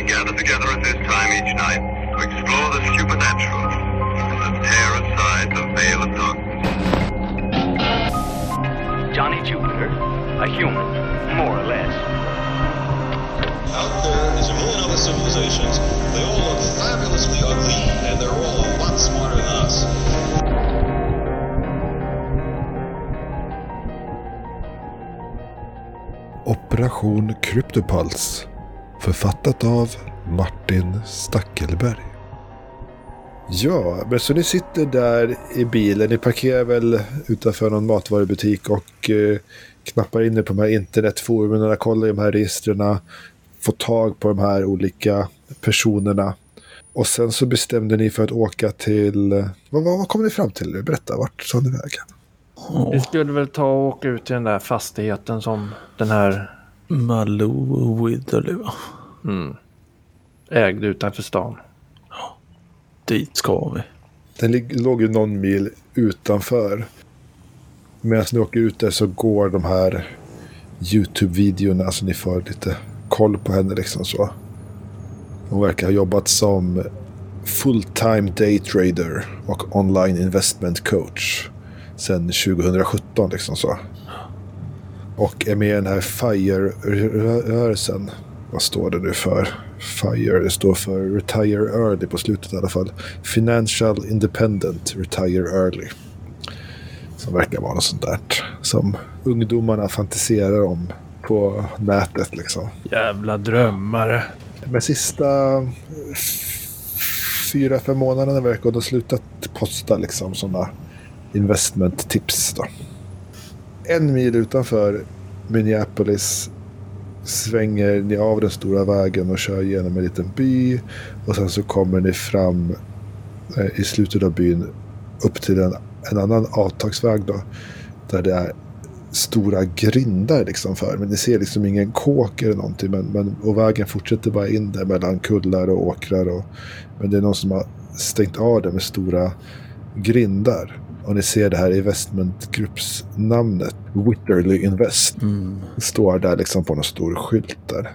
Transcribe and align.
we 0.00 0.06
gather 0.06 0.32
together 0.32 0.66
at 0.68 0.82
this 0.82 0.94
time 0.94 1.30
each 1.32 1.54
night 1.56 1.80
to 2.08 2.16
explore 2.24 2.70
the 2.72 2.80
supernatural 2.96 3.68
and 4.16 4.40
to 4.40 4.60
tear 4.64 4.90
aside 4.96 5.48
the 5.52 5.62
veil 5.76 6.00
of 6.02 6.10
darkness. 6.16 6.64
Johnny 9.14 9.42
Jupiter, 9.42 9.88
a 10.40 10.48
human, 10.48 10.86
more 11.36 11.58
or 11.58 11.64
less. 11.66 11.92
Out 13.76 14.02
there 14.02 14.38
is 14.38 14.48
a 14.48 14.54
million 14.54 14.80
other 14.84 14.96
civilizations. 14.96 15.78
They 16.14 16.24
all 16.24 16.40
look 16.48 16.60
fabulously 16.78 17.40
ugly, 17.44 17.74
and 18.08 18.18
they're 18.18 18.30
all 18.30 18.64
a 18.64 18.78
lot 18.78 18.98
smarter 18.98 19.36
than 19.36 19.44
us. 19.44 19.84
Operation 26.46 27.34
Kryptopuls 27.42 28.49
Författat 29.00 29.64
av 29.64 29.90
Martin 30.28 31.00
Stackelberg. 31.06 32.06
Ja, 33.50 34.06
men 34.10 34.20
så 34.20 34.34
ni 34.34 34.42
sitter 34.42 34.86
där 34.86 35.36
i 35.56 35.64
bilen. 35.64 36.08
Ni 36.08 36.18
parkerar 36.18 36.64
väl 36.64 37.00
utanför 37.26 37.70
någon 37.70 37.86
matvarubutik 37.86 38.70
och 38.70 39.10
eh, 39.10 39.38
knappar 39.84 40.22
in 40.22 40.38
er 40.38 40.42
på 40.42 40.52
de 40.52 40.62
här 40.62 40.68
internetforumen, 40.68 41.76
kollar 41.76 42.06
i 42.06 42.10
de 42.10 42.18
här 42.18 42.32
registren, 42.32 42.96
får 43.60 43.72
tag 43.72 44.20
på 44.20 44.28
de 44.28 44.38
här 44.38 44.64
olika 44.64 45.28
personerna. 45.60 46.34
Och 46.92 47.06
sen 47.06 47.32
så 47.32 47.46
bestämde 47.46 47.96
ni 47.96 48.10
för 48.10 48.24
att 48.24 48.32
åka 48.32 48.70
till... 48.70 49.30
Vad, 49.70 49.84
vad, 49.84 49.98
vad 49.98 50.08
kom 50.08 50.24
ni 50.24 50.30
fram 50.30 50.50
till? 50.50 50.82
Berätta, 50.82 51.16
vart 51.16 51.42
sa 51.42 51.60
ni 51.60 51.70
vägen? 51.70 52.04
Vi 52.92 53.00
skulle 53.00 53.32
väl 53.32 53.48
ta 53.48 53.64
och 53.64 53.88
åka 53.88 54.08
ut 54.08 54.24
till 54.24 54.34
den 54.34 54.44
där 54.44 54.58
fastigheten 54.58 55.42
som 55.42 55.74
den 55.98 56.10
här 56.10 56.59
Malou 56.90 58.06
Witherly 58.06 58.52
va? 58.52 58.72
ägde 60.50 60.86
utanför 60.86 61.22
stan. 61.22 61.56
Dit 63.04 63.36
ska 63.36 63.68
vi. 63.74 63.82
Den 64.40 64.68
låg 64.68 65.02
ju 65.02 65.08
någon 65.08 65.40
mil 65.40 65.70
utanför. 65.94 66.84
Medan 68.00 68.24
ni 68.32 68.38
åker 68.38 68.60
ut 68.60 68.78
där 68.78 68.90
så 68.90 69.06
går 69.06 69.48
de 69.48 69.64
här 69.64 70.08
YouTube-videorna 70.80 71.90
så 71.90 72.04
ni 72.04 72.14
får 72.14 72.42
lite 72.46 72.76
koll 73.08 73.38
på 73.38 73.52
henne 73.52 73.74
liksom 73.74 74.04
så. 74.04 74.30
Hon 75.48 75.62
verkar 75.62 75.86
ha 75.86 75.92
jobbat 75.92 76.28
som 76.28 76.82
full-time 77.44 78.32
daytrader 78.36 79.26
och 79.46 79.76
online 79.76 80.16
investment 80.16 80.88
coach 80.88 81.48
sedan 81.96 82.22
2017 82.22 83.30
liksom 83.30 83.56
så. 83.56 83.78
Och 85.20 85.48
är 85.48 85.56
med 85.56 85.68
i 85.68 85.72
den 85.72 85.86
här 85.86 86.00
FIRE-rörelsen. 86.00 88.10
Vad 88.52 88.62
står 88.62 88.90
det 88.90 88.98
nu 88.98 89.12
för? 89.12 89.48
FIRE, 89.78 90.38
det 90.38 90.50
står 90.50 90.74
för 90.74 91.00
Retire 91.00 91.62
Early 91.62 92.06
på 92.06 92.18
slutet 92.18 92.52
i 92.52 92.56
alla 92.56 92.68
fall. 92.68 92.92
Financial 93.22 94.06
Independent 94.06 94.94
Retire 94.96 95.48
Early. 95.48 95.88
Som 97.16 97.34
verkar 97.34 97.60
vara 97.60 97.74
något 97.74 97.84
sånt 97.84 98.02
där 98.02 98.18
som 98.62 98.96
ungdomarna 99.24 99.88
fantiserar 99.88 100.62
om 100.62 100.92
på 101.22 101.64
nätet 101.78 102.36
liksom. 102.36 102.68
Jävla 102.90 103.38
drömmare. 103.38 104.22
De 104.64 104.80
sista 104.80 105.26
fyra, 107.52 107.78
fem 107.78 107.98
månaderna 107.98 108.40
verkar 108.40 108.62
hon 108.62 108.74
ha 108.74 108.80
slutat 108.80 109.22
posta 109.58 109.96
liksom 109.96 110.34
sådana 110.34 110.70
investment-tips. 111.32 112.54
Då. 112.56 112.64
En 113.92 114.12
mil 114.12 114.36
utanför 114.36 115.04
Minneapolis 115.48 116.50
svänger 117.24 118.02
ni 118.02 118.16
av 118.16 118.40
den 118.40 118.50
stora 118.50 118.84
vägen 118.84 119.30
och 119.30 119.38
kör 119.38 119.62
genom 119.62 119.96
en 119.96 120.02
liten 120.02 120.30
by. 120.36 120.80
Och 121.26 121.36
sen 121.36 121.48
så 121.48 121.62
kommer 121.62 122.00
ni 122.00 122.12
fram 122.12 122.76
eh, 123.56 123.80
i 123.80 123.84
slutet 123.84 124.22
av 124.22 124.34
byn 124.34 124.66
upp 125.24 125.42
till 125.42 125.58
en, 125.58 125.74
en 126.10 126.18
annan 126.18 126.46
avtagsväg 126.50 127.22
då. 127.24 127.42
Där 128.10 128.22
det 128.22 128.34
är 128.34 128.52
stora 129.10 129.64
grindar 129.64 130.44
liksom 130.44 130.76
för. 130.76 130.96
Men 130.98 131.08
ni 131.08 131.16
ser 131.16 131.38
liksom 131.38 131.64
ingen 131.66 131.92
kåk 131.92 132.42
eller 132.42 132.56
någonting. 132.56 132.90
Men, 132.90 133.04
men, 133.04 133.36
och 133.42 133.58
vägen 133.58 133.86
fortsätter 133.86 134.30
bara 134.30 134.48
in 134.48 134.72
där 134.72 134.84
mellan 134.84 135.18
kullar 135.18 135.70
och 135.70 135.86
åkrar. 135.86 136.28
Och, 136.28 136.44
men 137.00 137.10
det 137.10 137.16
är 137.16 137.22
någon 137.22 137.34
som 137.34 137.50
har 137.50 137.66
stängt 137.96 138.38
av 138.38 138.62
det 138.62 138.72
med 138.72 138.82
stora 138.82 139.32
grindar. 139.96 140.80
Och 141.10 141.16
ni 141.16 141.22
ser 141.22 141.50
det 141.50 141.56
här 141.56 141.76
investmentgruppsnamnet. 141.76 143.76
Witterly 143.92 144.62
Invest. 144.62 145.16
Står 145.78 146.18
där 146.18 146.36
liksom 146.36 146.64
på 146.64 146.74
någon 146.74 146.84
stor 146.84 147.14
skylt 147.14 147.58
där. 147.66 147.92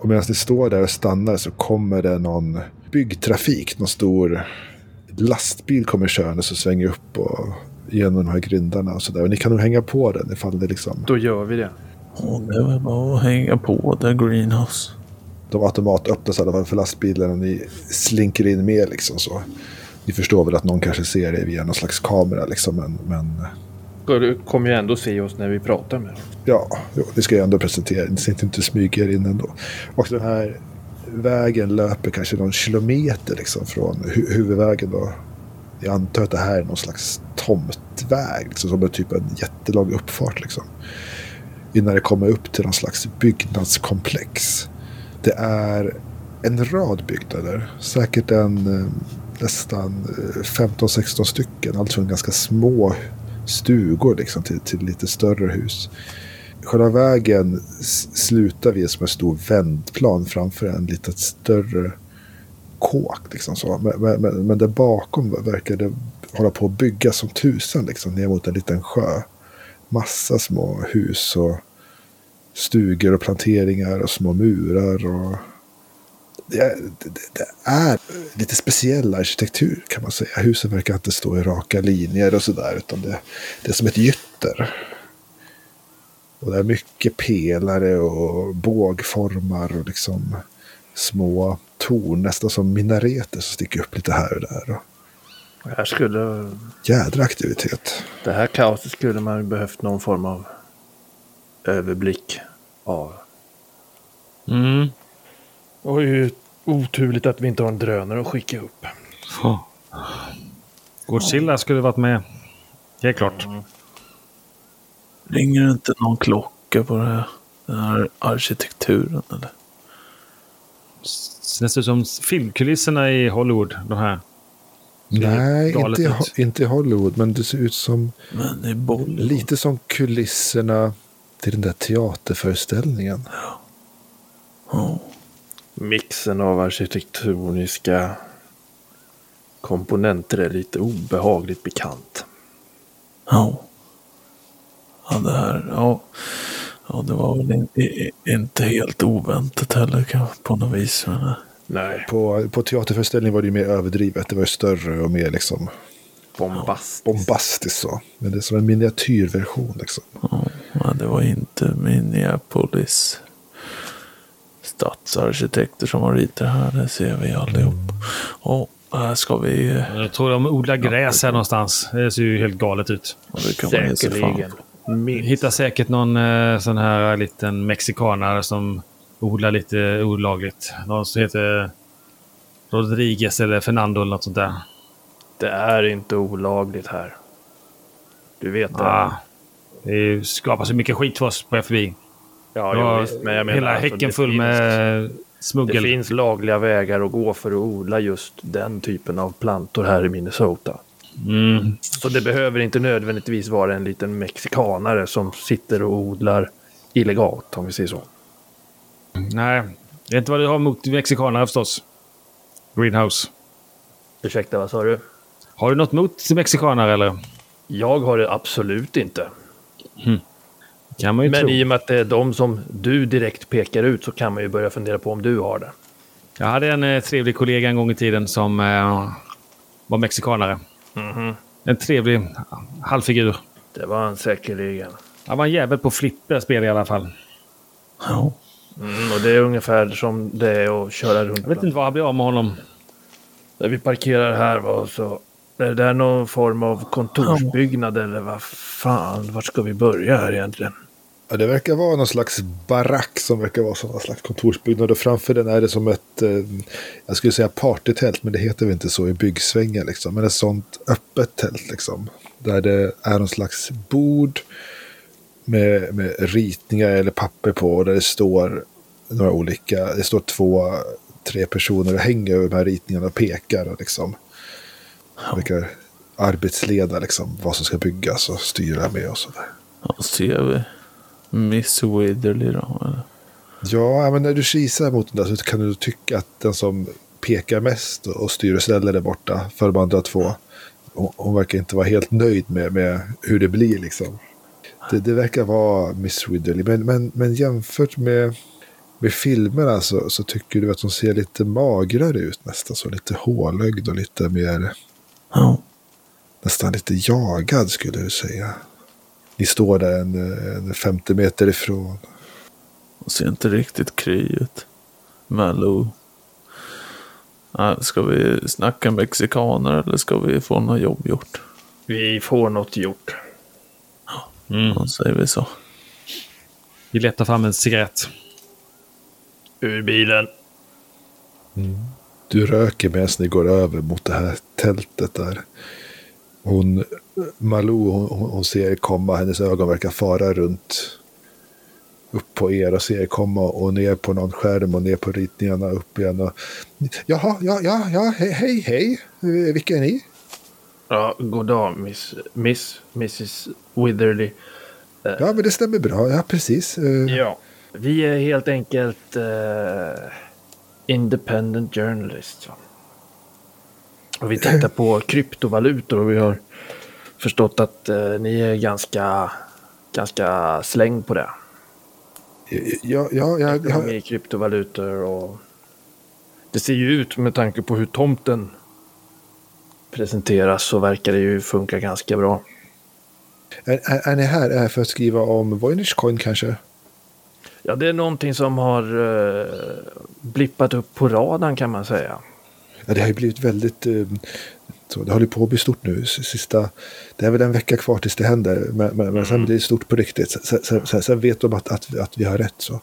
Och 0.00 0.08
medan 0.08 0.24
ni 0.28 0.34
står 0.34 0.70
där 0.70 0.82
och 0.82 0.90
stannar 0.90 1.36
så 1.36 1.50
kommer 1.50 2.02
det 2.02 2.18
någon 2.18 2.60
byggtrafik. 2.92 3.78
Någon 3.78 3.88
stor 3.88 4.46
lastbil 5.16 5.84
kommer 5.84 6.08
körande 6.08 6.38
och 6.38 6.44
svänger 6.44 6.86
upp 6.86 7.18
och 7.18 7.48
genom 7.90 8.14
de 8.14 8.28
här 8.28 8.38
grindarna 8.38 8.94
och 8.94 9.02
sådär. 9.02 9.22
Och 9.22 9.30
ni 9.30 9.36
kan 9.36 9.52
nog 9.52 9.60
hänga 9.60 9.82
på 9.82 10.12
den 10.12 10.32
ifall 10.32 10.58
det 10.58 10.66
liksom 10.66 11.04
Då 11.06 11.18
gör 11.18 11.44
vi 11.44 11.56
det. 11.56 11.70
Och 12.16 12.42
det 12.42 12.56
är 12.56 12.68
väl 12.68 12.80
bara 12.80 13.16
att 13.16 13.22
hänga 13.22 13.56
på 13.56 13.98
där 14.00 14.14
Greenhouse. 14.14 14.90
de 15.50 15.62
automat 15.62 16.08
öppnas 16.08 16.38
i 16.38 16.42
alla 16.42 16.52
fall 16.52 16.64
för 16.64 16.76
lastbilen 16.76 17.30
och 17.30 17.38
ni 17.38 17.64
slinker 17.90 18.46
in 18.46 18.64
med 18.64 18.88
liksom 18.88 19.18
så. 19.18 19.42
Ni 20.04 20.12
förstår 20.12 20.44
väl 20.44 20.54
att 20.56 20.64
någon 20.64 20.80
kanske 20.80 21.04
ser 21.04 21.32
er 21.32 21.44
via 21.46 21.64
någon 21.64 21.74
slags 21.74 22.00
kamera 22.00 22.46
liksom. 22.46 22.76
Men, 22.76 22.98
men 23.06 23.46
Du 24.06 24.38
kommer 24.46 24.68
ju 24.70 24.76
ändå 24.76 24.96
se 24.96 25.20
oss 25.20 25.38
när 25.38 25.48
vi 25.48 25.58
pratar 25.60 25.98
med 25.98 26.08
dem. 26.08 26.18
ja, 26.44 26.68
jo, 26.94 27.04
ni 27.14 27.22
ska 27.22 27.34
ju 27.34 27.40
ändå 27.42 27.58
presentera. 27.58 28.08
Ni 28.10 28.16
sitter 28.16 28.44
inte 28.44 28.62
smyga 28.62 29.04
er 29.04 29.08
in 29.08 29.26
ändå. 29.26 29.54
Och 29.94 30.06
den 30.10 30.20
här 30.20 30.60
vägen 31.06 31.76
löper 31.76 32.10
kanske 32.10 32.36
någon 32.36 32.52
kilometer 32.52 33.36
liksom 33.36 33.66
från 33.66 33.96
hu- 34.04 34.32
huvudvägen 34.34 34.90
då. 34.90 35.12
Jag 35.80 35.94
antar 35.94 36.22
att 36.22 36.30
det 36.30 36.38
här 36.38 36.58
är 36.58 36.64
någon 36.64 36.76
slags 36.76 37.20
tomtväg. 37.36 38.46
Liksom, 38.48 38.70
som 38.70 38.82
är 38.82 38.88
typ 38.88 39.12
en 39.12 39.24
jättelång 39.36 39.92
uppfart 39.92 40.40
liksom. 40.40 40.64
Innan 41.72 41.94
det 41.94 42.00
kommer 42.00 42.28
upp 42.28 42.52
till 42.52 42.64
någon 42.64 42.72
slags 42.72 43.08
byggnadskomplex. 43.20 44.68
Det 45.22 45.34
är 45.38 45.96
en 46.42 46.64
rad 46.64 47.02
byggnader. 47.06 47.70
Säkert 47.80 48.30
en 48.30 48.80
eh, 48.80 48.86
nästan 49.40 50.04
eh, 50.18 50.42
15-16 50.42 51.24
stycken. 51.24 51.76
Alltså 51.76 51.94
från 51.94 52.08
ganska 52.08 52.32
små 52.32 52.94
stugor 53.46 54.16
liksom 54.16 54.42
till, 54.42 54.60
till 54.60 54.80
lite 54.80 55.06
större 55.06 55.52
hus. 55.52 55.90
Själva 56.62 56.88
vägen 56.88 57.60
slutar 58.14 58.72
vid 58.72 58.90
som 58.90 59.04
en 59.04 59.08
stor 59.08 59.38
vändplan 59.48 60.24
framför 60.24 60.66
en 60.66 60.86
lite 60.86 61.12
större 61.12 61.92
kåk. 62.78 63.20
Liksom 63.32 63.56
så. 63.56 63.78
Men, 63.78 64.00
men, 64.00 64.20
men, 64.20 64.46
men 64.46 64.58
där 64.58 64.66
bakom 64.66 65.44
verkar 65.44 65.76
det 65.76 65.92
hålla 66.32 66.50
på 66.50 66.66
att 66.66 66.78
bygga 66.78 67.12
som 67.12 67.28
tusan 67.28 67.86
liksom, 67.86 68.14
ner 68.14 68.28
mot 68.28 68.46
en 68.46 68.54
liten 68.54 68.82
sjö. 68.82 69.22
Massa 69.88 70.38
små 70.38 70.84
hus 70.92 71.36
och 71.36 71.56
stugor 72.54 73.12
och 73.12 73.20
planteringar 73.20 74.00
och 74.00 74.10
små 74.10 74.32
murar. 74.32 75.06
och 75.06 75.36
det 76.46 76.58
är, 76.58 76.76
det, 77.32 77.46
är 77.64 77.98
lite 78.34 78.54
speciell 78.54 79.14
arkitektur 79.14 79.84
kan 79.88 80.02
man 80.02 80.12
säga. 80.12 80.30
Husen 80.36 80.70
verkar 80.70 80.94
inte 80.94 81.12
stå 81.12 81.38
i 81.38 81.42
raka 81.42 81.80
linjer 81.80 82.34
och 82.34 82.42
sådär. 82.42 82.74
Utan 82.76 83.00
det, 83.00 83.18
det 83.62 83.68
är 83.68 83.72
som 83.72 83.86
ett 83.86 83.96
gytter. 83.96 84.74
Och 86.38 86.50
det 86.50 86.58
är 86.58 86.62
mycket 86.62 87.16
pelare 87.16 87.98
och 87.98 88.54
bågformar 88.54 89.76
och 89.76 89.86
liksom 89.86 90.36
små 90.94 91.58
torn. 91.78 92.22
Nästan 92.22 92.50
som 92.50 92.72
minareter 92.72 93.40
som 93.40 93.52
sticker 93.54 93.80
upp 93.80 93.96
lite 93.96 94.12
här 94.12 94.34
och 94.34 94.40
där. 94.40 94.80
Här, 95.76 95.84
skulle, 95.84 96.50
jädra 96.84 97.24
aktivitet. 97.24 98.04
det 98.24 98.32
här 98.32 98.46
kaoset 98.46 98.92
skulle 98.92 99.20
man 99.20 99.36
ju 99.36 99.42
behövt 99.42 99.82
någon 99.82 100.00
form 100.00 100.24
av 100.24 100.46
överblick 101.64 102.40
av. 102.84 103.12
Mm. 104.48 104.88
Och 105.84 106.00
det 106.00 106.06
är 106.06 106.06
ju 106.06 106.30
oturligt 106.64 107.26
att 107.26 107.40
vi 107.40 107.48
inte 107.48 107.62
har 107.62 107.70
en 107.70 107.78
drönare 107.78 108.20
att 108.20 108.26
skicka 108.26 108.60
upp. 108.60 108.86
Godzilla 111.06 111.58
skulle 111.58 111.80
varit 111.80 111.96
med. 111.96 112.22
Helt 113.02 113.16
klart. 113.16 113.46
Ringer 115.24 115.62
det 115.62 115.70
inte 115.70 115.92
någon 116.00 116.16
klocka 116.16 116.84
på 116.84 116.96
det 116.96 117.04
här, 117.04 117.28
den 117.66 117.78
här 117.78 118.08
arkitekturen 118.18 119.22
eller? 119.28 119.48
Det 121.60 121.68
ser 121.68 121.80
ut 121.80 121.84
som 121.84 122.04
filmkulisserna 122.04 123.10
i 123.12 123.28
Hollywood. 123.28 123.74
De 123.88 123.98
här. 123.98 124.20
Nej, 125.08 125.72
inte, 125.72 126.02
i 126.36 126.42
inte 126.42 126.62
i 126.62 126.66
Hollywood. 126.66 127.18
Men 127.18 127.32
det 127.32 127.44
ser 127.44 127.58
ut 127.58 127.74
som 127.74 128.12
Men 128.32 128.64
i 128.64 128.74
Bollywood. 128.74 129.20
lite 129.20 129.56
som 129.56 129.78
kulisserna 129.86 130.92
till 131.40 131.52
den 131.52 131.60
där 131.60 131.72
teaterföreställningen. 131.72 133.28
Ja. 134.72 134.98
Mixen 135.74 136.40
av 136.40 136.60
arkitektoniska 136.60 138.10
komponenter 139.60 140.38
är 140.38 140.50
lite 140.50 140.78
obehagligt 140.78 141.62
bekant. 141.62 142.24
Ja. 143.30 143.60
Ja, 145.10 145.18
det 145.18 145.32
här. 145.32 145.66
Ja. 145.70 146.02
Ja, 146.88 147.04
det 147.06 147.12
var 147.12 147.36
väl 147.36 147.52
in, 147.52 147.68
i, 147.74 148.10
inte 148.24 148.64
helt 148.64 149.02
oväntat 149.02 149.72
heller 149.72 150.06
på 150.42 150.56
något 150.56 150.74
vis. 150.78 151.06
Men, 151.06 151.16
eh, 151.28 151.32
Nej, 151.66 152.06
På, 152.08 152.48
på 152.50 152.62
teaterföreställningen 152.62 153.34
var 153.34 153.42
det 153.42 153.46
ju 153.46 153.52
mer 153.52 153.64
överdrivet. 153.64 154.28
Det 154.28 154.34
var 154.34 154.42
ju 154.42 154.46
större 154.46 155.00
och 155.00 155.10
mer 155.10 155.30
liksom 155.30 155.70
bombast. 156.38 157.04
bombastiskt 157.04 157.78
så. 157.78 158.00
Men 158.18 158.30
det 158.30 158.36
är 158.36 158.40
som 158.40 158.56
en 158.56 158.66
miniatyrversion 158.66 159.76
liksom. 159.80 160.04
ja, 160.72 160.92
det 160.98 161.06
var 161.06 161.22
inte 161.22 161.74
Minneapolis 161.76 163.20
stadsarkitekter 164.76 165.86
som 165.86 166.02
har 166.02 166.14
ritat 166.14 166.48
här. 166.48 166.70
Det 166.72 166.88
ser 166.88 167.16
vi 167.16 167.32
allihop. 167.32 167.74
Och 168.40 168.70
här 168.92 169.14
ska 169.14 169.36
vi... 169.36 169.84
Jag 169.94 170.12
tror 170.12 170.30
de 170.30 170.46
odlar 170.46 170.76
gräs 170.76 171.22
här 171.22 171.32
någonstans. 171.32 171.88
Det 171.92 172.10
ser 172.10 172.22
ju 172.22 172.38
helt 172.38 172.54
galet 172.54 172.90
ut. 172.90 173.16
Säkerligen. 173.38 174.52
Hittar 175.06 175.50
säkert 175.50 175.88
någon 175.88 176.16
eh, 176.16 176.58
sån 176.58 176.78
här 176.78 177.16
liten 177.16 177.66
mexikanare 177.66 178.42
som 178.42 178.82
odlar 179.18 179.50
lite 179.50 180.02
olagligt. 180.02 180.74
Någon 180.86 181.06
som 181.06 181.22
heter 181.22 181.70
Rodriguez 182.70 183.40
eller 183.40 183.60
Fernando 183.60 184.00
eller 184.00 184.10
något 184.10 184.24
sånt 184.24 184.36
där. 184.36 184.52
Det 185.38 185.48
är 185.48 185.82
inte 185.82 186.16
olagligt 186.16 186.86
här. 186.86 187.16
Du 188.40 188.50
vet 188.50 188.78
det. 188.78 188.84
Ah, 188.84 189.12
det 189.82 190.26
skapar 190.26 190.64
så 190.64 190.74
mycket 190.74 190.96
skit 190.96 191.18
för 191.18 191.26
oss 191.26 191.42
på 191.42 191.56
FBI. 191.56 191.94
Ja, 192.54 192.74
Det 192.74 192.82
var 192.82 193.00
visst, 193.00 193.22
men 193.22 193.34
jag 193.34 193.46
menar 193.46 193.54
hela 193.58 193.70
alltså, 193.70 193.82
häcken 193.82 194.08
det 194.08 194.12
full 194.12 194.30
finns- 194.30 194.38
med 194.38 195.02
Det 195.02 195.10
smuggel. 195.40 195.82
finns 195.84 196.10
lagliga 196.10 196.58
vägar 196.58 197.00
att 197.00 197.12
gå 197.12 197.34
för 197.34 197.50
att 197.50 197.56
odla 197.56 198.00
just 198.00 198.34
den 198.40 198.80
typen 198.80 199.18
av 199.18 199.32
plantor 199.32 199.84
här 199.84 200.04
i 200.06 200.08
Minnesota. 200.08 200.78
Mm. 201.26 201.76
Så 201.80 202.08
det 202.08 202.20
behöver 202.20 202.60
inte 202.60 202.78
nödvändigtvis 202.80 203.48
vara 203.48 203.74
en 203.74 203.84
liten 203.84 204.18
mexikanare 204.18 205.06
som 205.06 205.32
sitter 205.32 205.82
och 205.82 205.92
odlar 205.92 206.50
illegalt, 206.92 207.58
om 207.58 207.66
vi 207.66 207.72
säger 207.72 207.88
så. 207.88 208.02
Nej, 209.32 209.62
det 210.08 210.14
är 210.14 210.18
inte 210.18 210.30
vad 210.30 210.40
du 210.40 210.46
har 210.46 210.58
mot 210.58 210.86
mexikanare 210.86 211.46
förstås. 211.46 211.82
Greenhouse. 212.74 213.28
Ursäkta, 214.22 214.58
vad 214.58 214.70
sa 214.70 214.82
du? 214.82 214.98
Har 215.56 215.70
du 215.70 215.76
något 215.76 215.92
mot 215.92 216.30
mexikanare 216.30 216.92
eller? 216.92 217.16
Jag 217.66 217.98
har 218.00 218.18
det 218.18 218.32
absolut 218.32 218.96
inte. 218.96 219.28
Kan 220.98 221.14
man 221.14 221.24
ju 221.24 221.30
Men 221.30 221.40
tro. 221.40 221.50
i 221.50 221.62
och 221.64 221.66
med 221.66 221.74
att 221.76 221.86
det 221.86 221.96
är 221.98 222.04
de 222.04 222.34
som 222.34 222.60
du 222.70 223.06
direkt 223.06 223.48
pekar 223.50 223.82
ut 223.82 224.04
så 224.04 224.12
kan 224.12 224.34
man 224.34 224.42
ju 224.42 224.48
börja 224.48 224.70
fundera 224.70 224.98
på 224.98 225.12
om 225.12 225.22
du 225.22 225.38
har 225.38 225.58
det. 225.58 225.70
Jag 226.38 226.46
hade 226.46 226.72
en 226.72 226.82
eh, 226.84 227.00
trevlig 227.02 227.36
kollega 227.36 227.68
en 227.68 227.76
gång 227.76 227.90
i 227.90 227.94
tiden 227.94 228.28
som 228.28 228.60
eh, 228.60 229.08
var 229.86 229.98
mexikanare. 229.98 230.58
En 231.64 231.76
trevlig 231.76 232.28
halvfigur. 232.82 233.36
Det 233.74 233.86
var 233.86 234.04
han 234.04 234.16
säkerligen. 234.16 234.90
Han 235.26 235.38
var 235.38 235.44
en 235.44 235.52
jävel 235.52 235.78
på 235.78 235.90
flipperspel 235.90 236.64
i 236.64 236.68
alla 236.68 236.84
fall. 236.84 237.08
Ja, 238.08 238.32
Mm, 238.80 239.12
och 239.12 239.20
det 239.20 239.30
är 239.30 239.40
ungefär 239.40 239.88
som 239.88 240.30
det 240.38 240.50
är 240.50 240.86
att 240.86 240.92
köra 240.92 241.24
runt. 241.24 241.38
Jag 241.42 241.48
vet 241.48 241.62
inte 241.62 241.76
vad 241.76 241.84
han 241.84 241.92
blev 241.92 242.06
av 242.06 242.14
med 242.14 242.26
honom. 242.26 242.52
Där 243.58 243.68
vi 243.68 243.78
parkerar 243.78 244.32
här 244.36 244.58
var 244.58 244.86
så... 244.86 245.20
Är 245.58 245.64
det 245.64 245.74
där 245.74 245.94
någon 245.94 246.28
form 246.28 246.62
av 246.62 246.84
kontorsbyggnad 246.90 247.98
eller 247.98 248.20
vad 248.20 248.42
fan? 248.42 249.32
Vart 249.32 249.44
ska 249.44 249.62
vi 249.62 249.74
börja 249.74 250.16
här 250.16 250.32
egentligen? 250.32 250.72
Ja, 251.28 251.36
det 251.36 251.46
verkar 251.46 251.74
vara 251.74 251.96
någon 251.96 252.06
slags 252.06 252.40
barack 252.66 253.20
som 253.20 253.40
verkar 253.40 253.62
vara 253.62 253.74
någon 253.82 254.00
slags 254.00 254.22
kontorsbyggnad. 254.22 254.90
Och 254.90 254.98
framför 254.98 255.34
den 255.34 255.48
är 255.48 255.60
det 255.60 255.68
som 255.68 255.88
ett, 255.88 256.22
eh, 256.22 256.30
jag 257.06 257.16
skulle 257.16 257.32
säga 257.32 257.48
partytält, 257.48 258.22
men 258.22 258.32
det 258.32 258.38
heter 258.38 258.66
väl 258.66 258.72
inte 258.72 258.88
så 258.88 259.08
i 259.08 259.12
byggsvängen. 259.12 259.86
Liksom. 259.86 260.14
Men 260.14 260.24
ett 260.24 260.32
sånt 260.32 260.80
öppet 260.86 261.36
tält 261.36 261.70
liksom. 261.70 262.10
Där 262.38 262.60
det 262.60 262.92
är 263.02 263.18
någon 263.18 263.28
slags 263.28 263.70
bord 263.70 264.40
med, 265.44 265.94
med 265.94 266.14
ritningar 266.18 266.90
eller 266.90 267.10
papper 267.10 267.52
på. 267.52 267.74
Och 267.76 267.84
där 267.84 267.94
det 267.94 268.00
står 268.00 268.64
några 269.08 269.30
olika, 269.30 269.94
det 269.94 270.02
står 270.02 270.20
två, 270.20 270.72
tre 271.24 271.46
personer 271.46 271.94
och 271.94 272.00
hänger 272.00 272.34
över 272.34 272.48
de 272.48 272.56
här 272.56 272.64
ritningarna 272.64 273.06
och 273.06 273.14
pekar. 273.14 273.68
Och 273.68 273.80
liksom, 273.80 274.16
verkar 275.34 275.70
arbetsleda 276.16 276.98
liksom, 276.98 277.38
vad 277.42 277.56
som 277.56 277.64
ska 277.64 277.78
byggas 277.78 278.28
och 278.28 278.40
styra 278.40 278.88
med 278.88 279.10
och 279.10 279.18
sådär. 279.18 279.46
ja 279.88 280.02
ser 280.02 280.42
vi 280.42 280.60
Miss 281.34 281.82
Witherly 281.82 282.52
då? 282.52 282.94
Ja, 283.62 284.10
men 284.10 284.22
när 284.22 284.34
du 284.34 284.42
kisar 284.42 284.90
mot 284.90 285.12
den 285.12 285.24
där 285.24 285.36
så 285.36 285.44
kan 285.44 285.60
du 285.60 285.74
tycka 285.74 286.18
att 286.18 286.40
den 286.40 286.54
som 286.54 286.86
pekar 287.26 287.60
mest 287.60 288.06
och 288.06 288.30
styr 288.30 288.54
och 288.54 288.62
ställer 288.62 288.92
där 288.92 289.00
borta 289.00 289.50
för 289.56 289.66
de 289.66 289.76
andra 289.76 290.02
två. 290.02 290.34
Hon, 290.94 291.34
verkar 291.34 291.58
inte 291.58 291.76
vara 291.76 291.86
helt 291.86 292.10
nöjd 292.10 292.44
med, 292.46 292.72
med 292.72 293.00
hur 293.22 293.38
det 293.38 293.48
blir 293.48 293.78
liksom. 293.78 294.18
Det, 294.90 295.00
det 295.00 295.12
verkar 295.12 295.44
vara 295.44 295.92
Miss 295.92 296.28
Ridderly. 296.28 296.62
Men, 296.62 296.84
men, 296.84 297.12
men 297.14 297.34
jämfört 297.34 297.96
med, 297.96 298.36
med 298.98 299.12
filmerna 299.12 299.80
så, 299.80 300.10
så 300.10 300.22
tycker 300.22 300.60
du 300.60 300.70
att 300.70 300.80
hon 300.80 300.90
ser 300.90 301.14
lite 301.14 301.44
magrare 301.44 302.18
ut 302.18 302.44
nästan. 302.44 302.76
Så 302.76 302.88
lite 302.88 303.14
hålögd 303.14 303.88
och 303.88 303.94
lite 303.94 304.28
mer, 304.28 304.72
Ja, 305.34 305.62
nästan 306.42 306.72
lite 306.72 306.94
jagad 306.94 307.70
skulle 307.70 308.02
du 308.02 308.10
säga. 308.10 308.54
Ni 309.36 309.46
står 309.46 309.78
där 309.78 310.00
en, 310.00 310.14
en 310.56 310.74
50 310.74 311.14
meter 311.14 311.48
ifrån. 311.48 311.98
hon 312.98 313.10
ser 313.10 313.28
inte 313.28 313.48
riktigt 313.48 313.96
kry 313.96 314.20
ut. 314.20 314.66
Malou. 315.26 315.88
Ja, 317.52 317.76
ska 317.80 318.02
vi 318.02 318.48
snacka 318.48 318.90
mexikaner 318.90 319.82
eller 319.82 319.96
ska 319.96 320.18
vi 320.18 320.40
få 320.40 320.60
något 320.60 320.80
jobb 320.80 321.06
gjort? 321.06 321.40
Vi 321.86 322.20
får 322.20 322.50
något 322.50 322.76
gjort. 322.76 323.14
Då 324.46 324.86
säger 324.86 325.14
vi 325.14 325.26
så. 325.26 325.46
Vi 326.90 327.00
letar 327.00 327.24
fram 327.24 327.44
en 327.44 327.52
cigarett. 327.52 328.08
Ur 329.60 329.82
bilen. 329.82 330.26
Du 332.28 332.46
röker 332.46 332.88
medan 332.88 333.08
ni 333.18 333.28
går 333.28 333.48
över 333.50 333.80
mot 333.80 334.04
det 334.04 334.12
här 334.12 334.38
tältet 334.54 335.14
där. 335.14 335.40
Hon, 336.42 336.84
Malou, 337.38 337.90
hon, 337.90 338.30
hon 338.30 338.44
ser 338.44 338.70
er 338.70 338.76
komma. 338.76 339.16
Hennes 339.16 339.40
ögon 339.40 339.68
verkar 339.68 339.90
fara 339.90 340.32
runt. 340.32 340.98
Upp 342.10 342.34
på 342.34 342.52
er 342.52 342.74
och 342.74 342.82
ser 342.82 343.00
er 343.02 343.06
komma 343.06 343.40
och 343.40 343.74
ner 343.74 343.94
på 343.94 344.12
någon 344.12 344.32
skärm 344.32 344.74
och 344.74 344.82
ner 344.82 344.96
på 344.96 345.12
ritningarna 345.12 345.70
upp 345.70 345.98
igen. 345.98 346.20
Och, 346.20 346.32
Jaha, 347.06 347.36
ja, 347.40 347.58
ja, 347.62 347.82
ja, 347.92 348.14
hej, 348.18 348.30
hej, 348.30 348.60
hej. 348.60 349.00
Eh, 349.22 349.54
Vilka 349.54 349.76
är 349.76 349.80
ni? 349.80 350.04
Ja, 350.88 351.16
god 351.18 351.46
dag, 351.46 351.76
miss, 351.78 352.14
miss, 352.32 352.80
Mrs 352.94 353.48
Witherly. 353.74 354.30
Ja, 355.02 355.32
men 355.32 355.36
det 355.42 355.50
stämmer 355.50 355.78
bra. 355.78 356.08
Ja, 356.08 356.22
precis. 356.28 356.78
Eh, 356.78 357.16
Ja. 357.16 357.38
Vi 357.72 358.00
är 358.04 358.18
helt 358.18 358.48
enkelt 358.48 359.16
eh, 359.16 360.02
independent 360.86 361.74
journalists. 361.74 362.48
Och 364.20 364.32
vi 364.32 364.38
tittar 364.38 364.68
på 364.68 365.00
kryptovalutor 365.00 365.98
och 365.98 366.10
vi 366.10 366.18
har 366.18 366.38
förstått 367.24 367.60
att 367.60 367.88
eh, 367.88 368.20
ni 368.20 368.40
är 368.40 368.54
ganska, 368.54 369.32
ganska 369.92 370.62
släng 370.62 371.02
på 371.02 371.14
det. 371.14 371.28
Ja, 372.82 373.08
ja, 373.12 373.38
ja, 373.38 373.38
ja, 373.38 373.54
Ekonomi, 373.54 374.00
kryptovalutor 374.00 374.94
och 374.94 375.36
det 376.50 376.60
ser 376.60 376.74
ju 376.74 377.00
ut 377.00 377.16
med 377.16 377.34
tanke 377.34 377.62
på 377.62 377.76
hur 377.76 377.86
tomten 377.86 378.50
presenteras 379.90 380.62
så 380.62 380.78
verkar 380.78 381.12
det 381.12 381.18
ju 381.18 381.40
funka 381.40 381.78
ganska 381.78 382.16
bra. 382.16 382.42
är, 383.64 383.80
är, 383.84 384.08
är 384.08 384.16
ni 384.16 384.22
här 384.22 384.50
är 384.50 384.68
för 384.68 384.82
att 384.82 384.88
skriva 384.88 385.20
om 385.20 385.58
Voynich 385.58 385.94
Coin 385.94 386.18
kanske? 386.18 386.56
Ja, 387.62 387.76
det 387.76 387.88
är 387.88 387.92
någonting 387.92 388.34
som 388.34 388.58
har 388.58 388.82
eh, 388.82 389.46
blippat 390.20 390.74
upp 390.74 390.94
på 390.94 391.08
radarn 391.08 391.56
kan 391.56 391.70
man 391.70 391.84
säga. 391.84 392.18
Ja, 392.86 392.94
det 392.94 393.00
har 393.00 393.08
ju 393.08 393.14
blivit 393.14 393.40
väldigt... 393.40 393.86
eh, 393.86 394.06
Så 394.88 395.02
det 395.02 395.12
håller 395.12 395.26
på 395.26 395.42
att 395.42 395.48
bli 395.48 395.58
stort 395.58 395.78
nu. 395.86 396.04
Sista, 396.04 396.70
det 397.16 397.26
är 397.26 397.30
väl 397.30 397.40
en 397.40 397.52
vecka 397.52 397.76
kvar 397.76 397.98
tills 397.98 398.16
det 398.16 398.24
händer. 398.24 398.66
Men, 398.72 398.96
men, 398.96 399.14
men 399.14 399.26
sen 399.26 399.44
blir 399.44 399.54
det 399.54 399.60
stort 399.60 399.88
på 399.88 399.96
riktigt. 399.96 400.30
Sen, 400.30 400.58
sen, 400.62 400.86
sen, 400.86 401.02
sen 401.02 401.20
vet 401.20 401.40
de 401.40 401.52
att, 401.52 401.68
att, 401.68 401.98
att 401.98 402.18
vi 402.18 402.24
har 402.24 402.38
rätt. 402.38 402.54
Så. 402.58 402.80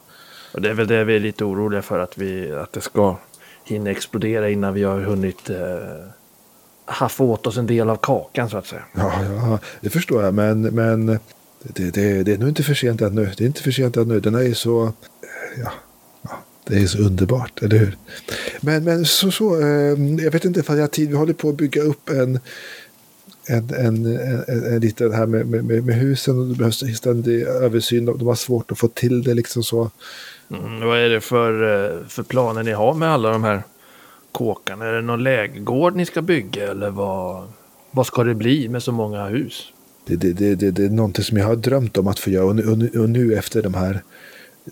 Och 0.54 0.60
det 0.62 0.70
är 0.70 0.74
väl 0.74 0.86
det 0.86 1.04
vi 1.04 1.16
är 1.16 1.20
lite 1.20 1.44
oroliga 1.44 1.82
för 1.82 1.98
att, 1.98 2.18
vi, 2.18 2.52
att 2.52 2.72
det 2.72 2.80
ska 2.80 3.16
hinna 3.64 3.90
explodera 3.90 4.50
innan 4.50 4.74
vi 4.74 4.82
har 4.82 5.00
hunnit 5.00 5.50
eh, 5.50 5.56
haffa 6.84 7.24
åt 7.24 7.46
oss 7.46 7.56
en 7.56 7.66
del 7.66 7.90
av 7.90 7.96
kakan 7.96 8.50
så 8.50 8.56
att 8.56 8.66
säga. 8.66 8.82
Ja, 8.94 9.12
ja, 9.24 9.58
det 9.80 9.90
förstår 9.90 10.22
jag. 10.24 10.34
Men, 10.34 10.62
men 10.62 11.06
det, 11.62 11.90
det, 11.90 12.22
det 12.22 12.32
är 12.32 12.38
nog 12.38 12.48
inte 12.48 12.62
för 12.62 12.74
sent 12.74 13.00
ännu. 13.00 13.30
Det 13.36 13.44
är 13.44 13.46
inte 13.46 13.62
för 13.62 13.70
sent 13.70 13.96
ännu. 13.96 14.20
Den 14.20 14.34
är 14.34 14.42
ju 14.42 14.54
så... 14.54 14.84
eh, 14.84 14.90
ja, 15.64 15.72
det 16.64 16.76
är 16.76 16.86
så 16.86 16.98
underbart, 16.98 17.62
eller 17.62 17.78
hur? 17.78 17.96
Men, 18.60 18.84
men 18.84 19.04
så, 19.04 19.30
så 19.30 19.60
eh, 19.60 20.24
jag 20.24 20.30
vet 20.30 20.44
inte 20.44 20.60
ifall 20.60 20.76
jag 20.76 20.82
har 20.82 20.88
tid. 20.88 21.08
Vi 21.08 21.16
håller 21.16 21.32
på 21.32 21.48
att 21.48 21.56
bygga 21.56 21.82
upp 21.82 22.10
en... 22.10 22.40
En, 23.46 23.74
en, 23.74 24.06
en, 24.06 24.44
en, 24.48 24.74
en 24.74 24.80
liten 24.80 25.12
här 25.12 25.26
med, 25.26 25.46
med, 25.46 25.84
med, 25.84 25.94
husen 25.94 26.38
och 26.38 26.46
det 26.46 26.54
behövs 26.54 26.82
en 26.82 26.94
ständig 26.94 27.42
översyn. 27.42 28.04
De, 28.04 28.18
de 28.18 28.28
har 28.28 28.34
svårt 28.34 28.72
att 28.72 28.78
få 28.78 28.88
till 28.88 29.22
det 29.22 29.34
liksom 29.34 29.62
så. 29.62 29.90
Mm, 30.50 30.80
vad 30.80 30.98
är 30.98 31.08
det 31.08 31.20
för, 31.20 31.52
eh, 31.62 32.06
för 32.08 32.22
planer 32.22 32.62
ni 32.62 32.72
har 32.72 32.94
med 32.94 33.08
alla 33.08 33.30
de 33.30 33.44
här 33.44 33.62
kåkarna? 34.32 34.86
Är 34.86 34.92
det 34.92 35.02
någon 35.02 35.22
lägergård 35.22 35.96
ni 35.96 36.06
ska 36.06 36.22
bygga 36.22 36.70
eller 36.70 36.90
vad, 36.90 37.44
vad 37.90 38.06
ska 38.06 38.24
det 38.24 38.34
bli 38.34 38.68
med 38.68 38.82
så 38.82 38.92
många 38.92 39.26
hus? 39.26 39.72
Det, 40.06 40.16
det, 40.16 40.32
det, 40.32 40.54
det, 40.54 40.70
det 40.70 40.84
är 40.84 40.90
någonting 40.90 41.24
som 41.24 41.38
jag 41.38 41.46
har 41.46 41.56
drömt 41.56 41.98
om 41.98 42.08
att 42.08 42.18
få 42.18 42.30
göra. 42.30 42.44
Och 42.44 42.56
nu, 42.56 42.70
och 42.70 42.78
nu, 42.78 42.90
och 43.00 43.10
nu 43.10 43.34
efter 43.34 43.62
de 43.62 43.74
här 43.74 44.02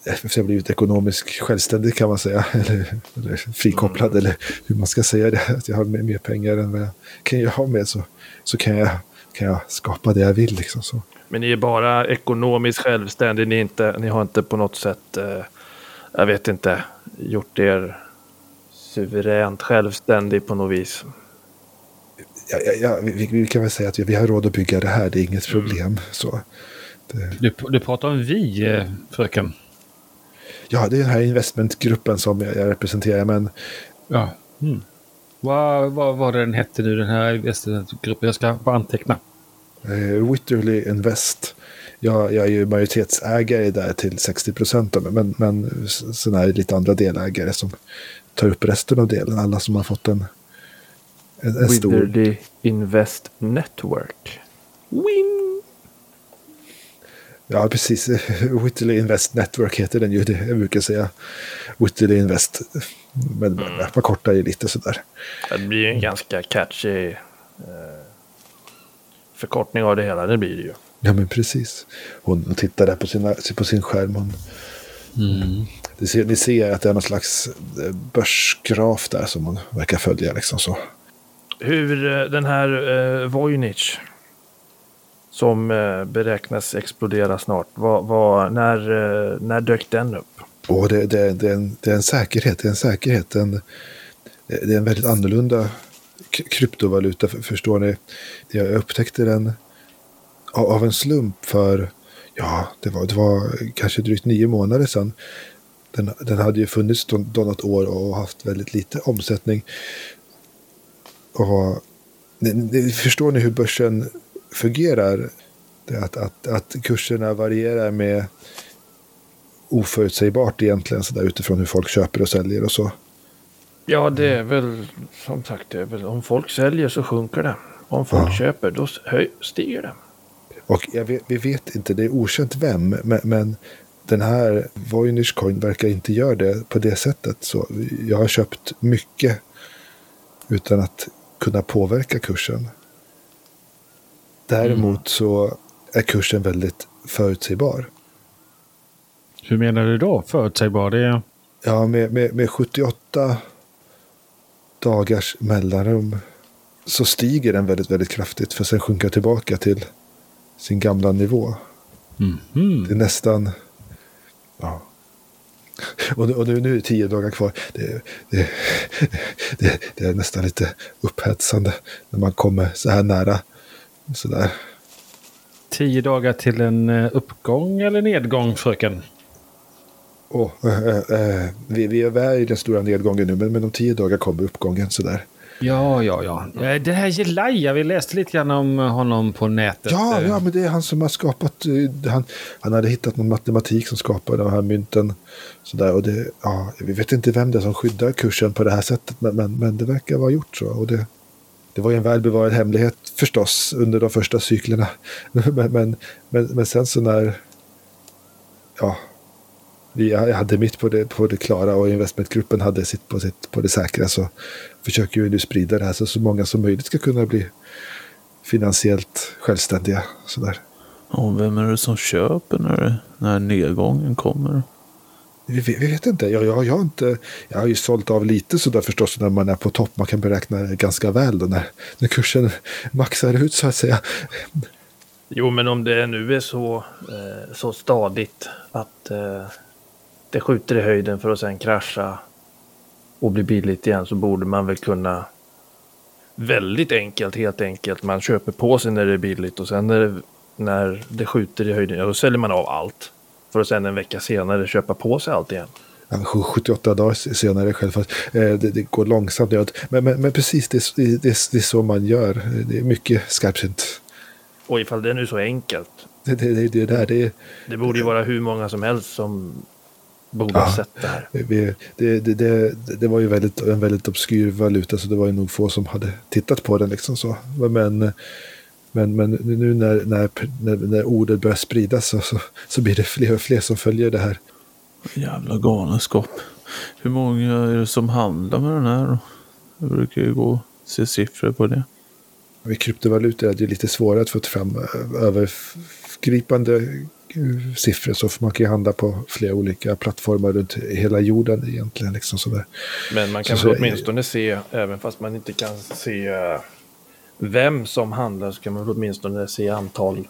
efter 0.04 0.26
att 0.26 0.36
jag 0.36 0.46
blivit 0.46 0.70
ekonomiskt 0.70 1.30
självständig 1.30 1.94
kan 1.94 2.08
man 2.08 2.18
säga. 2.18 2.44
Eller, 2.52 2.84
eller 3.16 3.36
frikopplad 3.36 4.16
eller 4.16 4.36
hur 4.66 4.74
man 4.74 4.86
ska 4.86 5.02
säga 5.02 5.30
det. 5.30 5.40
Att 5.48 5.68
jag 5.68 5.76
har 5.76 5.84
mer, 5.84 6.02
mer 6.02 6.18
pengar 6.18 6.56
än 6.56 6.72
vad 6.72 6.80
jag 6.80 6.88
kan 7.22 7.40
jag 7.40 7.50
ha 7.50 7.66
med 7.66 7.88
så, 7.88 8.02
så 8.44 8.56
kan, 8.56 8.76
jag, 8.76 8.88
kan 9.32 9.48
jag 9.48 9.60
skapa 9.68 10.12
det 10.12 10.20
jag 10.20 10.32
vill. 10.32 10.54
Liksom, 10.54 10.82
så. 10.82 11.02
Men 11.28 11.40
ni 11.40 11.52
är 11.52 11.56
bara 11.56 12.06
ekonomiskt 12.06 12.78
självständiga. 12.78 13.46
Ni, 13.46 13.60
inte, 13.60 13.96
ni 13.98 14.08
har 14.08 14.22
inte 14.22 14.42
på 14.42 14.56
något 14.56 14.76
sätt, 14.76 15.16
eh, 15.16 15.44
jag 16.12 16.26
vet 16.26 16.48
inte, 16.48 16.84
gjort 17.18 17.58
er 17.58 17.98
suveränt 18.72 19.62
självständig 19.62 20.46
på 20.46 20.54
något 20.54 20.72
vis. 20.72 21.04
Ja, 22.50 22.58
ja, 22.66 22.72
ja, 22.72 22.98
vi, 23.02 23.26
vi 23.26 23.46
kan 23.46 23.62
väl 23.62 23.70
säga 23.70 23.88
att 23.88 23.98
vi, 23.98 24.04
vi 24.04 24.14
har 24.14 24.26
råd 24.26 24.46
att 24.46 24.52
bygga 24.52 24.80
det 24.80 24.88
här. 24.88 25.10
Det 25.10 25.20
är 25.20 25.24
inget 25.24 25.48
problem. 25.48 26.00
Så, 26.10 26.40
det, 27.06 27.36
Du, 27.40 27.54
du 27.68 27.80
pratar 27.80 28.08
om 28.08 28.18
vi, 28.18 28.66
eh, 28.66 28.84
fröken. 29.10 29.52
Ja, 30.68 30.88
det 30.88 30.96
är 30.96 31.00
den 31.00 31.10
här 31.10 31.20
investmentgruppen 31.20 32.18
som 32.18 32.40
jag, 32.40 32.56
representerar. 32.56 33.24
Men 33.24 33.48
Ja. 34.08 34.30
Mm. 34.62 34.82
Vad, 35.40 35.92
vad 35.92 36.16
var 36.16 36.32
det 36.32 36.40
den 36.40 36.54
hette 36.54 36.82
nu, 36.82 36.96
den 36.96 37.08
här 37.08 37.34
investmentgruppen? 37.34 38.26
Jag 38.26 38.34
ska 38.34 38.58
bara 38.64 38.76
anteckna. 38.76 39.18
eh, 39.84 40.30
Witterly 40.30 40.82
Invest. 40.88 41.54
Jag, 42.00 42.32
jag 42.34 42.44
är 42.46 42.50
ju 42.50 42.66
majoritetsägare 42.66 43.70
där 43.70 43.92
till 43.92 44.18
60 44.18 44.52
procent. 44.52 44.96
Men, 45.12 45.34
men 45.38 45.86
sen 45.88 46.34
är 46.34 46.46
det 46.46 46.52
lite 46.52 46.76
andra 46.76 46.94
delägare 46.94 47.52
som 47.52 47.70
tar 48.34 48.48
upp 48.48 48.64
resten 48.64 48.98
av 48.98 49.06
delen. 49.06 49.38
Alla 49.38 49.60
som 49.60 49.76
har 49.76 49.82
fått 49.82 50.08
en, 50.08 50.24
en, 51.40 51.56
en 51.56 51.68
stor... 51.68 51.92
Witherly 51.92 52.36
Invest 52.62 53.30
Network. 53.38 54.40
Win! 54.88 55.39
Ja, 57.52 57.68
precis. 57.68 58.08
Whitley 58.64 58.98
Invest 58.98 59.34
Network 59.34 59.76
heter 59.76 60.00
den 60.00 60.12
ju. 60.12 60.24
Det 60.24 60.32
jag 60.48 60.58
brukar 60.58 60.80
säga 60.80 61.08
Whitley 61.78 62.18
Invest. 62.18 62.60
Men 63.40 63.52
Mm. 63.58 63.76
man 63.76 63.90
förkortar 63.90 64.32
ju 64.32 64.42
lite 64.42 64.68
sådär. 64.68 65.02
Det 65.50 65.58
blir 65.58 65.78
ju 65.78 65.86
en 65.90 66.00
ganska 66.00 66.42
catchy 66.42 67.06
eh, 67.08 67.16
förkortning 69.34 69.84
av 69.84 69.96
det 69.96 70.02
hela. 70.02 70.26
Det 70.26 70.38
blir 70.38 70.56
det 70.56 70.62
ju. 70.62 70.72
Ja, 71.00 71.12
men 71.12 71.28
precis. 71.28 71.86
Hon, 72.22 72.54
tittar 72.54 72.86
där 72.86 72.96
på, 72.96 73.06
sina, 73.06 73.34
på 73.56 73.64
sin 73.64 73.82
skärm. 73.82 74.14
Hon, 74.14 74.32
det 75.98 76.06
ser, 76.06 76.24
ni 76.24 76.36
ser 76.36 76.72
att 76.72 76.82
det 76.82 76.88
är 76.88 76.92
någon 76.92 77.02
slags 77.02 77.46
eh, 77.84 77.92
börsgraf 78.12 79.08
där 79.08 79.26
som 79.26 79.46
hon 79.46 79.58
verkar 79.70 79.98
följa. 79.98 80.32
Liksom 80.32 80.58
så. 80.58 80.78
Hur 81.60 82.12
eh, 82.18 82.24
den 82.24 82.44
här 82.44 82.68
eh, 83.22 83.26
Voynich 83.28 83.98
som 85.30 85.70
eh, 85.70 86.04
beräknas 86.04 86.74
explodera 86.74 87.38
snart. 87.38 87.66
Vad, 87.74 88.06
vad, 88.06 88.52
när, 88.52 88.76
eh, 89.32 89.38
när 89.40 89.60
dök 89.60 89.86
den 89.90 90.14
upp? 90.16 90.26
Och 90.68 90.88
det, 90.88 91.06
det, 91.06 91.32
det, 91.32 91.48
är 91.48 91.54
en, 91.54 91.76
det 91.80 91.90
är 91.90 91.94
en 91.94 92.02
säkerhet. 92.02 92.58
Det 92.58 92.68
är 92.68 92.70
en 92.70 92.76
säkerhet. 92.76 93.34
En, 93.34 93.60
det 94.46 94.72
är 94.74 94.76
en 94.76 94.84
väldigt 94.84 95.04
annorlunda 95.06 95.68
kryptovaluta. 96.30 97.28
för- 97.28 97.42
Förstår 97.42 97.78
ni? 97.78 97.96
Jag 98.48 98.72
upptäckte 98.74 99.24
den 99.24 99.52
av 100.52 100.66
av 100.66 100.84
en 100.84 100.92
slump 100.92 101.44
för, 101.44 101.90
ja, 102.34 102.68
det 102.80 102.90
var, 102.90 103.06
det 103.06 103.14
var 103.14 103.52
kanske 103.74 104.02
drygt 104.02 104.24
nio 104.24 104.46
månader 104.48 104.86
sedan. 104.86 105.12
Den, 105.90 106.10
den 106.20 106.38
hade 106.38 106.60
ju 106.60 106.66
funnits 106.66 107.04
då, 107.04 107.18
då 107.18 107.44
något 107.44 107.64
år 107.64 107.86
och 107.86 108.16
haft 108.16 108.46
väldigt 108.46 108.74
lite 108.74 108.98
omsättning. 108.98 109.64
Och, 111.32 111.82
ni, 112.38 112.52
ni, 112.54 112.92
förstår 112.92 113.32
ni 113.32 113.40
hur 113.40 113.50
börsen 113.50 114.10
fungerar? 114.52 115.30
Att, 116.02 116.16
att, 116.16 116.46
att 116.46 116.76
kurserna 116.82 117.34
varierar 117.34 117.90
med 117.90 118.24
oförutsägbart 119.68 120.62
egentligen 120.62 121.02
så 121.02 121.14
där, 121.14 121.22
utifrån 121.22 121.58
hur 121.58 121.66
folk 121.66 121.88
köper 121.88 122.22
och 122.22 122.28
säljer 122.28 122.64
och 122.64 122.72
så. 122.72 122.92
Ja, 123.86 124.10
det 124.10 124.28
är 124.28 124.42
väl 124.42 124.86
som 125.26 125.44
sagt, 125.44 125.64
det 125.70 125.80
är 125.80 125.84
väl, 125.84 126.04
om 126.04 126.22
folk 126.22 126.50
säljer 126.50 126.88
så 126.88 127.02
sjunker 127.02 127.42
det. 127.42 127.54
Om 127.88 128.06
folk 128.06 128.28
Ja. 128.28 128.32
köper 128.32 128.70
då 128.70 128.86
höj, 129.04 129.30
stiger 129.40 129.82
det. 129.82 129.92
Och 130.66 130.86
vet, 131.08 131.22
vi 131.28 131.36
vet 131.36 131.74
inte, 131.74 131.94
det 131.94 132.04
är 132.04 132.08
okänt 132.14 132.56
vem, 132.56 132.88
men, 132.88 133.20
men 133.24 133.56
den 134.04 134.20
här 134.20 134.68
Voynich 134.74 135.34
Coin 135.34 135.60
verkar 135.60 135.88
inte 135.88 136.12
göra 136.12 136.34
det 136.34 136.68
på 136.68 136.78
det 136.78 136.96
sättet. 136.96 137.36
Så 137.40 137.66
jag 138.08 138.16
har 138.18 138.28
köpt 138.28 138.72
mycket 138.80 139.40
utan 140.48 140.80
att 140.80 141.08
kunna 141.40 141.62
påverka 141.62 142.18
kursen. 142.18 142.68
Däremot 144.50 145.08
så 145.08 145.58
är 145.92 146.02
kursen 146.02 146.42
väldigt 146.42 146.88
förutsägbar. 147.06 147.90
Hur 149.42 149.58
menar 149.58 149.84
du 149.84 149.98
då? 149.98 150.22
Förutsägbar? 150.26 150.90
Det 150.90 150.98
är... 150.98 151.22
Ja, 151.64 151.86
med, 151.86 152.12
med, 152.12 152.34
med 152.34 152.50
78 152.50 153.36
dagars 154.78 155.36
mellanrum 155.38 156.16
så 156.84 157.04
stiger 157.04 157.52
den 157.52 157.66
väldigt, 157.66 157.90
väldigt 157.90 158.08
kraftigt 158.08 158.52
för 158.52 158.64
sen 158.64 158.80
sjunka 158.80 159.08
tillbaka 159.08 159.56
till 159.56 159.84
sin 160.58 160.80
gamla 160.80 161.12
nivå. 161.12 161.54
Mhm. 162.16 162.84
Det 162.88 162.94
är 162.94 162.96
nästan... 162.98 163.50
Ja. 164.60 164.82
Och, 166.16 166.28
nu- 166.28 166.34
och 166.34 166.48
nu, 166.48 166.60
nu 166.60 166.70
är 166.70 166.74
det 166.74 166.80
tio 166.80 167.08
dagar 167.08 167.30
kvar. 167.30 167.52
Det, 167.72 168.02
det, 168.30 168.48
det, 169.58 169.80
det 169.94 170.04
är 170.04 170.14
nästan 170.14 170.44
lite 170.44 170.74
upphetsande 171.00 171.74
när 172.10 172.20
man 172.20 172.32
kommer 172.32 172.68
så 172.74 172.90
här 172.90 173.02
nära. 173.02 173.38
Sådär. 174.14 174.52
Tio 175.68 176.00
dagar 176.00 176.32
till 176.32 176.60
en 176.60 176.88
eh, 176.88 177.10
uppgång 177.12 177.80
eller 177.80 178.02
nedgång, 178.02 178.56
fröken? 178.56 179.02
Och, 180.28 180.64
äh, 180.64 180.96
äh, 180.96 181.48
vi, 181.66 181.86
vi 181.86 182.02
är 182.02 182.10
väl 182.10 182.38
i 182.40 182.44
den 182.44 182.56
stora 182.56 182.82
nedgången 182.82 183.26
nu, 183.26 183.36
men, 183.36 183.52
men 183.52 183.64
om 183.64 183.70
tio 183.70 183.94
dagar 183.94 184.16
kommer 184.16 184.42
uppgången. 184.42 184.90
Sådär. 184.90 185.24
Ja, 185.60 186.02
ja, 186.02 186.24
ja. 186.24 186.64
Eh, 186.66 186.82
Det 186.82 186.92
här 186.92 187.06
Jelaya, 187.06 187.72
vi 187.72 187.84
läste 187.84 188.16
lite 188.16 188.32
grann 188.32 188.50
om 188.50 188.78
honom 188.78 189.32
på 189.32 189.48
nätet. 189.48 189.92
Ja, 189.92 190.20
Eh, 190.20 190.28
ja, 190.28 190.40
men 190.40 190.52
det 190.52 190.60
är 190.64 190.68
han 190.68 190.82
som 190.82 191.00
har 191.02 191.08
skapat... 191.08 191.66
eh, 191.66 192.10
Han, 192.12 192.24
han 192.60 192.72
hade 192.72 192.88
hittat 192.88 193.16
någon 193.16 193.28
matematik 193.28 193.88
som 193.88 193.96
skapade 193.96 194.38
de 194.42 194.52
här 194.52 194.62
mynten. 194.62 195.14
Sådär, 195.62 195.94
och 195.94 196.02
det, 196.02 196.26
ja, 196.42 196.72
vi 196.80 196.92
vet 196.92 197.12
inte 197.12 197.30
vem 197.30 197.50
det 197.50 197.58
är 197.58 197.62
som 197.62 197.74
skyddar 197.74 198.12
kursen 198.12 198.52
på 198.52 198.64
det 198.64 198.70
här 198.70 198.80
sättet, 198.82 199.20
men, 199.20 199.36
men, 199.36 199.58
men 199.58 199.76
det 199.76 199.84
verkar 199.84 200.16
vara 200.16 200.30
gjort 200.30 200.56
så. 200.56 200.66
Och 200.66 200.86
det, 200.86 201.06
det 201.80 201.84
var 201.84 201.90
ju 201.90 201.96
en 201.96 202.02
välbevarad 202.02 202.52
hemlighet 202.52 202.96
förstås 203.16 203.72
under 203.76 204.00
de 204.00 204.10
första 204.10 204.40
cyklerna. 204.40 204.86
Men, 205.32 205.72
men, 205.72 205.96
men, 206.28 206.44
men 206.44 206.66
sen 206.66 206.86
så 206.86 207.00
när... 207.00 207.40
Ja, 208.80 208.96
vi 209.92 210.10
jag 210.10 210.34
hade 210.34 210.58
mitt 210.58 210.78
på 210.78 210.88
det, 210.88 211.08
på 211.08 211.26
det 211.26 211.36
klara 211.36 211.74
och 211.74 211.88
investmentgruppen 211.88 212.60
hade 212.60 212.84
sitt 212.84 213.08
på, 213.08 213.20
sitt 213.20 213.50
på 213.50 213.60
det 213.60 213.68
säkra 213.68 214.08
så 214.08 214.28
försöker 214.82 215.20
vi 215.20 215.30
nu 215.30 215.38
sprida 215.38 215.78
det 215.78 215.84
här 215.84 215.92
så 215.92 216.06
så 216.06 216.20
många 216.20 216.46
som 216.46 216.62
möjligt 216.62 216.86
ska 216.86 216.98
kunna 216.98 217.26
bli 217.26 217.46
finansiellt 218.42 219.36
självständiga. 219.40 220.02
Sådär. 220.26 220.56
Och 221.08 221.40
vem 221.40 221.58
är 221.58 221.70
det 221.70 221.76
som 221.76 221.96
köper 221.96 222.58
när, 222.58 223.02
när 223.18 223.38
nedgången 223.38 224.14
kommer? 224.14 224.62
Vi, 225.50 225.60
vet, 225.60 225.82
vi 225.82 225.86
vet 225.86 226.06
inte. 226.06 226.26
Jag, 226.26 226.44
jag, 226.44 226.64
jag, 226.64 226.72
har 226.72 226.80
inte. 226.80 227.16
jag 227.48 227.58
har 227.58 227.66
ju 227.66 227.74
sålt 227.74 228.10
av 228.10 228.26
lite 228.26 228.58
sådär 228.58 228.80
förstås 228.80 229.20
när 229.20 229.30
man 229.30 229.48
är 229.48 229.56
på 229.56 229.70
topp. 229.70 229.90
Man 229.94 230.06
kan 230.06 230.20
beräkna 230.20 230.62
ganska 230.62 231.10
väl 231.10 231.38
då 231.38 231.46
när, 231.46 231.66
när 231.98 232.08
kursen 232.08 232.50
maxar 232.92 233.44
ut 233.44 233.52
så 233.52 233.66
att 233.66 233.74
säga. 233.74 234.00
Jo, 235.28 235.50
men 235.50 235.68
om 235.68 235.84
det 235.84 236.06
nu 236.06 236.34
är 236.36 236.40
så, 236.40 236.84
eh, 237.08 237.54
så 237.54 237.72
stadigt 237.72 238.48
att 238.72 239.10
eh, 239.10 239.44
det 240.30 240.40
skjuter 240.40 240.76
i 240.76 240.80
höjden 240.80 241.18
för 241.18 241.30
att 241.30 241.40
sen 241.40 241.58
krascha 241.58 242.18
och 243.18 243.30
bli 243.30 243.42
billigt 243.42 243.86
igen 243.86 244.06
så 244.06 244.14
borde 244.14 244.46
man 244.46 244.66
väl 244.66 244.76
kunna 244.76 245.24
väldigt 246.34 246.92
enkelt, 246.92 247.36
helt 247.36 247.60
enkelt, 247.60 248.02
man 248.02 248.20
köper 248.20 248.52
på 248.52 248.78
sig 248.78 248.92
när 248.92 249.06
det 249.06 249.12
är 249.12 249.18
billigt 249.18 249.60
och 249.60 249.68
sen 249.68 249.86
när 249.86 250.00
det, 250.00 250.22
när 250.56 251.02
det 251.08 251.26
skjuter 251.26 251.68
i 251.68 251.72
höjden, 251.72 251.98
ja, 251.98 252.04
då 252.04 252.14
säljer 252.14 252.38
man 252.38 252.52
av 252.52 252.68
allt. 252.68 253.12
För 253.52 253.60
att 253.60 253.68
sen 253.68 253.86
en 253.86 253.94
vecka 253.94 254.20
senare 254.20 254.66
köpa 254.66 254.94
på 254.94 255.18
sig 255.18 255.34
allt 255.34 255.52
igen. 255.52 255.66
Ja, 256.08 256.18
sju- 256.24 256.42
78 256.42 256.94
dagar 256.94 257.14
senare 257.14 257.72
självfallet. 257.72 258.08
Eh, 258.32 258.40
det, 258.42 258.56
det 258.56 258.82
går 258.90 259.06
långsamt. 259.06 259.52
Men, 259.88 260.04
men, 260.04 260.20
men 260.20 260.32
precis, 260.32 260.68
det, 260.68 260.76
är- 260.78 260.96
det, 260.96 261.02
är- 261.28 261.50
det 261.52 261.58
är 261.58 261.60
så 261.62 261.82
man 261.82 262.06
gör. 262.06 262.40
Det 262.68 262.78
är 262.78 262.82
mycket 262.82 263.22
skarpsynt. 263.32 264.00
Och 264.66 264.80
ifall 264.80 265.02
det 265.02 265.10
är 265.10 265.14
nu 265.14 265.26
så 265.26 265.36
enkelt, 265.36 265.90
Det, 266.24 266.34
det, 266.34 266.68
det, 266.68 266.86
där, 266.86 267.06
det 267.06 267.22
är... 267.22 267.30
det 267.66 267.76
borde 267.76 267.98
ju 267.98 268.04
vara 268.04 268.22
hur 268.22 268.40
många 268.40 268.68
som 268.68 268.82
helst 268.82 269.14
som 269.14 269.52
borde 270.30 270.58
ha 270.58 270.66
Ja. 270.66 270.76
sett 270.76 270.88
det 271.00 271.06
här. 271.06 271.28
Vi, 271.32 271.74
det, 271.96 272.20
det, 272.20 272.34
det, 272.34 272.74
det 273.00 273.08
var 273.08 273.20
ju 273.20 273.26
väldigt, 273.26 273.60
en 273.60 273.80
väldigt 273.80 274.08
obskyr 274.08 274.50
valuta 274.50 274.98
så 274.98 275.08
det 275.08 275.16
var 275.16 275.26
ju 275.26 275.32
nog 275.32 275.50
få 275.50 275.68
som 275.68 275.86
hade 275.86 276.08
tittat 276.28 276.62
på 276.62 276.78
den. 276.78 276.88
Liksom 276.90 277.16
så. 277.16 277.36
Men, 277.70 278.12
men, 278.92 279.16
men 279.16 279.30
nu 279.30 279.74
när, 279.74 280.04
när, 280.04 280.30
när, 280.62 280.76
när 280.76 281.04
ordet 281.04 281.40
börjar 281.40 281.56
spridas 281.56 282.06
så, 282.08 282.20
så, 282.20 282.40
så 282.68 282.80
blir 282.82 282.94
det 282.94 283.02
fler 283.02 283.34
och 283.34 283.40
fler 283.40 283.60
som 283.60 283.76
följer 283.76 284.10
det 284.10 284.18
här. 284.18 284.38
Jävla 285.14 285.58
galenskap. 285.58 286.28
Hur 287.02 287.10
många 287.10 287.52
är 287.54 287.76
det 287.76 287.86
som 287.86 288.08
handlar 288.08 288.58
med 288.58 288.72
den 288.72 288.86
här? 288.86 289.18
Det 289.78 289.86
brukar 289.86 290.22
ju 290.22 290.34
gå 290.34 290.54
att 290.84 290.88
se 290.90 291.06
siffror 291.06 291.52
på 291.52 291.66
det. 291.66 291.82
Med 292.62 292.78
kryptovalutor 292.78 293.48
är 293.48 293.54
det 293.54 293.66
lite 293.66 293.88
svårare 293.88 294.22
att 294.22 294.30
få 294.30 294.40
fram 294.40 294.76
eh, 294.76 295.22
övergripande 295.22 296.76
eh, 296.76 297.74
siffror. 297.76 298.12
Så 298.12 298.28
man 298.38 298.50
kan 298.50 298.64
ju 298.64 298.70
handla 298.70 298.92
på 298.92 299.18
flera 299.28 299.54
olika 299.54 299.96
plattformar 299.96 300.52
runt 300.52 300.74
hela 300.74 301.20
jorden 301.20 301.68
egentligen. 301.68 302.12
Liksom 302.12 302.38
sådär. 302.38 302.64
Men 303.14 303.32
man 303.32 303.44
kan 303.44 303.56
Så- 303.56 303.68
väl 303.68 303.76
så- 303.76 303.80
åtminstone 303.82 304.22
se, 304.22 304.58
även 304.70 304.98
fast 304.98 305.20
man 305.20 305.36
inte 305.36 305.52
kan 305.52 305.78
se 305.78 306.26
eh, 306.26 306.60
vem 307.40 307.86
som 307.86 308.12
handlar, 308.12 308.50
så 308.50 308.60
kan 308.60 308.72
man 308.72 308.88
åtminstone 308.90 309.48
se 309.48 309.68
antal 309.68 310.28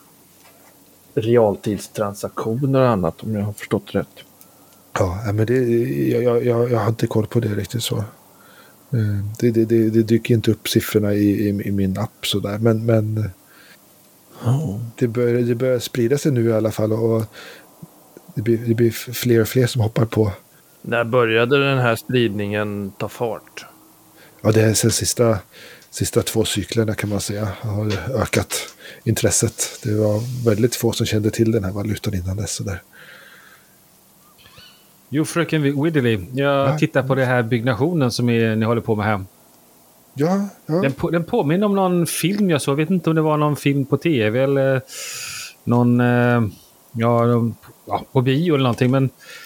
realtidstransaktioner 1.14 2.80
och 2.80 2.88
annat 2.88 3.22
om 3.22 3.34
jag 3.34 3.42
har 3.42 3.52
förstått 3.52 3.94
rätt. 3.94 4.08
Ja, 4.98 5.32
men 5.32 5.46
det, 5.46 5.58
jag, 6.08 6.44
jag, 6.44 6.70
jag, 6.70 6.78
har 6.78 6.88
inte 6.88 7.06
koll 7.06 7.26
på 7.26 7.40
det 7.40 7.48
riktigt 7.48 7.82
så. 7.82 7.96
Eh, 7.96 8.04
Det, 9.38 9.50
det, 9.50 9.64
det, 9.64 9.90
det 9.90 10.02
dyker 10.02 10.34
inte 10.34 10.50
upp 10.50 10.68
siffrorna 10.68 11.14
i, 11.14 11.30
i, 11.30 11.48
i 11.48 11.72
min 11.72 11.98
app 11.98 12.26
sådär. 12.26 12.58
Men, 12.58 12.86
men 12.86 13.30
Ja. 14.44 14.80
det, 14.96 15.08
börjar, 15.08 15.40
det 15.40 15.54
börjar 15.54 15.78
sprida 15.78 16.18
sig 16.18 16.32
nu 16.32 16.48
i 16.48 16.52
alla 16.52 16.70
fall. 16.70 16.92
Och 16.92 17.24
det 18.34 18.42
blir, 18.42 18.58
det 18.58 18.74
blir 18.74 18.90
fler 18.90 19.40
och 19.40 19.48
fler 19.48 19.66
som 19.66 19.82
hoppar 19.82 20.04
på. 20.04 20.32
När 20.82 21.04
började 21.04 21.68
den 21.68 21.78
här 21.78 21.96
spridningen 21.96 22.92
ta 22.98 23.08
fart? 23.08 23.66
Ja, 24.40 24.52
det 24.52 24.62
är 24.62 24.74
sen 24.74 24.90
sista, 24.90 25.38
sista 25.90 26.22
två 26.22 26.44
cyklerna 26.44 26.94
kan 26.94 27.10
man 27.10 27.20
säga 27.20 27.48
har 27.60 27.92
ökat 28.22 28.54
intresset. 29.04 29.80
Det 29.82 29.94
var 29.94 30.44
väldigt 30.44 30.74
få 30.76 30.92
som 30.92 31.06
kände 31.06 31.30
till 31.30 31.52
den 31.52 31.64
här 31.64 31.72
valutan 31.72 32.14
innan 32.14 32.36
dess. 32.36 32.52
Sådär. 32.54 32.82
Jo, 35.08 35.24
fröken 35.24 35.62
Widderly. 35.82 36.18
Jag 36.34 36.68
Ja. 36.68 36.78
tittar 36.78 37.02
på 37.02 37.14
den 37.14 37.26
här 37.26 37.42
byggnationen 37.42 38.10
som 38.10 38.28
är, 38.28 38.56
ni 38.56 38.66
håller 38.66 38.80
på 38.80 38.96
med 38.96 39.06
här. 39.06 39.24
Ja, 40.14 40.48
ja. 40.66 40.74
Den, 40.74 40.92
på, 40.92 41.10
den 41.10 41.24
påminner 41.24 41.66
om 41.66 41.74
någon 41.74 42.06
film 42.06 42.50
jag 42.50 42.62
såg. 42.62 42.72
Jag 42.72 42.76
vet 42.76 42.90
inte 42.90 43.10
om 43.10 43.16
det 43.16 43.22
var 43.22 43.36
någon 43.36 43.56
film 43.56 43.84
på 43.84 43.96
tv 43.96 44.40
eller. 44.42 44.74
Eh, 44.76 44.82
ja, 46.94 47.24
någon- 47.24 47.54
ja, 47.86 48.04
på 48.12 48.20
bio 48.20 48.54
eller 48.54 48.62
någonting. 48.62 48.90
Men 48.90 49.02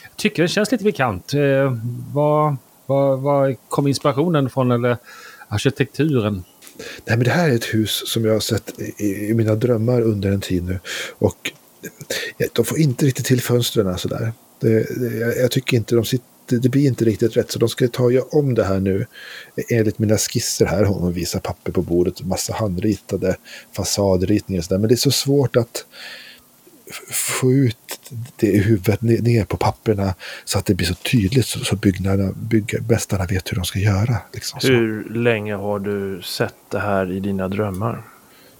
jag 0.08 0.16
tycker 0.16 0.42
den 0.42 0.48
känns 0.48 0.72
lite 0.72 0.84
bekant. 0.84 1.34
Eh, 1.34 1.76
vad, 2.14 2.56
vad, 2.86 3.20
vad 3.22 3.56
kom 3.68 3.86
inspirationen 3.86 4.50
från? 4.50 4.70
Eller 4.70 4.96
arkitekturen? 5.54 6.44
Nej, 7.04 7.16
men 7.16 7.24
det 7.24 7.30
här 7.30 7.50
är 7.50 7.54
ett 7.54 7.74
hus 7.74 8.02
som 8.06 8.24
jag 8.24 8.32
har 8.32 8.40
sett 8.40 8.80
i, 8.80 9.28
i 9.28 9.34
mina 9.34 9.54
drömmar 9.54 10.00
under 10.00 10.30
en 10.32 10.40
tid 10.40 10.64
nu. 10.64 10.78
Och 11.18 11.52
de 12.52 12.64
får 12.64 12.78
inte 12.78 13.06
riktigt 13.06 13.26
till 13.26 13.40
fönstren 13.40 13.98
sådär. 13.98 14.32
Det, 14.60 15.00
det, 15.00 15.36
jag, 15.40 15.50
tycker 15.50 15.76
inte 15.76 15.94
de 15.94 16.04
sitter, 16.04 16.56
det 16.56 16.68
blir 16.68 16.86
inte 16.86 17.04
riktigt 17.04 17.36
rätt. 17.36 17.50
Så 17.50 17.58
de 17.58 17.68
ska 17.68 17.88
ta 17.88 18.10
göra 18.10 18.24
om 18.30 18.54
det 18.54 18.64
här 18.64 18.80
nu. 18.80 19.06
Enligt 19.70 19.98
mina 19.98 20.18
skisser 20.18 20.66
här. 20.66 20.84
Hon 20.84 21.12
visar 21.12 21.40
papper 21.40 21.72
på 21.72 21.82
bordet. 21.82 22.22
Massa 22.22 22.52
handritade 22.52 23.36
fasadritningar 23.72 24.60
och 24.60 24.64
sådär. 24.64 24.78
Men 24.78 24.88
det 24.88 24.94
är 24.94 24.96
så 24.96 25.10
svårt 25.10 25.56
att 25.56 25.84
få 27.10 27.52
ut 27.52 27.76
det 28.36 28.46
i 28.46 28.58
huvudet 28.58 29.02
ner, 29.02 29.44
på 29.44 29.56
papperna 29.56 30.14
så 30.44 30.58
att 30.58 30.66
det 30.66 30.74
blir 30.74 30.86
så 30.86 30.94
tydligt 30.94 31.46
så, 31.46 31.58
så 31.64 31.76
byggnaderna, 31.76 32.32
byggmästarna 32.36 33.24
vet 33.26 33.52
hur 33.52 33.56
de 33.56 33.64
ska 33.64 33.78
göra. 33.78 34.16
Liksom, 34.32 34.60
så. 34.60 34.66
Hur 34.68 35.08
länge 35.10 35.54
har 35.54 35.78
du 35.78 36.22
sett 36.22 36.54
det 36.70 36.78
här 36.78 37.12
i 37.12 37.20
dina 37.20 37.48
drömmar? 37.48 38.02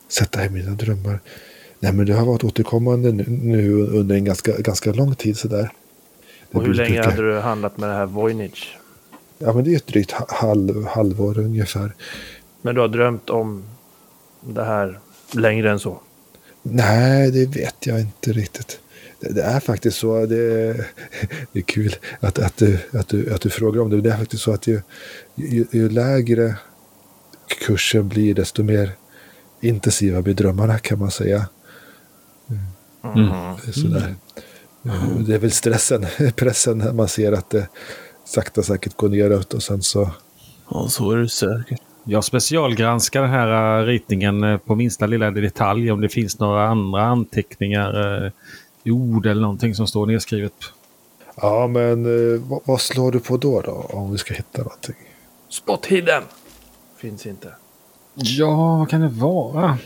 sätta 0.08 0.44
i 0.44 0.48
mina 0.50 0.70
drömmar. 0.70 1.20
Nej, 1.80 1.92
men 1.92 2.06
det 2.06 2.12
har 2.12 2.26
varit 2.26 2.44
återkommande 2.44 3.12
nu, 3.12 3.24
nu 3.28 3.72
under 3.82 4.14
en 4.16 4.24
ganska, 4.24 4.52
ganska 4.60 4.92
lång 4.92 5.14
tid 5.14 5.36
sådär. 5.38 5.70
Det 6.50 6.58
Och 6.58 6.64
hur 6.64 6.74
länge 6.74 6.88
brukar- 6.94 7.10
hade 7.10 7.22
du 7.34 7.40
handlat 7.40 7.78
med 7.78 7.88
det 7.88 7.94
här 7.94 8.06
Voynich? 8.06 8.74
Ja, 9.38 9.52
men 9.52 9.64
det 9.64 9.72
är 9.72 9.76
ett 9.76 9.86
drygt 9.86 10.10
ha- 10.10 10.26
halv, 10.28 10.86
halvår 10.86 11.38
ungefär. 11.38 11.94
Men 12.62 12.74
du 12.74 12.80
har 12.80 12.88
drömt 12.88 13.30
om 13.30 13.64
det 14.40 14.64
här 14.64 14.98
längre 15.32 15.70
än 15.70 15.78
så? 15.78 16.00
Nej, 16.66 17.30
det 17.30 17.46
vet 17.46 17.86
jag 17.86 18.00
inte 18.00 18.32
riktigt. 18.32 18.78
Det, 19.20 19.32
det 19.32 19.42
är 19.42 19.60
faktiskt 19.60 19.98
så. 19.98 20.26
Det 20.26 20.36
är, 20.36 20.86
det 21.52 21.58
är 21.58 21.62
kul 21.62 21.96
att, 22.20 22.38
att, 22.38 22.56
du, 22.56 22.78
att, 22.92 23.08
du, 23.08 23.34
att 23.34 23.40
du 23.40 23.50
frågar 23.50 23.80
om 23.82 23.90
det. 23.90 24.00
Det 24.00 24.12
är 24.12 24.16
faktiskt 24.16 24.42
så 24.42 24.52
att 24.52 24.66
ju, 24.66 24.80
ju, 25.34 25.66
ju 25.70 25.88
lägre 25.88 26.54
kursen 27.66 28.08
blir, 28.08 28.34
desto 28.34 28.62
mer 28.62 28.92
intensiva 29.60 30.22
blir 30.22 30.34
drömmarna 30.34 30.78
kan 30.78 30.98
man 30.98 31.10
säga. 31.10 31.46
Mm. 33.04 33.28
Sådär. 33.72 34.14
Eh, 34.84 35.18
Det 35.18 35.34
är 35.34 35.38
väl 35.38 35.52
stressen, 35.52 36.06
pressen 36.36 36.78
när 36.78 36.92
man 36.92 37.08
ser 37.08 37.32
att 37.32 37.50
det 37.50 37.68
sakta 38.24 38.62
säkert 38.62 38.96
går 38.96 39.08
neråt 39.08 39.54
och 39.54 39.62
sen 39.62 39.82
så... 39.82 40.10
ja, 40.70 40.88
så 40.88 41.10
är 41.10 41.16
det 41.16 41.28
säkert. 41.28 41.80
Jag 42.06 42.24
specialgranskar 42.24 43.22
den 43.22 43.30
här 43.30 43.80
eh, 43.80 43.86
ritningen 43.86 44.44
eh, 44.44 44.56
på 44.58 44.74
minsta 44.74 45.06
lilla 45.06 45.30
detalj. 45.30 45.90
Om 45.90 46.00
det 46.00 46.08
finns 46.08 46.38
några 46.38 46.68
andra 46.68 47.02
anteckningar, 47.02 48.24
eh, 48.24 48.32
ord 48.84 49.26
eller 49.26 49.42
någonting 49.42 49.74
som 49.74 49.86
står 49.86 50.06
nedskrivet. 50.06 50.52
Ja, 51.36 51.66
men 51.66 52.06
vad, 52.64 52.80
slår 52.80 53.12
du 53.12 53.20
på 53.20 53.36
då, 53.36 53.60
då? 53.60 53.72
Om 53.72 54.12
vi 54.12 54.18
ska 54.18 54.34
hitta 54.34 54.62
någonting. 54.62 54.94
Spot 55.48 55.86
hidden! 55.86 56.22
Finns 56.96 57.26
inte. 57.26 57.48
Ja, 58.14 58.76
vad 58.78 58.90
kan 58.90 59.00
det 59.00 59.08
vara? 59.08 59.78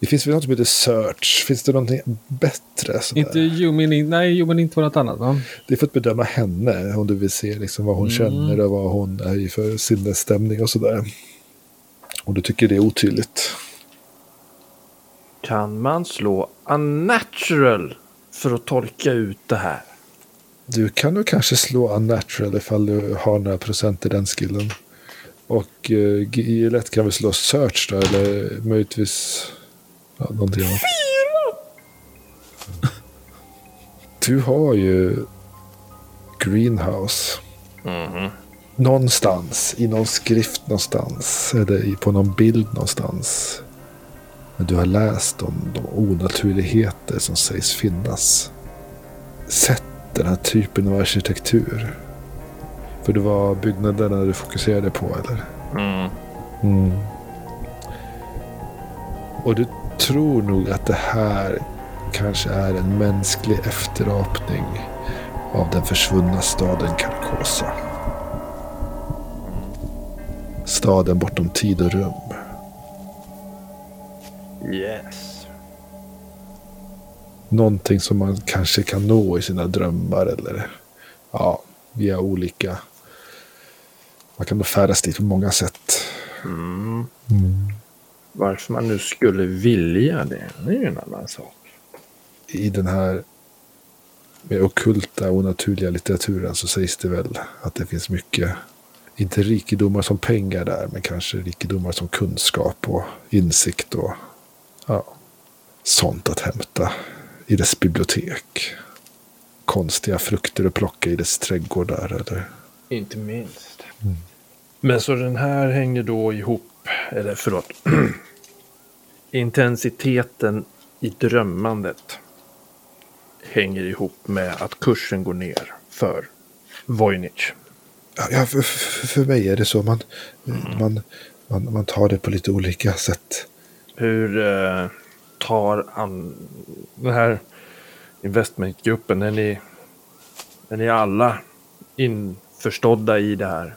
Det 0.00 0.06
finns 0.06 0.26
väl 0.26 0.34
något 0.34 0.42
som 0.42 0.50
heter 0.50 0.64
search. 0.64 1.44
Finns 1.46 1.62
det 1.62 1.72
någonting 1.72 2.00
bättre? 2.26 3.00
Sådär? 3.00 3.20
Inte 3.20 3.40
Human... 3.40 4.10
Nej, 4.10 4.40
Human 4.40 4.58
inte 4.58 4.76
var 4.76 4.84
något 4.84 4.96
annat 4.96 5.18
va? 5.18 5.40
Det 5.66 5.74
är 5.74 5.78
för 5.78 5.86
att 5.86 5.92
bedöma 5.92 6.22
henne. 6.22 6.94
Om 6.94 7.06
du 7.06 7.14
vill 7.14 7.30
se 7.30 7.58
liksom 7.58 7.86
vad 7.86 7.96
hon 7.96 8.10
känner 8.10 8.60
och 8.60 8.70
vad 8.70 8.90
hon 8.90 9.20
är 9.20 9.40
i 9.40 9.48
för 9.48 9.76
sinnesstämning 9.76 10.62
och 10.62 10.70
sådär. 10.70 11.04
Och 12.26 12.34
du 12.34 12.40
tycker 12.40 12.68
det 12.68 12.74
är 12.74 12.80
otydligt. 12.80 13.56
Kan 15.40 15.80
man 15.80 16.04
slå 16.04 16.50
unnatural 16.64 17.94
för 18.32 18.54
att 18.54 18.64
tolka 18.64 19.12
ut 19.12 19.38
det 19.46 19.56
här? 19.56 19.82
Du 20.66 20.88
kan 20.88 21.14
nog 21.14 21.26
kanske 21.26 21.56
slå 21.56 21.94
unnatural 21.94 22.56
ifall 22.56 22.86
du 22.86 23.16
har 23.20 23.38
några 23.38 23.58
procent 23.58 24.06
i 24.06 24.08
den 24.08 24.26
skillen. 24.26 24.70
Och 25.46 25.90
uh, 25.90 26.28
Gillette 26.32 26.90
kan 26.90 27.04
väl 27.04 27.12
slå 27.12 27.32
search 27.32 27.88
då, 27.90 27.96
eller 27.96 28.50
möjligtvis 28.60 29.46
ja, 30.16 30.26
någonting 30.30 30.66
annat. 30.66 30.80
Du 34.26 34.40
har 34.40 34.74
ju 34.74 35.26
Greenhouse. 36.38 37.38
Någonstans, 38.76 39.74
i 39.78 39.88
någon 39.88 40.06
skrift 40.06 40.68
någonstans. 40.68 41.54
Eller 41.54 41.96
på 41.96 42.12
någon 42.12 42.32
bild 42.32 42.66
någonstans. 42.74 43.60
Men 44.56 44.66
du 44.66 44.76
har 44.76 44.86
läst 44.86 45.42
om 45.42 45.54
de 45.74 45.86
onaturligheter 45.98 47.18
som 47.18 47.36
sägs 47.36 47.74
finnas. 47.74 48.50
Sett 49.48 49.82
den 50.14 50.26
här 50.26 50.36
typen 50.36 50.88
av 50.88 51.00
arkitektur. 51.00 51.96
För 53.02 53.12
det 53.12 53.20
var 53.20 53.54
byggnaderna 53.54 54.24
du 54.24 54.32
fokuserade 54.32 54.90
på, 54.90 55.06
eller? 55.06 55.44
Mm. 56.62 56.92
Och 59.44 59.54
du 59.54 59.66
tror 59.98 60.42
nog 60.42 60.70
att 60.70 60.86
det 60.86 60.98
här 60.98 61.58
kanske 62.12 62.50
är 62.50 62.74
en 62.74 62.98
mänsklig 62.98 63.58
efterapning 63.58 64.64
av 65.52 65.70
den 65.70 65.82
försvunna 65.82 66.40
staden 66.40 66.90
Carcosa. 66.98 67.85
Staden 70.86 71.18
bortom 71.18 71.48
tid 71.48 71.80
och 71.80 71.92
rum. 71.92 72.12
Yes. 74.72 75.46
Någonting 77.48 78.00
som 78.00 78.18
man 78.18 78.36
kanske 78.36 78.82
kan 78.82 79.06
nå 79.06 79.38
i 79.38 79.42
sina 79.42 79.66
drömmar 79.66 80.26
eller 80.26 80.70
ja, 81.30 81.62
via 81.92 82.18
olika... 82.18 82.78
Man 84.36 84.46
kan 84.46 84.58
nog 84.58 84.66
färdas 84.66 85.02
dit 85.02 85.16
på 85.16 85.22
många 85.22 85.50
sätt. 85.50 85.80
Varför 88.32 88.72
man 88.72 88.88
nu 88.88 88.98
skulle 88.98 89.46
vilja 89.46 90.24
det, 90.24 90.44
det 90.64 90.70
är 90.70 90.80
ju 90.80 90.86
en 90.86 90.98
annan 90.98 91.28
sak. 91.28 91.56
I 92.46 92.70
den 92.70 92.86
här 92.86 93.22
med 94.42 94.62
okulta 94.62 95.30
och 95.30 95.44
naturliga 95.44 95.90
litteraturen 95.90 96.54
så 96.54 96.66
sägs 96.66 96.96
det 96.96 97.08
väl 97.08 97.38
att 97.62 97.74
det 97.74 97.86
finns 97.86 98.08
mycket, 98.08 98.50
inte 99.16 99.42
rikedomar 99.42 100.02
som 100.02 100.18
pengar 100.18 100.64
där, 100.64 100.88
men 100.92 101.02
kanske 101.02 101.36
rikedomar 101.36 101.92
som 101.92 102.08
kunskap 102.08 102.88
och 102.88 103.02
insikt 103.30 103.94
och 103.94 104.12
ja, 104.86 105.04
sånt 105.82 106.28
att 106.28 106.40
hämta 106.40 106.92
i 107.46 107.56
dess 107.56 107.80
bibliotek. 107.80 108.74
Konstiga 109.64 110.18
frukter 110.18 110.64
att 110.64 110.74
plocka 110.74 111.10
i 111.10 111.16
dess 111.16 111.38
trädgårdar 111.38 112.12
eller 112.12 112.44
Inte 112.88 113.18
minst. 113.18 113.82
Men 114.80 115.00
så 115.00 115.14
den 115.14 115.36
här 115.36 115.68
hänger 115.68 116.02
då 116.02 116.32
ihop, 116.32 116.88
eller 117.10 117.34
förlåt. 117.34 117.72
Intensiteten 119.30 120.64
i 121.00 121.08
drömmandet 121.08 122.18
hänger 123.42 123.82
ihop 123.82 124.28
med 124.28 124.62
att 124.62 124.80
kursen 124.80 125.24
går 125.24 125.34
ner 125.34 125.74
för 125.90 126.28
Voynich. 126.86 127.52
Ja, 128.30 128.46
för, 128.46 128.62
för, 129.06 129.24
mig 129.24 129.48
är 129.48 129.56
det 129.56 129.64
så. 129.64 129.82
Man, 129.82 130.02
man, 130.80 131.00
man, 131.48 131.72
man 131.72 131.84
tar 131.84 132.08
det 132.08 132.18
på 132.18 132.30
lite 132.30 132.50
olika 132.50 132.92
sätt. 132.92 133.46
Hur 133.96 134.38
eh, 134.38 134.86
tar 135.38 135.86
an, 135.94 136.34
den 136.94 137.12
här 137.14 137.38
investmentgruppen, 138.22 139.22
är 139.22 139.30
ni, 139.30 139.58
är 140.68 140.76
ni 140.76 140.88
alla 140.88 141.38
införstådda 141.96 143.18
i 143.18 143.34
det 143.34 143.46
här? 143.46 143.74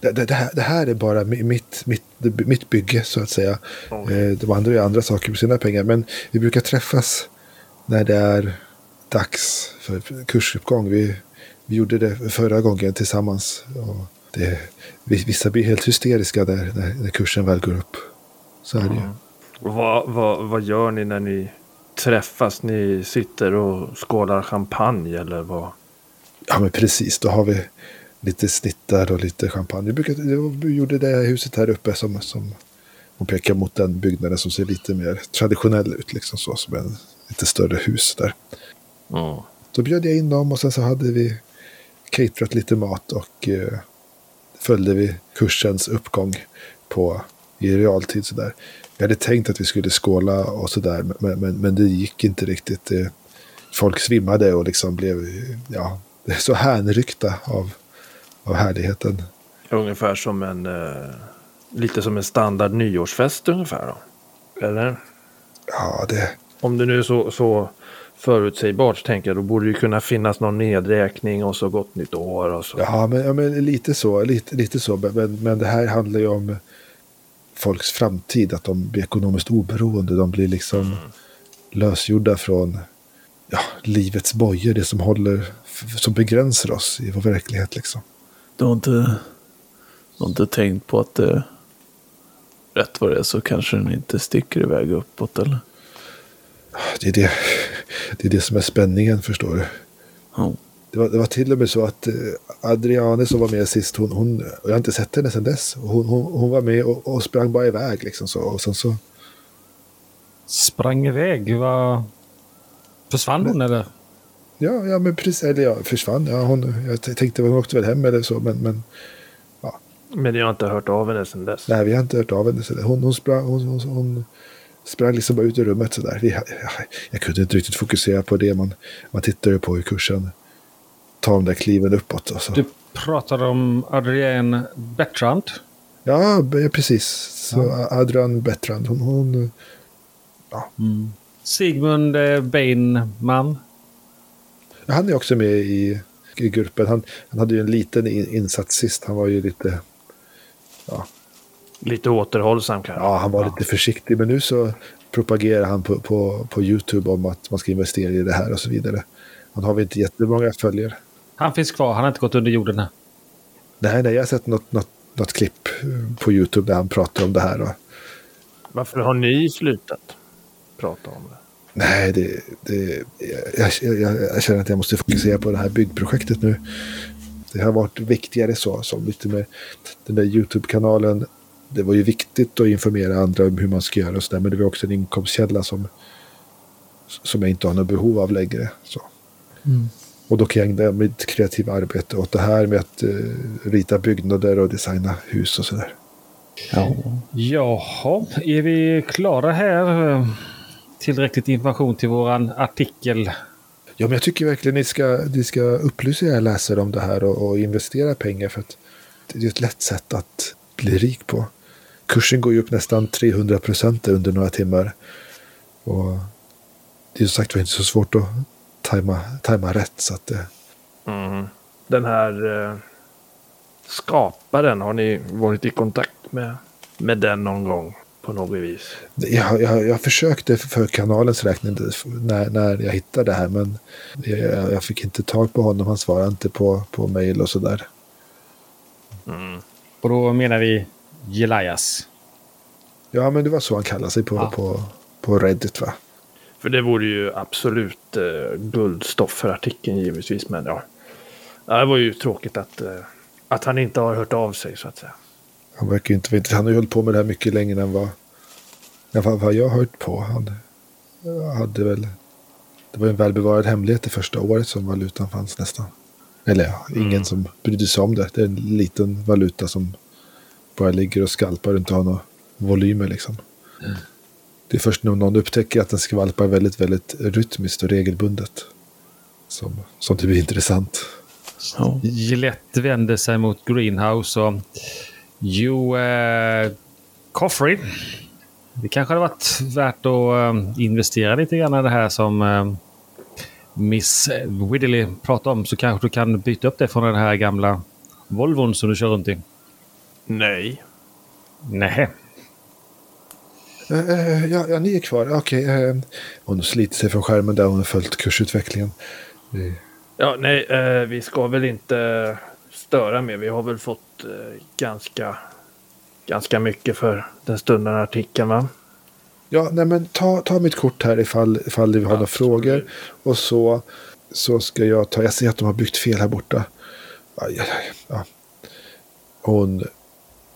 Det, 0.00 0.10
det, 0.12 0.24
det, 0.24 0.34
här, 0.34 0.50
det 0.54 0.62
här 0.62 0.86
är 0.86 0.94
bara 0.94 1.24
mi- 1.24 1.42
mitt, 1.42 1.82
mitt, 1.86 2.02
mitt 2.46 2.70
bygge 2.70 3.04
så 3.04 3.22
att 3.22 3.30
säga. 3.30 3.58
Eh, 3.90 4.38
De 4.38 4.50
andra 4.50 4.72
gör 4.72 4.84
andra 4.84 5.02
saker 5.02 5.30
med 5.30 5.38
sina 5.38 5.58
pengar. 5.58 5.82
Men 5.82 6.04
vi 6.30 6.38
brukar 6.40 6.60
träffas 6.60 7.28
när 7.86 8.04
det 8.04 8.16
är 8.16 8.52
dags 9.08 9.74
för 9.80 10.24
kursuppgång. 10.24 10.90
Vi, 10.90 11.16
vi 11.66 11.76
gjorde 11.76 11.98
det 11.98 12.30
förra 12.30 12.60
gången 12.60 12.94
tillsammans. 12.94 13.64
Och 13.76 14.06
det, 14.30 14.58
vissa 15.04 15.50
blir 15.50 15.64
helt 15.64 15.88
hysteriska 15.88 16.44
där, 16.44 16.72
när, 16.74 16.94
när 16.94 17.10
kursen 17.10 17.46
väl 17.46 17.60
går 17.60 17.76
upp. 17.76 17.96
Så 18.62 18.78
är 18.78 18.88
det 18.88 18.94
ju. 18.94 19.08
Vad, 19.60 20.10
vad, 20.10 20.48
vad 20.48 20.62
gör 20.62 20.90
ni 20.90 21.04
när 21.04 21.20
ni 21.20 21.50
träffas? 22.04 22.62
Ni 22.62 23.04
sitter 23.04 23.54
och 23.54 23.98
skålar 23.98 24.42
champagne 24.42 25.20
eller 25.20 25.42
vad? 25.42 25.70
Ja, 26.46 26.58
men 26.58 26.70
precis. 26.70 27.18
Då 27.18 27.28
har 27.28 27.44
vi 27.44 27.60
lite 28.20 28.48
snittar 28.48 29.12
och 29.12 29.20
lite 29.20 29.48
champagne. 29.48 29.86
Vi, 29.86 29.92
brukade, 29.92 30.22
vi 30.66 30.74
gjorde 30.74 30.98
det 30.98 31.06
här 31.06 31.26
huset 31.26 31.56
här 31.56 31.70
uppe 31.70 31.94
som, 31.94 32.20
som 32.20 32.54
hon 33.16 33.26
pekar 33.26 33.54
mot 33.54 33.74
den 33.74 34.00
byggnaden 34.00 34.38
som 34.38 34.50
ser 34.50 34.64
lite 34.64 34.94
mer 34.94 35.20
traditionell 35.38 35.94
ut. 35.94 36.12
Liksom 36.12 36.38
så, 36.38 36.56
som 36.56 36.74
en 36.74 36.96
lite 37.28 37.46
större 37.46 37.76
hus 37.76 38.14
där. 38.18 38.34
Ja. 39.08 39.46
Då 39.72 39.82
bjöd 39.82 40.06
jag 40.06 40.16
in 40.16 40.30
dem 40.30 40.52
och 40.52 40.60
sen 40.60 40.72
så 40.72 40.82
hade 40.82 41.12
vi 41.12 41.36
caterat 42.14 42.54
lite 42.54 42.76
mat 42.76 43.12
och 43.12 43.48
eh, 43.48 43.78
följde 44.58 44.94
vi 44.94 45.14
kursens 45.34 45.88
uppgång 45.88 46.34
på, 46.88 47.20
i 47.58 47.76
realtid. 47.76 48.26
Så 48.26 48.34
där. 48.34 48.54
Vi 48.98 49.04
hade 49.04 49.14
tänkt 49.14 49.50
att 49.50 49.60
vi 49.60 49.64
skulle 49.64 49.90
skåla 49.90 50.44
och 50.44 50.70
sådär, 50.70 51.04
men, 51.18 51.40
men, 51.40 51.56
men 51.56 51.74
det 51.74 51.82
gick 51.82 52.24
inte 52.24 52.46
riktigt. 52.46 52.84
Det, 52.84 53.12
folk 53.72 54.00
svimmade 54.00 54.54
och 54.54 54.64
liksom 54.64 54.96
blev 54.96 55.16
ja, 55.68 56.00
så 56.38 56.54
hänryckta 56.54 57.34
av, 57.44 57.70
av 58.44 58.54
härligheten. 58.54 59.22
Ungefär 59.70 60.14
som 60.14 60.42
en... 60.42 60.66
Eh, 60.66 61.10
lite 61.76 62.02
som 62.02 62.16
en 62.16 62.22
standard 62.22 62.72
nyårsfest 62.72 63.48
ungefär 63.48 63.86
då? 63.86 63.96
Eller? 64.66 64.96
Ja, 65.66 66.06
det, 66.08 66.30
Om 66.60 66.78
det 66.78 66.86
nu 66.86 66.98
är 66.98 67.02
så, 67.02 67.30
så 67.30 67.70
förutsägbart 68.24 69.04
tänker 69.04 69.30
jag 69.30 69.36
då 69.36 69.42
borde 69.42 69.66
det 69.66 69.68
ju 69.68 69.74
kunna 69.74 70.00
finnas 70.00 70.40
någon 70.40 70.58
nedräkning 70.58 71.44
och 71.44 71.56
så 71.56 71.68
gott 71.68 71.94
nytt 71.94 72.14
år 72.14 72.48
och 72.52 72.64
så. 72.66 72.78
ja, 72.78 73.06
men, 73.06 73.24
ja, 73.26 73.32
men 73.32 73.64
lite 73.64 73.94
så. 73.94 74.24
Lite, 74.24 74.56
lite 74.56 74.80
så. 74.80 74.96
Men- 74.96 75.38
Men, 75.42 75.58
det 75.58 75.66
här 75.66 75.86
handlar 75.86 76.20
ju 76.20 76.26
om 76.26 76.56
folks 77.54 77.90
framtid. 77.92 78.52
Att 78.54 78.64
de 78.64 78.88
blir 78.88 79.02
ekonomiskt 79.02 79.50
oberoende. 79.50 80.16
De 80.16 80.30
blir 80.30 80.48
liksom 80.48 80.96
lösgjorda 81.70 82.36
från 82.36 82.78
ja, 83.48 83.58
livets 83.82 84.34
bojor. 84.34 84.74
Det 84.74 84.84
som 84.84 85.00
håller, 85.00 85.44
som 85.96 86.12
begränsar 86.12 86.70
oss 86.72 87.00
i 87.00 87.10
vår 87.10 87.20
verklighet. 87.20 87.76
Liksom. 87.76 88.00
Du 88.56 88.64
har 88.64 88.72
inte, 88.72 88.90
du 88.90 89.04
har 90.18 90.28
inte 90.28 90.46
tänkt 90.46 90.86
på 90.86 91.00
att 91.00 91.14
det, 91.14 91.42
rätt 92.74 93.00
vad 93.00 93.10
det 93.10 93.18
är 93.18 93.22
så 93.22 93.40
kanske 93.40 93.76
den 93.76 93.92
inte 93.92 94.18
sticker 94.18 94.60
iväg 94.60 94.90
uppåt 94.92 95.38
eller? 95.38 95.58
Det 97.00 97.08
är 97.08 97.12
det, 97.12 97.30
det 98.18 98.28
är 98.28 98.30
det 98.30 98.40
som 98.40 98.56
är 98.56 98.60
spänningen, 98.60 99.22
förstår 99.22 99.54
du. 99.54 99.64
Ja. 100.36 100.52
Det 100.90 100.98
var, 100.98 101.08
det 101.08 101.18
var 101.18 101.26
till 101.26 101.52
och 101.52 101.58
med 101.58 101.70
så 101.70 101.84
att 101.84 102.06
eh, 102.06 102.14
Adriane 102.60 103.26
som 103.26 103.40
var 103.40 103.48
med 103.48 103.68
sist, 103.68 103.96
hon, 103.96 104.12
hon, 104.12 104.44
jag 104.64 104.70
har 104.70 104.76
inte 104.76 104.92
sett 104.92 105.16
henne 105.16 105.30
sedan 105.30 105.44
dess. 105.44 105.74
Hon, 105.74 106.06
hon, 106.06 106.32
hon 106.32 106.50
var 106.50 106.60
med 106.60 106.84
och, 106.84 107.08
och 107.14 107.22
sprang 107.22 107.52
bara 107.52 107.66
iväg. 107.66 108.04
Liksom 108.04 108.28
så, 108.28 108.40
och 108.40 108.60
sen 108.60 108.74
så, 108.74 108.94
Sprang 110.46 111.06
iväg. 111.06 111.56
Vad... 111.56 112.02
Försvann 113.10 113.46
hon 113.46 113.60
eller? 113.62 113.86
ja, 114.58 114.86
ja 114.86 114.98
men 114.98 115.16
precis, 115.16 115.42
eller 115.42 115.62
ja, 115.62 115.76
försvann. 115.82 116.26
Ja, 116.26 116.42
hon, 116.42 116.74
jag 116.86 117.16
tänkte 117.16 117.42
hon 117.42 117.52
åkte 117.52 117.76
väl 117.76 117.84
hem 117.84 118.04
eller 118.04 118.22
så, 118.22 118.40
men, 118.40 118.56
men 118.58 118.82
Men 120.08 120.34
jag 120.34 120.44
har 120.46 120.50
inte 120.50 120.66
hört 120.66 120.88
av 120.88 121.08
henne 121.08 121.24
sedan 121.24 121.44
dess. 121.44 121.68
nej, 121.68 121.84
vi 121.84 121.92
har 121.92 122.00
inte 122.00 122.16
hört 122.16 122.32
av 122.32 122.46
henne. 122.46 122.62
Så 122.62 122.74
där. 122.74 122.82
Hon, 122.82 123.02
hon, 123.02 123.14
sprang, 123.14 123.44
hon, 123.44 123.60
hon, 123.68 123.80
hon 123.80 124.24
sprang 124.84 125.14
liksom 125.14 125.36
bara 125.36 125.46
ut 125.46 125.58
ur 125.58 125.64
rummet 125.64 125.94
sådär. 125.94 126.18
Vi, 126.22 126.30
jag, 126.30 126.42
jag 127.10 127.20
kunde 127.20 127.40
inte 127.42 127.56
riktigt 127.56 127.76
fokusera 127.76 128.22
på 128.22 128.36
det. 128.36 128.54
Man, 128.54 128.74
man 129.10 129.22
tittar 129.22 129.50
ju 129.50 129.58
på 129.58 129.76
hur 129.76 129.82
kursen 129.82 130.30
tar 131.20 131.32
de 131.32 131.44
där 131.44 131.54
kliven 131.54 131.94
uppåt. 131.94 132.30
Och 132.30 132.42
så. 132.42 132.52
Du 132.52 132.64
pratade 132.92 133.46
om 133.46 133.84
Adrienne 133.90 134.62
Bertrand. 134.76 135.50
Ja, 136.04 136.44
precis. 136.72 137.04
Så 137.50 137.86
Adrian 137.90 138.40
Bertrand, 138.40 138.86
hon, 138.86 139.00
hon 139.00 139.50
Sigmund 141.42 142.16
eh, 142.16 142.40
Bainman. 142.40 143.58
Han 144.86 145.08
är 145.08 145.14
också 145.14 145.36
med 145.36 145.50
i, 145.50 146.00
i 146.36 146.48
gruppen. 146.48 146.86
Han, 146.86 147.02
han 147.28 147.38
hade 147.38 147.54
ju 147.54 147.60
en 147.60 147.70
liten 147.70 148.06
in, 148.06 148.34
insats 148.34 148.76
sist. 148.76 149.04
Han 149.04 149.16
var 149.16 149.26
ju 149.26 149.42
lite, 149.42 149.78
Lite 151.84 152.10
återhållsam 152.10 152.82
kanske. 152.82 153.04
ja, 153.04 153.16
han 153.16 153.30
var 153.30 153.44
lite 153.44 153.64
försiktig. 153.64 154.18
Men 154.18 154.28
nu 154.28 154.40
så 154.40 154.72
propagerar 155.10 155.64
han 155.64 155.82
på, 155.82 156.00
på, 156.00 156.46
på 156.50 156.62
YouTube 156.62 157.10
om 157.10 157.26
att 157.26 157.50
man 157.50 157.58
ska 157.58 157.72
investera 157.72 158.10
i 158.10 158.22
det 158.22 158.32
här 158.32 158.52
och 158.52 158.60
så 158.60 158.70
vidare. 158.70 159.04
Han 159.52 159.64
har 159.64 159.74
väl 159.74 159.82
inte 159.82 160.00
jättemånga 160.00 160.52
följare. 160.52 160.94
Han 161.36 161.52
finns 161.52 161.72
kvar. 161.72 161.92
Han 161.92 162.02
har 162.02 162.08
inte 162.08 162.20
gått 162.20 162.34
under 162.34 162.50
jorden 162.50 162.78
här. 162.78 162.88
Nej, 163.78 164.02
nej, 164.02 164.14
jag 164.14 164.22
har 164.22 164.26
sett 164.26 164.46
något, 164.46 164.72
något, 164.72 164.88
något 165.14 165.32
klipp 165.32 165.68
eh, 165.82 166.16
på 166.24 166.32
YouTube 166.32 166.66
där 166.66 166.74
han 166.74 166.88
pratar 166.88 167.24
om 167.24 167.32
det 167.32 167.40
här. 167.40 167.60
Och, 167.60 167.68
Varför 168.72 169.00
har 169.00 169.14
ni 169.14 169.48
slutat 169.50 170.00
prata 170.76 171.10
om 171.10 171.22
det? 171.30 171.36
nej, 171.72 172.12
det, 172.12 172.40
det, 172.60 173.04
jag, 173.58 173.70
jag, 173.82 174.00
jag, 174.00 174.22
jag 174.22 174.42
känner 174.42 174.60
att 174.60 174.68
jag 174.68 174.76
måste 174.76 174.96
fokusera 174.96 175.38
på 175.38 175.50
det 175.50 175.56
här 175.56 175.68
byggprojektet 175.68 176.42
nu. 176.42 176.60
Det 177.52 177.62
har 177.62 177.72
varit 177.72 178.00
viktigare 178.00 178.54
så, 178.54 178.82
som 178.82 179.04
lite 179.04 179.28
mer 179.28 179.46
den 180.06 180.16
där 180.16 180.22
YouTube-kanalen. 180.24 181.26
Det 181.74 181.82
var 181.82 181.94
ju 181.94 182.02
viktigt 182.02 182.60
att 182.60 182.66
informera 182.66 183.18
andra 183.18 183.44
om 183.44 183.58
hur 183.58 183.68
man 183.68 183.82
ska 183.82 184.00
göra 184.00 184.16
och 184.16 184.22
så 184.22 184.34
där, 184.34 184.40
men 184.40 184.50
det 184.50 184.56
var 184.56 184.66
också 184.66 184.86
en 184.86 184.92
inkomstkälla 184.92 185.62
som, 185.62 185.88
som 187.06 187.42
jag 187.42 187.50
inte 187.50 187.66
har 187.66 187.74
något 187.74 187.88
behov 187.88 188.18
av 188.18 188.32
längre. 188.32 188.70
Så. 188.84 189.02
Och 190.28 190.38
då 190.38 190.46
kan 190.46 190.60
jag 190.60 190.70
ägna 190.70 190.92
mitt 190.92 191.26
kreativa 191.26 191.72
arbete 191.72 192.16
åt 192.16 192.32
det 192.32 192.40
här 192.40 192.66
med 192.66 192.78
att 192.80 193.02
eh, 193.02 193.08
rita 193.64 193.98
byggnader 193.98 194.58
och 194.58 194.68
designa 194.68 195.14
hus 195.26 195.58
och 195.58 195.64
sådär. 195.64 195.94
Ja. 196.72 196.96
Jaha, 197.30 198.26
är 198.44 198.62
vi 198.62 199.04
klara 199.08 199.52
här? 199.52 200.10
Eh, 200.10 200.28
Tillräckligt 200.98 201.48
information 201.48 201.96
till 201.96 202.08
våran 202.08 202.50
artikel. 202.50 203.30
Ja, 203.96 204.06
men 204.06 204.12
jag 204.12 204.22
tycker 204.22 204.46
verkligen 204.46 204.74
ni 204.74 204.84
ska, 204.84 205.20
ni 205.34 205.44
ska 205.44 205.60
upplysa 205.60 206.26
era 206.26 206.40
läsare 206.40 206.80
om 206.80 206.90
det 206.90 207.00
här 207.00 207.24
och, 207.24 207.48
och 207.48 207.58
investera 207.58 208.14
pengar 208.14 208.48
för 208.48 208.60
att 208.60 208.76
det 209.32 209.44
är 209.44 209.48
ett 209.48 209.60
lätt 209.60 209.82
sätt 209.82 210.14
att 210.14 210.54
bli 210.76 210.98
rik 210.98 211.26
på. 211.26 211.44
Kursen 212.06 212.40
går 212.40 212.52
ju 212.52 212.58
upp 212.58 212.70
nästan 212.70 213.06
300 213.06 213.58
procent 213.58 214.08
under 214.08 214.32
några 214.32 214.50
timmar. 214.50 214.92
Och 215.84 216.18
det 217.12 217.24
är 217.24 217.26
som 217.26 217.42
sagt 217.42 217.54
var 217.54 217.60
inte 217.60 217.72
så 217.72 217.84
svårt 217.84 218.14
att 218.14 218.24
tajma, 218.82 219.20
tajma 219.42 219.72
rätt. 219.72 219.92
Så 219.96 220.14
att, 220.14 220.30
eh, 220.30 220.38
Mm. 221.06 221.46
Den 221.86 222.04
här 222.04 222.62
eh, 222.70 222.76
skaparen, 223.86 224.80
har 224.80 224.92
ni 224.92 225.20
varit 225.32 225.64
i 225.64 225.70
kontakt 225.70 226.10
med, 226.30 226.56
med 226.98 227.18
den 227.18 227.44
någon 227.44 227.64
gång 227.64 227.96
på 228.22 228.32
något 228.32 228.58
vis? 228.58 228.96
jag, 229.14 229.62
jag, 229.62 229.88
jag 229.88 230.00
försökte 230.00 230.56
för 230.56 230.86
kanalens 230.86 231.44
räkning 231.44 231.76
när, 232.04 232.50
när 232.50 232.82
jag 232.82 232.92
hittade 232.92 233.30
det 233.30 233.36
här 233.36 233.48
men 233.48 233.78
jag, 234.24 234.72
jag 234.72 234.84
fick 234.84 235.04
inte 235.04 235.22
tag 235.22 235.52
på 235.52 235.62
honom. 235.62 235.86
Han 235.86 235.98
svarade 235.98 236.28
inte 236.28 236.48
på, 236.48 236.82
på 236.90 237.06
mail 237.06 237.40
och 237.40 237.50
sådär. 237.50 237.88
Och 240.00 240.08
då 240.08 240.32
menar 240.32 240.58
vi 240.58 240.86
Gelias. 241.30 242.08
Ja, 243.10 243.30
men 243.30 243.44
det 243.44 243.50
var 243.50 243.60
så 243.60 243.74
han 243.74 243.84
kallade 243.84 244.10
sig 244.10 244.22
på, 244.22 244.34
Ja. 244.36 244.50
på, 244.50 244.80
på 245.20 245.38
Reddit 245.38 245.80
va? 245.80 245.92
För 246.58 246.68
det 246.68 246.82
vore 246.82 247.04
ju 247.06 247.34
absolut 247.34 248.16
eh, 248.16 248.56
guldstoff 248.58 249.30
för 249.30 249.48
artikeln 249.48 249.96
givetvis. 249.98 250.48
Men 250.48 250.64
ja, 250.64 250.82
Ja, 251.66 251.78
det 251.78 251.84
var 251.86 251.96
ju 251.96 252.14
tråkigt 252.14 252.56
att, 252.56 252.80
eh, 252.80 252.88
att 253.48 253.64
han 253.64 253.78
inte 253.78 254.00
har 254.00 254.14
hört 254.14 254.32
av 254.32 254.52
sig 254.52 254.76
så 254.76 254.88
att 254.88 254.98
säga. 254.98 255.12
Han 255.76 255.88
verkar 255.88 256.10
ju 256.10 256.14
inte 256.14 256.36
intressant. 256.36 256.56
Han 256.56 256.64
har 256.66 256.70
ju 256.70 256.76
hållit 256.76 256.90
på 256.90 257.02
med 257.02 257.14
det 257.14 257.18
här 257.18 257.24
mycket 257.24 257.54
längre 257.54 257.82
än 257.82 257.92
vad, 257.92 258.08
än 259.12 259.22
vad, 259.22 259.40
vad 259.40 259.54
jag 259.54 259.68
har 259.68 259.78
hört 259.78 259.98
på. 259.98 260.20
Han 260.20 260.50
hade 261.58 261.84
väl... 261.84 262.06
Det 262.92 263.00
var 263.00 263.08
en 263.08 263.16
välbevarad 263.16 263.66
hemlighet 263.66 264.02
det 264.02 264.10
första 264.10 264.40
året 264.40 264.68
som 264.68 264.86
valutan 264.86 265.28
fanns 265.28 265.58
nästan. 265.58 265.86
Eller 266.44 266.64
ja, 266.64 266.86
ingen 266.96 267.24
som 267.24 267.48
brydde 267.62 267.86
sig 267.86 268.02
om 268.04 268.14
det. 268.14 268.28
Det 268.34 268.40
är 268.40 268.44
en 268.44 268.54
liten 268.54 269.24
valuta 269.24 269.68
som 269.68 269.96
bara 270.76 270.90
ligger 270.90 271.22
och 271.22 271.30
skalpar 271.30 271.70
och 271.70 271.78
inte 271.78 271.94
har 271.94 272.04
några 272.04 272.20
volymer 272.56 273.08
liksom. 273.08 273.36
Det 274.68 274.76
är 274.76 274.80
först 274.80 275.02
när 275.02 275.14
någon 275.14 275.36
upptäcker 275.36 275.80
att 275.80 275.88
den 275.88 275.98
skvalpar 275.98 276.46
väldigt, 276.46 276.80
väldigt 276.80 277.14
rytmiskt 277.20 277.82
och 277.82 277.88
regelbundet. 277.88 278.64
Som, 279.48 279.76
som 279.98 280.16
det 280.16 280.26
blir 280.26 280.38
intressant. 280.38 281.06
ja. 281.78 282.00
Gillette 282.02 282.80
vänder 282.80 283.16
sig 283.16 283.38
mot 283.38 283.64
Greenhouse 283.64 284.40
och 284.40 284.54
Jo 285.38 285.96
eh, 285.96 286.70
Coffrey. 287.32 287.78
Det 288.72 288.88
kanske 288.88 289.14
hade 289.14 289.28
varit 289.28 289.60
värt 289.60 290.06
att 290.06 290.06
eh, 290.06 290.84
investera 290.84 291.34
lite 291.34 291.56
grann 291.56 291.74
i 291.74 291.82
det 291.82 291.90
här 291.90 292.08
som 292.08 292.42
eh, 292.42 292.74
Miss 293.74 294.28
Widdley 294.70 295.06
pratade 295.22 295.52
om. 295.52 295.66
Så 295.66 295.76
kanske 295.76 296.06
du 296.06 296.10
kan 296.10 296.40
byta 296.40 296.68
upp 296.68 296.78
det 296.78 296.88
från 296.88 297.04
den 297.04 297.14
här 297.14 297.34
gamla 297.34 297.82
Volvon 298.28 298.74
som 298.74 298.88
du 298.88 298.96
kör 298.96 299.08
runt 299.08 299.28
i. 299.28 299.38
Nej. 300.26 300.82
Nej. 301.70 302.08
Eh, 303.90 304.10
eh, 304.10 304.46
ja, 304.46 304.64
ja, 304.68 304.78
ni 304.78 304.96
är 304.96 305.00
kvar. 305.00 305.36
Okej. 305.36 305.64
eh, 305.64 305.96
hon 306.44 306.62
sliter 306.62 306.94
sig 306.96 307.10
från 307.10 307.22
skärmen 307.22 307.54
där 307.54 307.64
hon 307.64 307.76
har 307.76 307.84
följt 307.84 308.16
kursutvecklingen. 308.16 308.90
Eh, 309.54 309.72
Ja, 310.16 310.36
nej, 310.38 310.64
eh, 310.64 311.00
vi 311.00 311.22
ska 311.22 311.46
väl 311.46 311.64
inte 311.64 312.38
störa 312.72 313.22
mer. 313.22 313.36
Vi 313.36 313.48
har 313.48 313.62
väl 313.62 313.78
fått 313.78 314.24
eh, 314.24 314.62
ganska, 314.76 315.36
ganska 316.26 316.58
mycket 316.60 316.96
för 316.96 317.26
den 317.44 317.58
stundande 317.58 318.00
artikeln, 318.00 318.48
va? 318.48 318.68
Ja, 319.48 319.68
nej 319.72 319.84
men 319.84 320.06
ta, 320.06 320.40
ta 320.40 320.58
mitt 320.58 320.74
kort 320.74 321.02
här 321.04 321.20
ifall, 321.20 321.60
ifall 321.66 321.92
vi 321.92 322.04
har 322.04 322.10
några 322.12 322.22
Absolut. 322.22 322.30
frågor. 322.30 322.84
Och 323.22 323.38
så, 323.38 323.82
så 324.32 324.60
ska 324.60 324.84
jag 324.84 325.10
ta, 325.10 325.22
jag 325.22 325.32
ser 325.34 325.48
att 325.48 325.56
de 325.56 325.64
har 325.64 325.72
byggt 325.72 325.96
fel 325.96 326.18
här 326.20 326.28
borta. 326.28 326.64
Aj, 327.34 327.58
aj, 327.60 327.66
aj, 327.70 327.92
ja. 328.06 328.24
Hon 329.42 329.84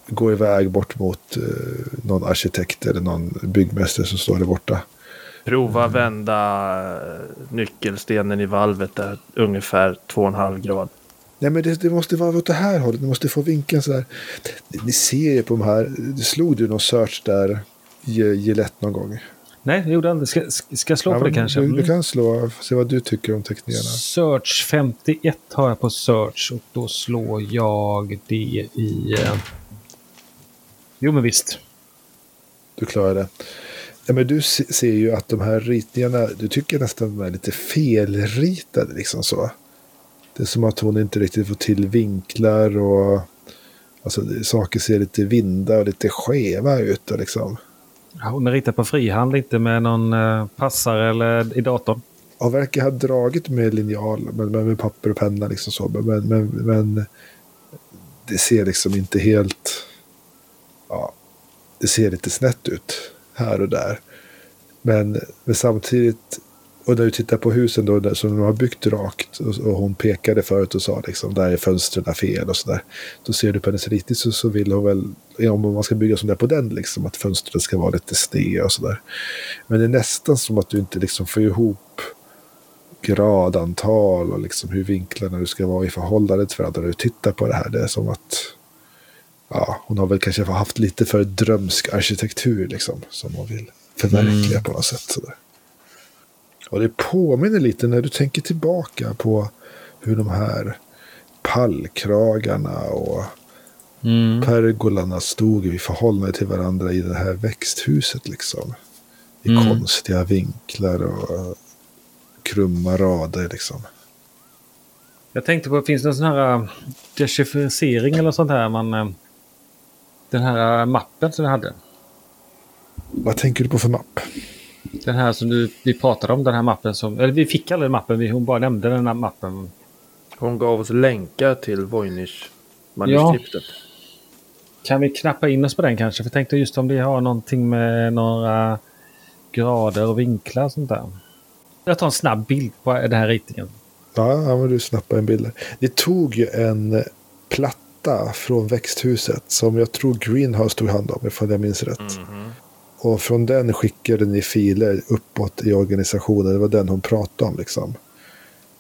går 0.08 0.32
iväg 0.32 0.70
bort 0.70 0.98
mot 0.98 1.36
eh, 1.36 1.42
någon 2.04 2.24
arkitekt 2.24 2.86
eller 2.86 3.00
någon 3.00 3.38
byggmästare 3.42 4.06
som 4.06 4.18
står 4.18 4.38
där 4.38 4.44
borta. 4.44 4.78
Prova 5.44 5.88
vända 5.88 6.80
eh, 7.14 7.20
nyckelstenen 7.50 8.40
i 8.40 8.46
valvet 8.46 8.94
där 8.94 9.18
ungefär 9.34 9.96
2,5 10.12 10.58
grad. 10.60 10.88
Nej 11.38 11.50
men 11.50 11.62
det, 11.62 11.80
det 11.80 11.90
måste 11.90 12.16
vara 12.16 12.36
åt 12.36 12.46
det 12.46 12.52
här 12.52 12.78
hållet, 12.78 13.00
ni 13.00 13.06
måste 13.08 13.28
få 13.28 13.42
vinkeln 13.42 13.82
så 13.82 13.92
här. 13.92 14.04
Ni 14.84 14.92
ser 14.92 15.16
ju 15.34 15.42
på 15.42 15.56
de 15.56 15.62
här, 15.64 15.90
det 15.98 16.22
slog 16.22 16.56
du 16.56 16.68
någon 16.68 16.80
search 16.80 17.22
där, 17.24 17.58
Ge- 18.04 18.34
Gillette 18.34 18.74
någon 18.78 18.92
gång? 18.92 19.18
Nej, 19.62 19.82
det 19.86 19.90
gjorde 19.92 20.08
han 20.08 20.16
inte. 20.16 20.26
Ska, 20.26 20.40
ska 20.76 20.90
jag 20.92 20.98
slå 20.98 21.12
Ja, 21.12 21.18
på 21.18 21.24
det 21.24 21.32
kanske? 21.32 21.60
Du, 21.60 21.66
du 21.66 21.72
Mm. 21.72 21.86
kan 21.86 22.02
slå, 22.02 22.50
se 22.60 22.74
vad 22.74 22.88
du 22.88 23.00
tycker 23.00 23.34
om 23.34 23.42
teckningarna. 23.42 23.82
Search 23.84 24.66
51 24.70 25.36
har 25.52 25.68
jag 25.68 25.80
på 25.80 25.90
search 25.90 26.50
och 26.54 26.60
då 26.72 26.88
slår 26.88 27.42
jag 27.54 28.18
det 28.26 28.34
i... 28.34 29.16
Jo 30.98 31.12
men 31.12 31.22
visst. 31.22 31.58
Du 32.74 32.86
klarar 32.86 33.14
det. 33.14 33.28
Ja, 34.06 34.14
men 34.14 34.26
du 34.26 34.42
se- 34.42 34.72
ser 34.72 34.92
ju 34.92 35.12
att 35.12 35.28
de 35.28 35.40
här 35.40 35.60
ritningarna, 35.60 36.26
du 36.38 36.48
tycker 36.48 36.78
nästan 36.78 37.16
de 37.18 37.24
är 37.26 37.30
lite 37.30 37.50
felritade. 37.52 38.94
Liksom 38.94 39.22
så. 39.22 39.50
Det 40.36 40.42
är 40.42 40.46
som 40.46 40.64
att 40.64 40.78
hon 40.80 40.98
inte 41.00 41.18
riktigt 41.20 41.48
får 41.48 41.54
till 41.54 41.86
vinklar 41.86 42.78
och 42.78 43.20
alltså, 44.02 44.22
saker 44.42 44.80
ser 44.80 44.98
lite 44.98 45.24
vinda 45.24 45.78
och 45.78 45.86
lite 45.86 46.08
skeva 46.08 46.78
ut. 46.78 47.10
Liksom. 47.18 47.56
Ja, 48.12 48.28
Hon 48.30 48.46
är 48.46 48.52
ritad 48.52 48.76
på 48.76 48.84
frihand, 48.84 49.36
inte 49.36 49.58
med 49.58 49.82
någon 49.82 50.12
eh, 50.12 50.46
passare 50.56 51.10
eller 51.10 51.58
i 51.58 51.60
datorn. 51.60 52.00
Och 52.38 52.54
verkar 52.54 52.82
ha 52.82 52.90
dragit 52.90 53.48
med 53.48 53.74
linjal, 53.74 54.28
men 54.32 54.50
med, 54.50 54.66
med 54.66 54.78
papper 54.78 55.10
och 55.10 55.16
penna. 55.16 55.48
Liksom 55.48 55.72
så. 55.72 55.88
Men, 55.88 56.28
men, 56.28 56.46
men 56.46 57.06
det 58.28 58.38
ser 58.38 58.64
liksom 58.66 58.94
inte 58.94 59.18
helt... 59.18 59.84
Ja, 60.88 61.12
det 61.78 61.86
ser 61.86 62.10
lite 62.10 62.30
snett 62.30 62.68
ut 62.68 63.12
här 63.34 63.60
och 63.60 63.68
där. 63.68 64.00
Men, 64.82 65.20
men 65.44 65.54
samtidigt, 65.54 66.40
och 66.84 66.98
när 66.98 67.04
du 67.04 67.10
tittar 67.10 67.36
på 67.36 67.50
husen 67.52 67.84
då, 67.84 68.00
där, 68.00 68.14
som 68.14 68.30
de 68.30 68.38
har 68.38 68.52
byggt 68.52 68.86
rakt, 68.86 69.40
och, 69.40 69.66
och 69.66 69.78
hon 69.78 69.94
pekade 69.94 70.42
förut 70.42 70.74
och 70.74 70.82
sa 70.82 71.02
liksom, 71.06 71.34
där 71.34 71.50
är 71.50 71.56
fönstren 71.56 72.14
fel 72.14 72.48
och 72.48 72.56
sådär. 72.56 72.84
Då 73.24 73.32
ser 73.32 73.52
du 73.52 73.60
på 73.60 73.70
hennes 73.70 73.88
ritning 73.88 74.16
så, 74.16 74.32
så 74.32 74.48
vill 74.48 74.72
hon 74.72 74.84
väl, 74.84 75.04
ja, 75.36 75.52
om 75.52 75.60
man 75.60 75.82
ska 75.82 75.94
bygga 75.94 76.16
som 76.16 76.26
det 76.26 76.32
är 76.32 76.36
på 76.36 76.46
den, 76.46 76.68
liksom, 76.68 77.06
att 77.06 77.16
fönstren 77.16 77.60
ska 77.60 77.78
vara 77.78 77.90
lite 77.90 78.14
sneda 78.14 78.64
och 78.64 78.72
sådär. 78.72 79.02
Men 79.66 79.78
det 79.78 79.84
är 79.84 79.88
nästan 79.88 80.36
som 80.36 80.58
att 80.58 80.68
du 80.68 80.78
inte 80.78 80.98
liksom 80.98 81.26
får 81.26 81.42
ihop 81.42 82.00
gradantal 83.02 84.32
och 84.32 84.40
liksom 84.40 84.70
hur 84.70 84.84
vinklarna 84.84 85.38
du 85.38 85.46
ska 85.46 85.66
vara 85.66 85.86
i 85.86 85.90
förhållande 85.90 86.46
till 86.46 86.58
varandra 86.58 86.80
när 86.80 86.88
du 86.88 86.94
tittar 86.94 87.32
på 87.32 87.46
det 87.46 87.54
här. 87.54 87.68
Det 87.68 87.82
är 87.82 87.86
som 87.86 88.08
att 88.08 88.54
ja, 89.48 89.82
hon 89.86 89.98
har 89.98 90.06
väl 90.06 90.18
kanske 90.18 90.44
haft 90.44 90.78
lite 90.78 91.04
för 91.06 91.24
drömsk 91.24 91.94
arkitektur 91.94 92.68
liksom, 92.68 93.00
som 93.10 93.34
hon 93.34 93.46
vill 93.46 93.70
förverkliga 93.96 94.60
på 94.62 94.72
något 94.72 94.84
sätt. 94.84 95.00
Sådär. 95.00 95.34
Och 96.70 96.80
det 96.80 96.96
påminner 96.96 97.60
lite 97.60 97.86
när 97.86 98.02
du 98.02 98.08
tänker 98.08 98.42
tillbaka 98.42 99.14
på 99.14 99.50
hur 100.00 100.16
de 100.16 100.28
här 100.28 100.78
pallkragarna 101.42 102.78
och 102.80 103.24
pergolarna 104.44 105.20
stod 105.20 105.66
i 105.66 105.78
förhållande 105.78 106.32
till 106.32 106.46
varandra 106.46 106.92
i 106.92 107.00
det 107.00 107.14
här 107.14 107.32
växthuset. 107.32 108.28
liksom. 108.28 108.74
I 109.42 109.48
Mm. 109.48 109.64
konstiga 109.68 110.24
vinklar 110.24 111.02
och 111.02 111.56
krumma 112.42 112.96
rader 112.96 113.48
liksom. 113.52 113.82
Jag 115.32 115.44
tänkte 115.44 115.68
på, 115.68 115.82
finns 115.82 116.02
det 116.02 116.08
någon 116.08 116.16
sån 116.16 116.26
här 116.26 116.54
eh, 116.54 116.64
dechiffrering 117.16 118.14
eller 118.14 118.30
sånt 118.30 118.50
här? 118.50 118.68
Man, 118.68 118.94
eh, 118.94 119.08
den 120.30 120.42
här 120.42 120.86
mappen 120.86 121.32
som 121.32 121.44
vi 121.44 121.50
hade. 121.50 121.72
Vad 123.10 123.36
tänker 123.36 123.64
du 123.64 123.70
på 123.70 123.78
för 123.78 123.88
mapp? 123.88 124.20
Den 124.82 125.14
här 125.14 125.32
som 125.32 125.48
du, 125.48 125.70
vi 125.82 125.98
pratade 125.98 126.32
om, 126.32 126.44
den 126.44 126.54
här 126.54 126.62
mappen 126.62 126.94
som... 126.94 127.20
Eller 127.20 127.32
vi 127.32 127.46
fick 127.46 127.70
aldrig 127.70 127.90
mappen, 127.90 128.18
vi, 128.18 128.28
hon 128.28 128.44
bara 128.44 128.58
nämnde 128.58 128.88
den 128.88 129.06
här 129.06 129.14
mappen. 129.14 129.70
Hon 130.38 130.58
gav 130.58 130.80
oss 130.80 130.90
länkar 130.90 131.54
till 131.54 131.86
Voynich-manuskriptet. 131.86 133.62
Kan 134.82 135.00
vi 135.00 135.10
knappa 135.10 135.48
in 135.48 135.64
oss 135.64 135.74
på 135.74 135.82
den 135.82 135.96
kanske? 135.96 136.22
För 136.22 136.26
jag 136.28 136.32
tänkte 136.32 136.56
just 136.56 136.78
om 136.78 136.88
det 136.88 136.98
har 136.98 137.20
någonting 137.20 137.68
med 137.68 138.12
några 138.12 138.78
grader 139.52 140.06
och 140.06 140.18
vinklar 140.18 140.64
och 140.64 140.72
sånt 140.72 140.88
där. 140.88 141.04
Jag 141.84 141.98
tar 141.98 142.06
en 142.06 142.12
snabb 142.12 142.46
bild 142.46 142.72
på 142.82 142.92
den 142.92 143.12
här 143.12 143.28
ritningen. 143.28 143.68
Ja, 144.14 144.42
ja, 144.42 144.56
men 144.56 144.68
du 144.70 144.80
snappar 144.80 145.18
en 145.18 145.26
bild. 145.26 145.50
Det 145.78 145.96
tog 145.96 146.34
ju 146.34 146.46
en 146.46 147.04
platta 148.08 148.32
från 148.32 148.66
växthuset 148.66 149.42
som 149.46 149.78
jag 149.78 149.92
tror 149.92 150.14
Greenhouse 150.14 150.76
tog 150.76 150.88
hand 150.88 151.10
om, 151.10 151.26
ifall 151.26 151.50
jag 151.50 151.60
minns 151.60 151.82
rätt. 151.82 152.18
Och 153.00 153.20
från 153.20 153.46
den 153.46 153.72
skickade 153.72 154.24
ni 154.24 154.42
filer 154.42 155.02
uppåt 155.08 155.62
i 155.64 155.72
organisationen. 155.72 156.52
Det 156.52 156.58
var 156.58 156.68
den 156.68 156.88
hon 156.88 157.00
pratade 157.00 157.50
om 157.50 157.56
liksom. 157.58 157.94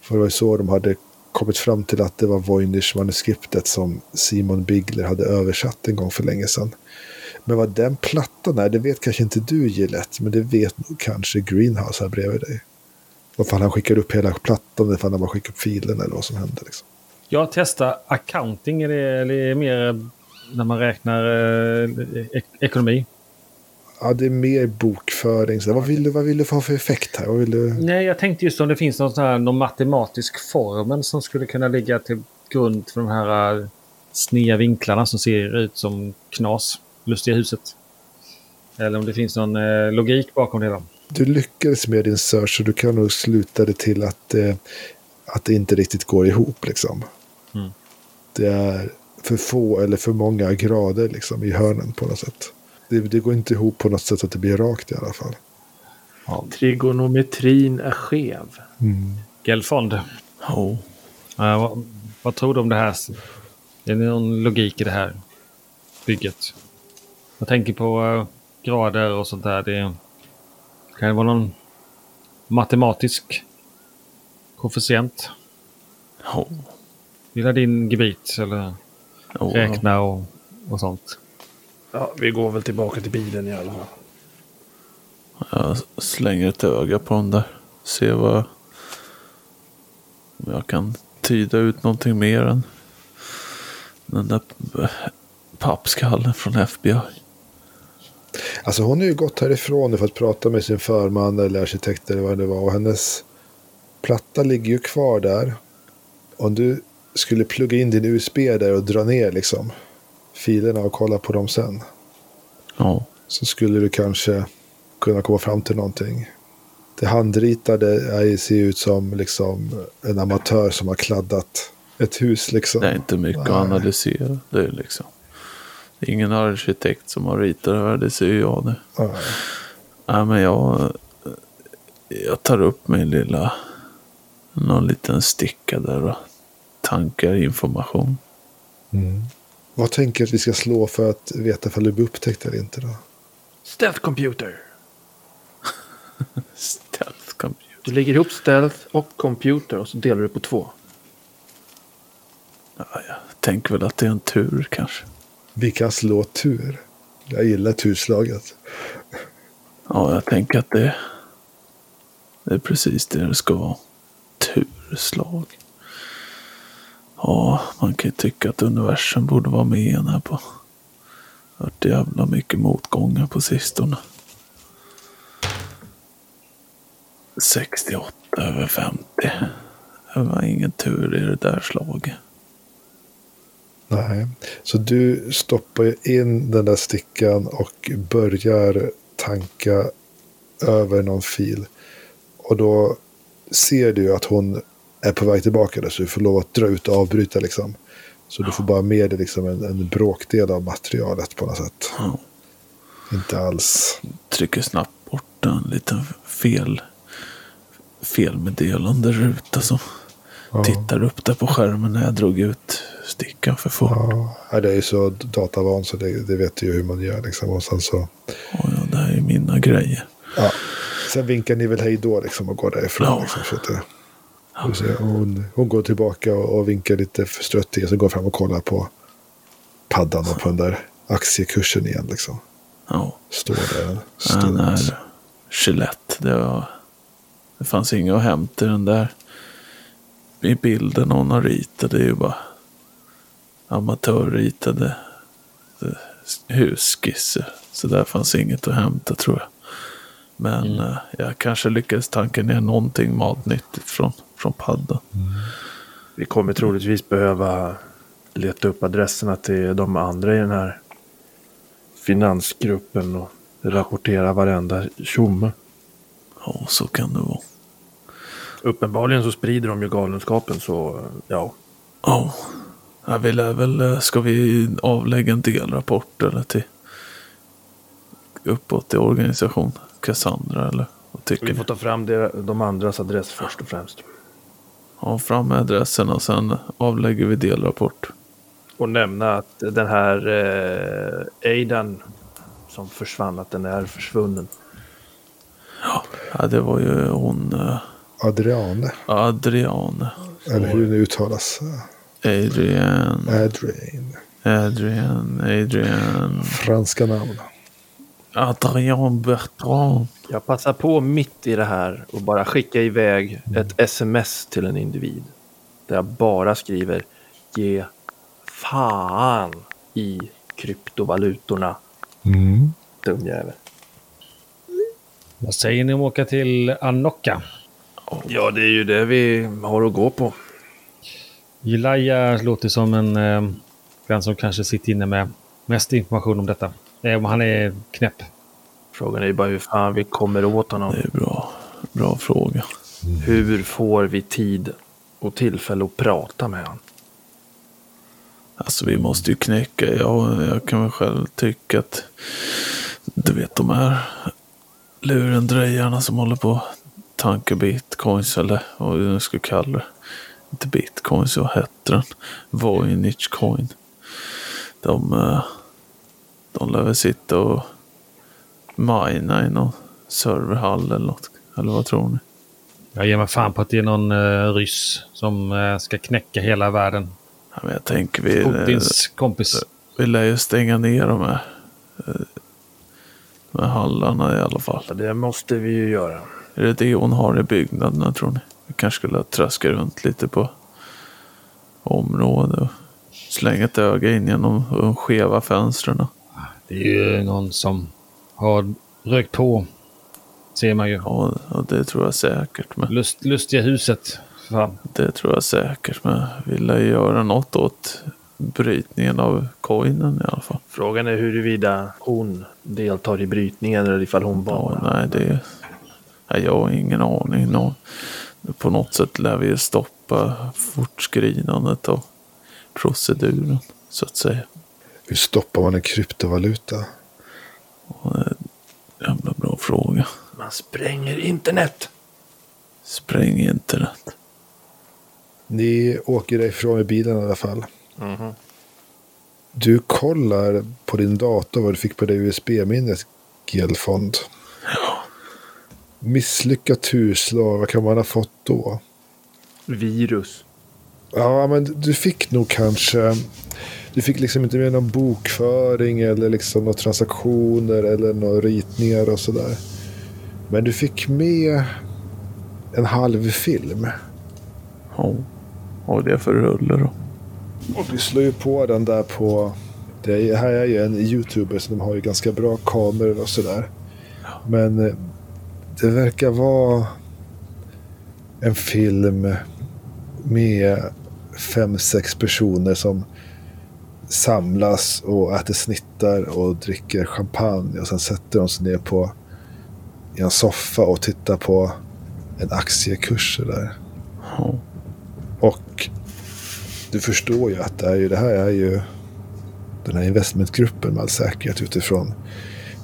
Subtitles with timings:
[0.02, 0.94] För det var så de hade
[1.32, 6.22] kommit fram till att det var Voynich-manuskriptet som Simon Bigler hade översatt en gång för
[6.22, 6.74] länge sedan.
[7.44, 10.98] Men vad den plattan är, det vet kanske inte du Gillette, men det vet nog
[11.00, 12.60] kanske Greenhouse här bredvid dig.
[13.36, 16.14] Vad fan han skickar upp hela plattan, eller fan han bara skickar upp filen eller
[16.14, 16.62] vad som händer.
[16.64, 16.86] Liksom.
[17.28, 20.06] Jag testar accounting, det, eller mer
[20.52, 21.24] när man räknar
[21.84, 21.90] eh,
[22.32, 23.06] ek ekonomi?
[24.00, 25.60] Ja, det är mer bokföring.
[25.60, 27.26] Så vad, vill du, vad vill du få för effekt här?
[27.26, 27.74] Vad vill du?
[27.74, 31.46] Nej, jag tänkte just om det finns någon, sån här, någon matematisk formel som skulle
[31.46, 33.66] kunna ligga till grund för de här eh,
[34.12, 36.80] sneda vinklarna som ser ut som knas.
[37.04, 37.60] Lustiga huset.
[38.76, 40.66] Eller om det finns någon eh, logik bakom det.
[40.66, 40.82] hela.
[41.08, 44.54] Du lyckades med din search så du kan nog sluta det till att, eh,
[45.26, 46.66] att det inte riktigt går ihop.
[46.66, 47.04] Liksom.
[48.38, 48.52] Mm.
[48.52, 52.52] Det är för få eller för många grader liksom, i hörnen på något sätt.
[52.88, 55.36] Det, det går inte ihop på något sätt att det blir rakt i alla fall.
[56.50, 58.58] Trigonometrin är skev.
[59.44, 60.00] Gelfond.
[60.48, 60.76] Oh.
[61.38, 61.84] Eh, vad,
[62.22, 62.94] vad tror du om det här?
[63.84, 65.16] Är det någon logik i det här
[66.06, 66.54] bygget?
[67.38, 68.26] Jag tänker på eh,
[68.64, 69.62] grader och sånt där.
[69.62, 69.92] Det
[70.98, 71.54] kan det vara någon
[72.48, 73.44] matematisk
[74.56, 75.30] koefficient?
[76.34, 76.48] Oh.
[77.32, 78.74] Gillar din gebit eller
[79.40, 79.52] Oh.
[79.52, 80.22] räkna och,
[80.70, 81.18] och sånt?
[81.90, 83.86] Ja, vi går väl tillbaka till bilen i alla fall.
[85.50, 87.42] Jag slänger ett öga på den där.
[87.82, 88.44] Se vad
[90.36, 92.62] om jag kan tyda ut någonting mer än
[94.06, 94.40] den där
[95.58, 96.96] pappskallen från FBI.
[98.64, 102.22] Alltså hon har ju gått härifrån för att prata med sin förman eller arkitekt eller
[102.22, 102.60] vad det var.
[102.60, 103.24] Och hennes
[104.02, 105.54] platta ligger ju kvar där.
[106.36, 106.82] Om du
[107.14, 109.72] skulle plugga in din USB där och dra ner liksom
[110.32, 111.80] filerna och kolla på dem sen.
[112.76, 113.04] Ja.
[113.26, 114.44] Så skulle du kanske
[115.00, 116.30] kunna komma fram till någonting.
[117.00, 119.70] Det handritade är, ser ut som liksom
[120.02, 122.80] en amatör som har kladdat ett hus liksom.
[122.80, 123.52] Det är inte mycket Nej.
[123.52, 124.38] att analysera.
[124.50, 125.06] Det är liksom.
[125.98, 127.96] Det är ingen arkitekt som har ritat det här.
[127.96, 128.76] Det ser ju jag det.
[128.96, 129.10] Ja.
[130.06, 130.92] Nej, men jag,
[132.08, 133.52] jag tar upp min lilla,
[134.52, 136.16] någon liten sticka där och
[136.88, 138.18] tankar information.
[139.74, 142.58] Vad tänker du att vi ska slå för att veta ifall du blir upptäckt eller
[142.58, 142.88] inte då?
[143.62, 144.60] Stealth computer.
[146.54, 147.78] Stealth computer.
[147.82, 150.70] Du lägger ihop stealth och computer och så delar du på två.
[152.76, 155.04] Ja, jag tänker väl att det är en tur kanske.
[155.54, 156.80] Vi kan slå tur.
[157.24, 158.54] Jag gillar turslaget.
[159.88, 160.94] Ja, jag tänker att det,
[162.44, 163.76] det är precis det det ska vara.
[164.38, 165.58] Turslag.
[167.22, 170.40] Ja, man kan ju tycka att universum borde vara med igen här på.
[171.58, 173.96] Det Varit jävla mycket motgångar på sistone.
[177.42, 179.04] 68 över 50.
[180.14, 182.14] Det var ingen tur i det där slaget.
[183.88, 184.26] Nej.
[184.62, 189.84] Så du stoppar in den där stickan och börjar tanka
[190.62, 191.66] över någon fil.
[192.36, 192.96] Och då
[193.50, 194.62] ser du att hon
[195.00, 197.74] är på väg tillbaka där, så du får lov att dra ut och avbryta liksom.
[198.28, 201.90] Så du får bara med dig liksom en, en bråkdel av materialet på något sätt.
[201.98, 202.18] Ja.
[203.12, 204.00] Inte alls.
[204.28, 206.80] Trycker snabbt bort en liten fel
[208.02, 209.78] felmeddelande ruta som
[210.52, 210.64] Ja.
[210.64, 213.90] tittar upp där på skärmen när jag drog ut stickan för fort.
[214.50, 217.22] Ja, det är ju så datavan så det, det vet du ju hur man gör
[217.22, 217.48] liksom.
[217.50, 218.08] Och sen så.
[218.52, 220.06] Ja, det här är mina grejer.
[220.36, 220.50] Ja.
[221.12, 223.06] Sen vinkar ni väl hej då liksom och går därifrån.
[223.06, 223.20] Ja.
[223.20, 223.80] Liksom, så att det,
[224.64, 227.86] och så, hon, hon går tillbaka och, och vinkar lite förstrött till er.
[227.86, 228.88] Så går fram och kollar på
[229.88, 232.06] paddan och på den där aktiekursen igen.
[232.10, 232.40] Liksom.
[232.88, 233.90] Ja, Står där
[234.34, 234.98] en den här
[235.66, 236.14] Gillette.
[236.18, 236.64] Det, var,
[237.58, 239.12] det fanns inget att hämta i den där.
[240.40, 241.90] I bilden hon har ritat.
[241.90, 242.36] Det är ju bara
[243.68, 244.96] amatörritade
[245.82, 245.88] eh,
[246.46, 247.52] husskisser.
[247.72, 249.48] Så där fanns inget att hämta tror jag.
[250.36, 254.98] Men eh, jag kanske lyckades tanka ner någonting matnyttigt från, från paddan.
[256.14, 257.76] Vi kommer troligtvis behöva
[258.34, 260.80] leta upp adresserna till de andra i den här
[261.94, 263.30] finansgruppen och
[263.62, 265.52] rapportera varenda tjomme.
[266.46, 267.40] Ja, så kan det vara.
[268.62, 271.54] Uppenbarligen så sprider de ju galenskapen så ja.
[272.02, 272.34] Ja,
[273.04, 276.62] jag vill väl, eh, ska vi avlägga en delrapport eller till
[278.44, 279.72] uppåt i organisation?
[280.00, 284.02] Cassandra eller vad tycker Vi får ta fram de andras adress först och främst.
[285.00, 288.10] Ja, fram med adressen och sen avlägger vi delrapport.
[288.76, 292.02] Och nämna att den här eh, Aidan
[292.68, 294.48] som försvann, att den är försvunnen.
[296.38, 297.76] Ja, det var ju hon eh,
[298.20, 298.92] Adriane.
[299.06, 300.10] Adriane.
[300.46, 301.60] Eller hur det uttalas.
[302.24, 304.16] Adrian, Adrian.
[304.42, 307.40] Adrian, Adrian, Franska namn.
[308.34, 310.06] Adrian Bertrand.
[310.30, 314.76] Jag passar på mitt i det här och bara skicka iväg ett sms till en
[314.76, 315.24] individ.
[315.86, 317.02] Där jag bara skriver
[317.56, 317.84] ge
[318.44, 319.52] fan
[319.94, 320.20] i
[320.54, 321.76] kryptovalutorna.
[322.22, 322.72] Mm.
[323.04, 323.54] Dum jävel.
[325.38, 327.42] Vad säger ni om att åka till Anokka?
[328.26, 330.32] Ja, det är ju det vi har att gå på.
[331.60, 333.50] Jelaya låter som en eh,
[334.06, 335.28] den som kanske sitter inne med
[335.66, 336.72] mest information om detta.
[337.02, 338.22] Eh, om han är knäpp.
[338.98, 340.92] Frågan är ju bara hur fan vi kommer åt honom.
[340.92, 341.52] Det är bra,
[341.92, 342.64] bra fråga.
[343.24, 344.72] Hur får vi tid
[345.18, 346.78] och tillfälle att prata med honom?
[348.56, 349.94] Alltså vi måste ju knäcka.
[349.94, 352.04] Jag, jag kan väl själv tycka att
[353.04, 353.98] du vet de här
[355.00, 356.62] lurendrejarna som håller på
[357.16, 359.84] tanka bitcoins eller vad vi nu ska kalla det.
[360.50, 362.02] Inte bitcoins, vad hette den?
[362.50, 363.68] Voynich coin.
[364.80, 365.44] De, eh,
[366.52, 367.62] de lär väl sitta och
[368.78, 369.72] mina i någon
[370.08, 371.30] serverhall eller något.
[371.56, 372.18] Eller vad tror ni?
[372.92, 376.40] Jag ger mig fan på att det är någon eh, ryss som eh, ska knäcka
[376.40, 377.08] hela världen.
[377.54, 379.64] Ja, men jag tänker vi, Putins kompis.
[379.98, 381.44] vi lär ju stänga ner de här,
[382.06, 382.14] eh,
[383.52, 384.84] de här hallarna i alla fall.
[384.88, 386.20] Ja, det måste vi ju göra.
[386.54, 388.40] Är det det hon har i byggnaderna tror ni?
[388.66, 390.50] Vi kanske skulle traska runt lite på
[391.82, 392.68] området och
[393.10, 396.06] slänga ett öga in genom de skeva fönstren.
[396.68, 397.88] Det är ju någon som
[398.38, 399.66] har rökt på.
[400.54, 400.94] Ser man ju.
[400.94, 402.76] Ja, ja, det tror jag säkert.
[402.76, 404.18] Men Lust, lustiga huset.
[404.50, 404.78] Fan.
[404.82, 406.04] det tror jag säkert.
[406.04, 408.02] Men vill jag göra något åt
[408.36, 410.58] brytningen av coinen i alla fall.
[410.68, 414.92] Frågan är huruvida hon deltar i brytningen eller ifall hon Ja, bara...
[414.92, 415.38] nej, det...
[416.30, 417.46] Nej, jag har ingen aning.
[417.50, 417.74] Nå,
[418.58, 422.00] på något sätt lär vi stoppa fortskridandet av
[422.74, 423.58] proceduren,
[423.88, 424.38] så att säga.
[425.06, 426.76] Hur stoppar man en kryptovaluta?
[429.00, 430.06] Jävla bra fråga.
[430.38, 431.88] Man spränger internet!
[432.82, 434.08] Spräng internet.
[435.46, 437.66] Ni åker ifrån i bilen i alla fall.
[439.52, 443.06] Du kollar på din dator vad du fick på det USB-minnet,
[443.46, 444.16] Gelfond.
[445.98, 448.80] Misslyckat turslag, vad kan man ha fått då?
[449.66, 450.44] Virus.
[451.10, 453.16] Ja, men du fick nog kanske...
[453.98, 459.20] Du fick liksom inte med någon bokföring eller liksom några transaktioner eller några ritningar och
[459.20, 459.56] sådär.
[460.48, 461.64] Men du fick med
[462.72, 463.86] en halv film.
[464.96, 465.14] Ja,
[465.86, 466.90] vad är det för rulle då?
[467.74, 469.52] Och du slår ju på den där på...
[470.02, 473.68] Det här är ju en youtuber så de har ju ganska bra kameror och sådär.
[474.48, 474.94] Men eh,
[475.80, 476.86] det verkar vara
[478.40, 479.34] en film
[480.22, 480.82] med
[481.54, 483.04] fem, sex personer som
[484.08, 487.80] samlas och äter snittar och dricker champagne.
[487.80, 489.10] Och sen sätter de sig ner på
[490.16, 491.72] i en soffa och tittar på
[492.38, 493.72] en aktiekurs där.
[494.38, 494.54] Ja,
[495.40, 495.88] Och
[496.90, 498.80] du förstår ju att det, är ju, det här är ju
[499.84, 502.14] den här investmentgruppen med all säkerhet utifrån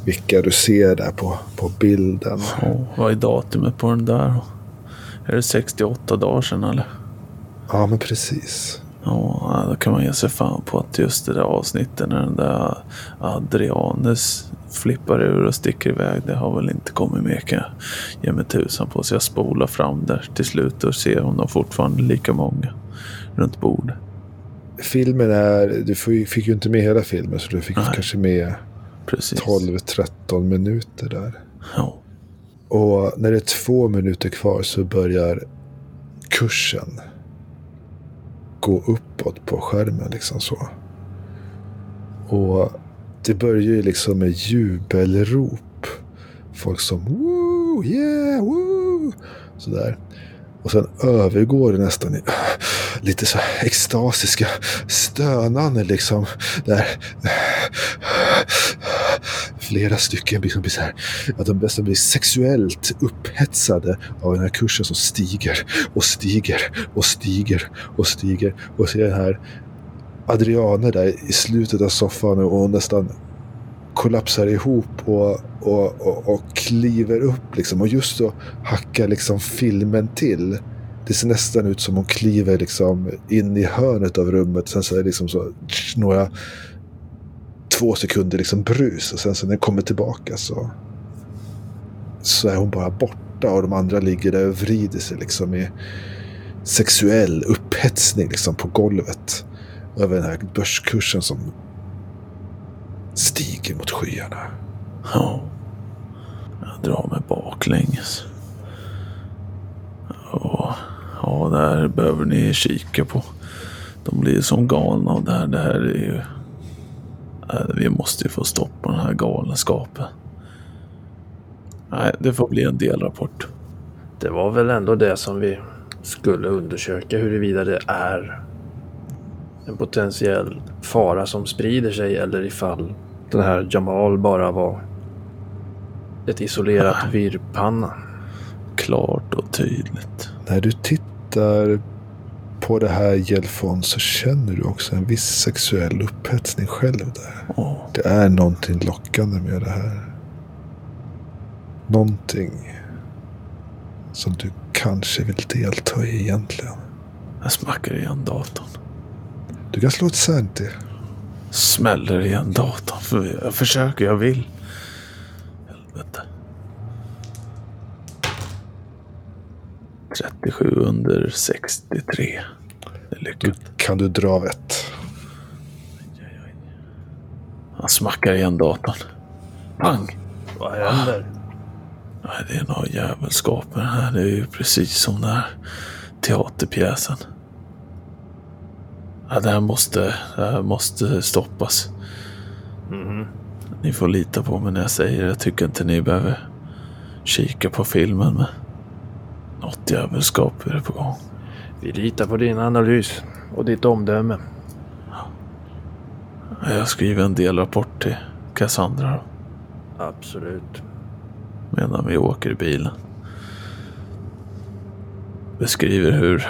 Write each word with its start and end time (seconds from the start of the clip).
vilka 0.05 0.43
du 0.43 0.51
ser 0.51 0.97
där 0.97 1.11
på, 1.11 1.39
på 1.57 1.69
bilden. 1.81 2.41
ja, 2.63 2.87
vad 2.97 3.11
är 3.13 3.17
datumet 3.17 3.79
på 3.79 3.91
den 3.91 4.05
där? 4.05 4.41
Är 5.27 5.37
det 5.37 5.43
68 5.43 6.17
dagar 6.17 6.43
sedan 6.43 6.65
eller? 6.65 6.89
Ja, 7.73 7.87
men 7.87 7.99
precis. 7.99 8.81
Ja, 9.05 9.65
då 9.69 9.77
kan 9.77 9.93
man 9.93 10.05
ge 10.05 10.13
sig 10.13 10.29
fan 10.29 10.63
på 10.65 10.79
att 10.79 10.99
just 10.99 11.27
det 11.27 11.35
där 11.35 11.41
avsnittet 11.41 12.09
när 12.09 12.21
den 12.21 12.37
där 12.37 12.79
Adrianes 13.21 14.51
flippar 14.71 15.23
ur 15.23 15.47
och 15.47 15.55
sticker 15.55 15.91
iväg. 15.91 16.23
Det 16.27 16.35
har 16.35 16.57
väl 16.57 16.71
inte 16.71 16.93
kommit 16.93 17.23
med 17.23 17.45
kan 17.45 17.59
jag 17.59 17.71
ge 18.23 18.33
mig 18.33 18.45
tusan 18.45 18.89
på. 18.89 19.03
Så 19.03 19.15
jag 19.15 19.23
spolar 19.23 19.67
fram 19.67 20.07
där 20.07 20.29
till 20.35 20.45
slut 20.45 20.85
och 20.85 20.95
ser 20.95 21.23
om 21.23 21.37
de 21.37 21.49
fortfarande 21.49 22.03
är 22.03 22.05
lika 22.05 22.33
många 22.33 22.75
runt 23.35 23.61
bordet. 23.61 23.97
Filmen 24.79 25.31
är, 25.31 25.83
du 25.87 25.95
fick 26.27 26.47
ju 26.47 26.53
inte 26.53 26.69
med 26.69 26.83
hela 26.83 27.03
filmen 27.03 27.39
så 27.39 27.49
du 27.51 27.61
fick 27.61 27.77
Nej. 27.77 27.87
kanske 27.95 28.19
med 28.19 28.55
Precis. 29.07 29.43
12-13 29.43 30.43
minuter 30.43 31.09
där. 31.09 31.41
Ja. 31.77 31.97
Och 32.69 33.13
när 33.17 33.31
det 33.31 33.37
är 33.37 33.65
två 33.65 33.89
minuter 33.89 34.29
kvar 34.29 34.63
så 34.63 34.85
börjar 34.85 35.43
kursen 36.29 37.01
gå 38.65 38.83
uppåt 38.87 39.47
på 39.47 39.61
skärmen 39.61 40.11
liksom 40.11 40.41
så. 40.41 40.69
Och 42.29 42.73
det 43.25 43.35
börjar 43.35 43.63
ju 43.63 43.83
liksom 43.83 44.19
med 44.19 44.31
jubelrop. 44.31 45.87
Folk 46.55 46.81
som 46.81 47.05
woo, 47.05 47.85
yeah, 47.85 48.45
woo. 48.45 49.13
Sådär. 49.59 49.99
Och 50.63 50.71
sen 50.71 50.89
övergår 51.03 51.73
det 51.73 51.79
nästan 51.79 52.15
i 52.15 52.23
lite 53.01 53.27
så 53.27 53.39
här 53.39 53.67
extasiska 53.67 54.47
stönande 54.89 55.85
liksom. 55.85 56.27
Där 56.65 56.87
flera 59.59 59.97
stycken 59.97 60.43
liksom 60.43 60.63
blir 60.63 60.71
så 60.71 60.81
här, 60.81 60.95
att 61.39 61.47
de 61.47 61.59
nästan 61.59 61.85
blir 61.85 61.95
sexuellt 61.95 62.97
upphetsade 63.01 63.99
av 64.23 64.33
den 64.33 64.43
här 64.43 64.49
kursen 64.49 64.85
som 64.85 64.97
stiger 64.97 65.67
och 65.95 66.05
stiger 66.05 66.61
och 66.95 67.05
stiger 67.05 67.71
och 67.97 68.07
stiger. 68.07 68.55
Och 68.77 68.89
så 68.89 68.99
är 68.99 69.03
den 69.03 69.13
här 69.13 69.41
Adriane 70.27 70.91
där 70.91 71.29
i 71.29 71.33
slutet 71.33 71.81
av 71.81 71.89
soffan 71.89 72.39
och 72.39 72.51
hon 72.51 72.71
nästan 72.71 73.09
kollapsar 73.95 74.47
ihop 74.47 75.09
och, 75.09 75.41
och, 75.61 76.01
och, 76.01 76.35
och 76.35 76.57
kliver 76.57 77.21
upp 77.21 77.57
liksom. 77.57 77.81
Och 77.81 77.89
just 77.89 78.19
då 78.19 78.33
hackar 78.65 79.09
liksom 79.09 79.41
filmen 79.41 80.09
till. 80.09 80.59
Det 81.07 81.15
ser 81.15 81.29
nästan 81.29 81.67
ut 81.67 81.81
som 81.81 81.97
hon 81.97 82.05
kliver 82.05 82.59
liksom 82.59 83.11
in 83.29 83.57
i 83.57 83.65
hörnet 83.65 84.19
av 84.19 84.33
rummet. 84.33 84.69
Sen 84.69 84.83
så 84.83 84.95
är 84.95 84.99
det 84.99 85.05
liksom 85.05 85.29
så 85.29 85.53
några 85.97 86.31
två 87.69 87.95
sekunder 87.95 88.39
liksom 88.39 88.63
brus. 88.63 89.13
Och 89.13 89.21
sen 89.21 89.35
så 89.35 89.47
när 89.47 89.51
den 89.51 89.59
kommer 89.59 89.83
tillbaka 89.83 90.37
så, 90.37 90.71
så 92.23 92.49
är 92.49 92.57
hon 92.57 92.71
bara 92.71 92.91
borta. 92.91 93.51
Och 93.51 93.63
de 93.63 93.73
andra 93.73 94.01
ligger 94.01 94.33
där 94.33 94.49
och 94.49 94.55
vrider 94.55 94.99
sig 94.99 95.17
liksom 95.17 95.55
i 95.55 95.71
sexuell 96.63 97.45
upphetsning 97.45 98.29
liksom 98.29 98.55
på 98.55 98.69
golvet. 98.69 99.45
Över 99.97 100.17
den 100.17 100.25
här 100.25 100.39
börskursen 100.55 101.23
som 101.23 101.39
stiger 103.15 103.75
mot 103.75 103.91
skyarna. 103.91 104.41
Ja. 105.15 105.41
Jag 106.63 106.83
drar 106.83 107.09
mig 107.11 107.21
baklänges. 107.29 108.25
Ja, 110.33 110.77
ja, 111.23 111.49
det 111.53 111.59
här 111.59 111.89
behöver 111.89 112.25
ni 112.25 112.55
kika 112.55 113.05
på. 113.05 113.23
De 114.05 114.21
blir 114.21 114.41
som 114.41 114.69
galna 114.69 115.11
av 115.11 115.25
det 115.25 115.33
här. 115.33 115.47
Det 115.47 115.59
här 115.59 115.75
är 115.75 115.99
ju... 115.99 116.21
Nej, 117.55 117.77
Vi 117.77 117.91
måste 117.91 118.25
ju 118.25 118.31
få 118.31 118.45
stopp 118.45 118.83
på 118.83 118.91
den 118.91 119.01
här 119.01 119.13
galenskapen. 119.13 120.07
Nej, 121.91 122.15
det 122.19 122.33
får 122.33 122.49
bli 122.49 122.63
en 122.65 122.79
delrapport. 122.79 123.49
Det 124.21 124.31
var 124.31 124.51
väl 124.51 124.71
ändå 124.71 124.95
det 124.95 125.17
som 125.17 125.41
vi 125.41 125.59
skulle 126.03 126.49
undersöka 126.49 127.19
huruvida 127.19 127.65
det 127.65 127.79
är 127.87 128.43
en 129.67 129.77
potentiell 129.77 130.61
fara 130.83 131.27
som 131.27 131.47
sprider 131.47 131.91
sig 131.91 132.17
eller 132.17 132.43
ifall 132.43 132.95
den 133.31 133.41
här 133.41 133.67
Jamal 133.71 134.19
bara 134.19 134.51
var 134.53 134.81
ett 136.27 136.41
isolerat 136.41 136.97
virrpanna. 137.13 137.95
Klart 138.77 139.35
och 139.35 139.53
tydligt. 139.53 140.31
När 140.49 140.61
du 140.61 140.73
tittar 140.73 141.81
på 142.67 142.79
det 142.79 142.89
här 142.89 143.15
Gelfon 143.15 143.83
så 143.83 143.99
känner 143.99 144.53
du 144.53 144.63
också 144.63 144.97
en 144.97 145.05
viss 145.05 145.25
sexuell 145.25 146.03
upphetsning 146.03 146.67
själv 146.67 147.13
där. 147.13 147.45
Ja, 147.57 147.91
Det 147.95 148.07
är 148.07 148.29
någonting 148.29 148.79
lockande 148.85 149.41
med 149.41 149.63
det 149.63 149.71
här. 149.71 150.15
Någonting 151.87 152.81
som 154.13 154.33
du 154.33 154.51
kanske 154.73 155.23
vill 155.25 155.45
delta 155.49 156.05
i 156.05 156.21
egentligen. 156.21 156.75
jag 157.43 157.53
smackar 157.53 157.95
igen 157.95 158.25
datorn. 158.25 158.67
Du 159.73 159.81
kan 159.81 159.91
slå 159.91 160.07
ett 160.07 160.15
sanity. 160.15 160.69
Smäller 161.51 162.21
igen 162.21 162.53
datorn. 162.53 163.01
För 163.01 163.39
jag 163.45 163.55
försöker, 163.55 164.05
jag 164.05 164.17
vill. 164.17 164.49
Helvete. 165.67 166.23
37 170.19 170.71
under 170.77 171.29
63. 171.35 172.41
Det 173.11 173.17
är 173.17 173.19
Du, 173.19 173.25
lyckat. 173.25 173.61
kan 173.77 173.99
du 173.99 174.09
dra 174.09 174.29
av 174.29 174.45
ett. 174.47 174.75
Han 177.77 177.89
smackar 177.89 178.33
igen 178.35 178.59
datorn. 178.59 178.95
Pang! 179.79 180.19
Vad 180.59 180.73
händer? 180.73 181.27
Nej, 182.25 182.45
det 182.49 182.55
är 182.55 182.65
några 182.69 182.87
jävelskaper 182.87 183.81
här. 183.81 184.13
Det 184.13 184.21
är 184.21 184.27
ju 184.37 184.47
precis 184.47 184.97
som 184.97 185.21
den 185.21 185.31
här 185.31 185.47
teaterpjäsen. 186.21 187.17
Ja, 189.31 189.41
det 189.41 189.51
här 189.51 189.61
måste, 189.61 190.01
det 190.37 190.45
här 190.51 190.63
måste 190.63 191.23
stoppas. 191.23 191.91
Ni 193.83 193.93
får 193.93 194.09
lita 194.09 194.43
på 194.43 194.59
mig 194.59 194.73
när 194.73 194.81
jag 194.81 194.91
säger 194.91 195.23
det. 195.23 195.29
Jag 195.29 195.39
tycker 195.39 195.65
inte 195.65 195.85
ni 195.85 196.03
behöver 196.03 196.49
kika 197.25 197.71
på 197.71 197.85
filmen. 197.85 198.35
Men 198.35 198.47
något 199.65 199.91
jävelskap 199.91 200.67
är 200.67 200.75
det 200.75 200.81
på 200.81 200.93
gång. 200.93 201.15
Vi 201.81 201.93
litar 201.93 202.27
på 202.27 202.37
din 202.37 202.59
analys 202.59 203.23
och 203.57 203.65
ditt 203.65 203.85
omdöme. 203.85 204.37
Jag 206.69 206.89
skriver 206.89 207.25
en 207.25 207.35
delrapport 207.35 208.03
till 208.03 208.17
Cassandra 208.55 209.21
Absolut. 209.99 210.83
medan 211.71 212.07
vi 212.07 212.17
åker 212.17 212.51
i 212.51 212.55
bilen. 212.55 212.93
Beskriver 215.59 216.13
hur 216.13 216.47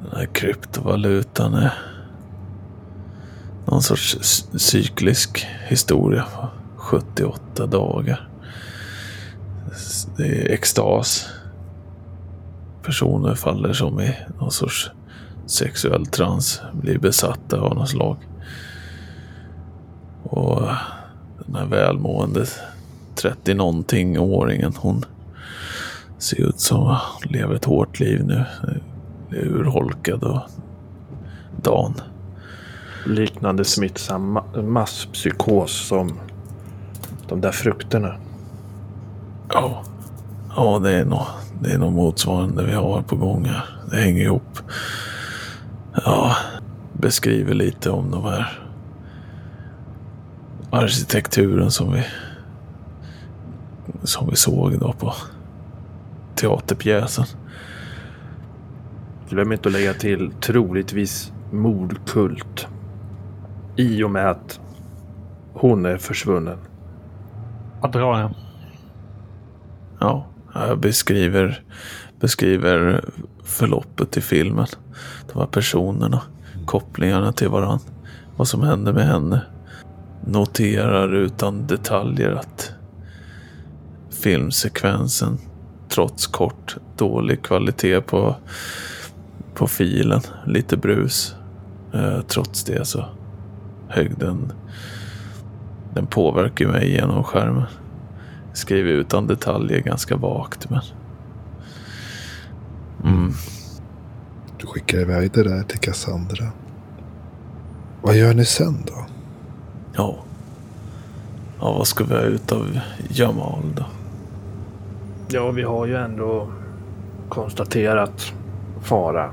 den 0.00 0.18
här 0.18 0.26
kryptovalutan 0.26 1.54
är 1.54 1.72
någon 3.66 3.82
sorts 3.82 4.18
cyklisk 4.54 5.46
historia 5.68 6.24
på 6.34 6.48
78 6.76 7.66
dagar. 7.66 8.31
Det 10.16 10.24
är 10.26 10.52
extas. 10.52 11.28
Personer 12.82 13.34
faller 13.34 13.72
som 13.72 14.00
i 14.00 14.16
någon 14.40 14.50
sorts 14.50 14.90
sexuell 15.46 16.06
trans, 16.06 16.60
blir 16.72 16.98
besatta 16.98 17.60
av 17.60 17.74
något 17.74 17.88
slag. 17.88 18.16
Och 20.22 20.62
den 21.46 21.54
här 21.54 21.66
välmående 21.66 22.46
30 23.14 23.54
någonting 23.54 24.18
åringen 24.18 24.72
hon 24.76 25.04
ser 26.18 26.40
ut 26.40 26.60
som 26.60 26.86
att 26.86 27.00
lever 27.24 27.54
ett 27.54 27.64
hårt 27.64 28.00
liv 28.00 28.24
nu. 28.24 28.44
Är 29.30 29.46
urholkad 29.46 30.24
och 30.24 30.40
dan. 31.62 31.94
Liknande 33.06 33.64
smittsam 33.64 34.38
masspsykos 34.62 35.86
som 35.88 36.20
de 37.28 37.40
där 37.40 37.52
frukterna. 37.52 38.16
Ja, 39.52 39.82
ja 40.56 40.78
det, 40.78 40.92
är 40.92 41.04
nog, 41.04 41.26
det 41.60 41.72
är 41.72 41.78
nog 41.78 41.92
motsvarande 41.92 42.64
vi 42.64 42.72
har 42.72 43.02
på 43.02 43.16
gång 43.16 43.44
här. 43.44 43.64
Det 43.90 43.96
hänger 43.96 44.22
ihop. 44.22 44.58
Ja, 46.04 46.36
beskriver 46.92 47.54
lite 47.54 47.90
om 47.90 48.10
de 48.10 48.24
här 48.24 48.58
arkitekturen 50.70 51.70
som 51.70 51.92
vi 51.92 52.04
som 54.02 54.28
vi 54.30 54.36
såg 54.36 54.78
då 54.78 54.92
på 54.92 55.14
teaterpjäsen. 56.34 57.24
Glöm 59.28 59.52
inte 59.52 59.68
att 59.68 59.72
lägga 59.72 59.94
till 59.94 60.32
troligtvis 60.40 61.32
mordkult. 61.50 62.66
I 63.76 64.02
och 64.02 64.10
med 64.10 64.30
att 64.30 64.60
hon 65.52 65.86
är 65.86 65.96
försvunnen. 65.96 66.58
Vad 67.80 67.92
drar 67.92 68.20
jag? 68.20 68.34
Ja, 70.02 70.26
jag 70.54 70.78
beskriver, 70.78 71.62
beskriver 72.20 73.04
förloppet 73.44 74.16
i 74.16 74.20
filmen. 74.20 74.66
De 75.32 75.38
här 75.38 75.46
personerna, 75.46 76.22
kopplingarna 76.66 77.32
till 77.32 77.48
varandra. 77.48 77.86
Vad 78.36 78.48
som 78.48 78.62
hände 78.62 78.92
med 78.92 79.06
henne. 79.06 79.42
Noterar 80.26 81.14
utan 81.14 81.66
detaljer 81.66 82.30
att 82.30 82.72
filmsekvensen, 84.22 85.38
trots 85.88 86.26
kort, 86.26 86.76
dålig 86.96 87.42
kvalitet 87.42 88.00
på, 88.00 88.36
på 89.54 89.66
filen, 89.66 90.20
lite 90.46 90.76
brus. 90.76 91.34
Eh, 91.94 92.20
trots 92.20 92.64
det 92.64 92.84
så 92.84 93.04
högg 93.88 94.18
den, 94.18 94.52
den 95.94 96.06
påverkar 96.06 96.66
mig 96.66 96.90
genom 96.90 97.24
skärmen. 97.24 97.66
Skriver 98.52 98.90
utan 98.90 99.26
detaljer 99.26 99.80
ganska 99.80 100.16
vagt 100.16 100.70
men... 100.70 100.80
Mm. 103.04 103.32
Du 104.58 104.66
skickar 104.66 104.98
iväg 104.98 105.30
det 105.32 105.42
där 105.42 105.62
till 105.62 105.78
Cassandra. 105.78 106.52
Vad 108.02 108.16
gör 108.16 108.34
ni 108.34 108.44
sen 108.44 108.84
då? 108.86 109.06
Ja. 109.92 110.16
Ja, 111.60 111.72
vad 111.72 111.86
ska 111.86 112.04
vi 112.04 112.14
ha 112.14 112.22
ut 112.22 112.52
av 112.52 112.78
Jamal 113.08 113.74
då? 113.76 113.84
Ja, 115.28 115.50
vi 115.50 115.62
har 115.62 115.86
ju 115.86 115.96
ändå 115.96 116.48
konstaterat 117.28 118.32
fara. 118.82 119.30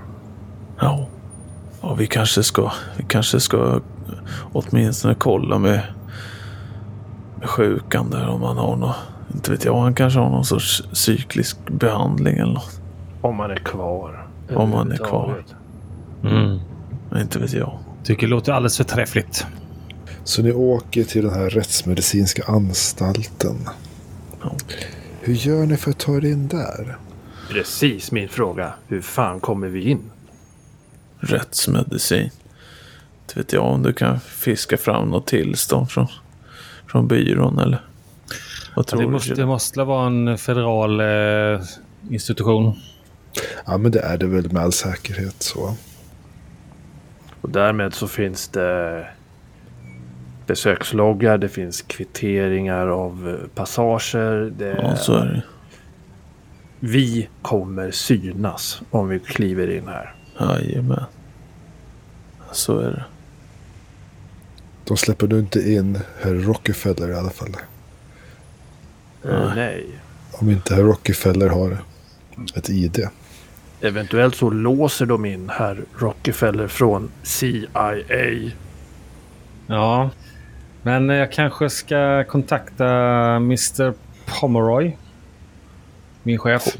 Ja. 0.79 1.07
Ja, 1.81 1.93
vi 1.93 2.07
kanske 2.07 2.43
ska, 2.43 2.71
vi 2.97 3.03
kanske 3.03 3.39
ska 3.39 3.79
åtminstone 4.53 5.15
kolla 5.15 5.57
med, 5.59 5.71
med 5.71 5.83
sjukan 7.43 8.09
där 8.09 8.27
om 8.27 8.41
han 8.41 8.57
har 8.57 8.75
något, 8.75 8.95
inte 9.33 9.51
vet 9.51 9.65
jag, 9.65 9.81
han 9.81 9.93
kanske 9.93 10.19
har 10.19 10.29
någon 10.29 10.45
sorts 10.45 10.83
cyklisk 10.91 11.57
behandling 11.67 12.37
eller 12.37 12.53
något. 12.53 12.81
Om 13.21 13.35
man 13.35 13.51
är 13.51 13.55
kvar. 13.55 14.27
Om 14.55 14.69
man 14.69 14.91
är 14.91 14.97
kvar. 14.97 15.43
Mm. 16.23 16.59
Inte 17.15 17.39
vet 17.39 17.53
jag. 17.53 17.79
Tycker 18.03 18.27
det 18.27 18.31
låter 18.31 18.51
alldeles 18.51 18.77
förträffligt. 18.77 19.45
Så 20.23 20.41
ni 20.41 20.51
åker 20.51 21.03
till 21.03 21.23
den 21.23 21.33
här 21.33 21.49
rättsmedicinska 21.49 22.43
anstalten. 22.47 23.55
Ja. 24.41 24.51
Hur 25.21 25.33
gör 25.33 25.65
ni 25.65 25.77
för 25.77 25.91
att 25.91 25.97
ta 25.97 26.15
er 26.15 26.25
in 26.25 26.47
där? 26.47 26.97
Precis 27.49 28.11
min 28.11 28.29
fråga. 28.29 28.73
Hur 28.87 29.01
fan 29.01 29.39
kommer 29.39 29.67
vi 29.67 29.89
in? 29.89 30.11
Rättsmedicin. 31.19 32.29
Inte 33.21 33.39
vet 33.39 33.53
jag 33.53 33.63
om 33.63 33.83
du 33.83 33.93
kan 33.93 34.19
fiska 34.19 34.77
fram 34.77 35.09
något 35.09 35.27
tillstånd 35.27 35.91
från, 35.91 36.07
från 36.91 37.07
byrån 37.07 37.59
eller? 37.59 37.81
Vad 38.75 38.87
tror 38.87 38.99
Det 38.99 39.05
du? 39.07 39.11
måste, 39.11 39.33
det 39.33 39.45
måste 39.45 39.83
vara 39.83 40.07
en 40.07 40.37
federal 40.37 40.99
eh, 40.99 41.61
institution. 42.09 42.73
Ja, 43.65 43.77
men 43.77 43.91
det 43.91 43.99
är 43.99 44.17
det 44.17 44.27
väl 44.27 44.51
med 44.51 44.61
all 44.63 44.71
säkerhet 44.73 45.35
så. 45.43 45.75
Och 47.41 47.49
därmed 47.49 47.93
så 47.93 48.07
finns 48.07 48.47
det 48.47 49.07
besöksloggar, 50.47 51.37
det 51.37 51.49
finns 51.49 51.81
kvitteringar 51.81 52.87
av 52.87 53.29
eh, 53.41 53.47
passager. 53.55 54.53
Det, 54.57 54.79
Ja, 54.81 54.95
så 54.95 55.13
är 55.13 55.25
det. 55.25 55.41
Vi 56.79 57.29
kommer 57.41 57.91
synas 57.91 58.81
om 58.91 59.07
vi 59.07 59.19
kliver 59.19 59.77
in 59.77 59.87
här. 59.87 60.15
Jajamän. 60.39 61.03
Så 62.51 62.79
är 62.79 62.91
det. 62.91 63.03
De 64.89 64.97
släpper 64.97 65.27
nu 65.27 65.39
inte 65.39 65.71
in 65.71 65.99
herr 66.21 66.33
Rockefeller 66.33 67.09
i 67.09 67.15
alla 67.15 67.29
fall. 67.29 67.57
Eh, 69.25 69.55
nej. 69.55 69.87
Om 70.31 70.49
inte 70.49 70.75
herr 70.75 70.83
Rockefeller 70.83 71.49
har 71.49 71.77
ett 72.55 72.69
ID. 72.69 73.07
Eventuellt 73.81 74.35
så 74.35 74.49
låser 74.49 75.05
de 75.05 75.25
in 75.25 75.49
herr 75.49 75.83
Rockefeller 75.97 76.67
från 76.67 77.11
CIA. 77.23 77.95
Ja, 79.67 80.09
men 80.81 81.09
jag 81.09 81.31
kanske 81.31 81.69
ska 81.69 82.23
kontakta 82.23 82.85
Mr 83.35 83.93
Pomeroy. 84.25 84.97
Min 86.23 86.37
chef. 86.37 86.77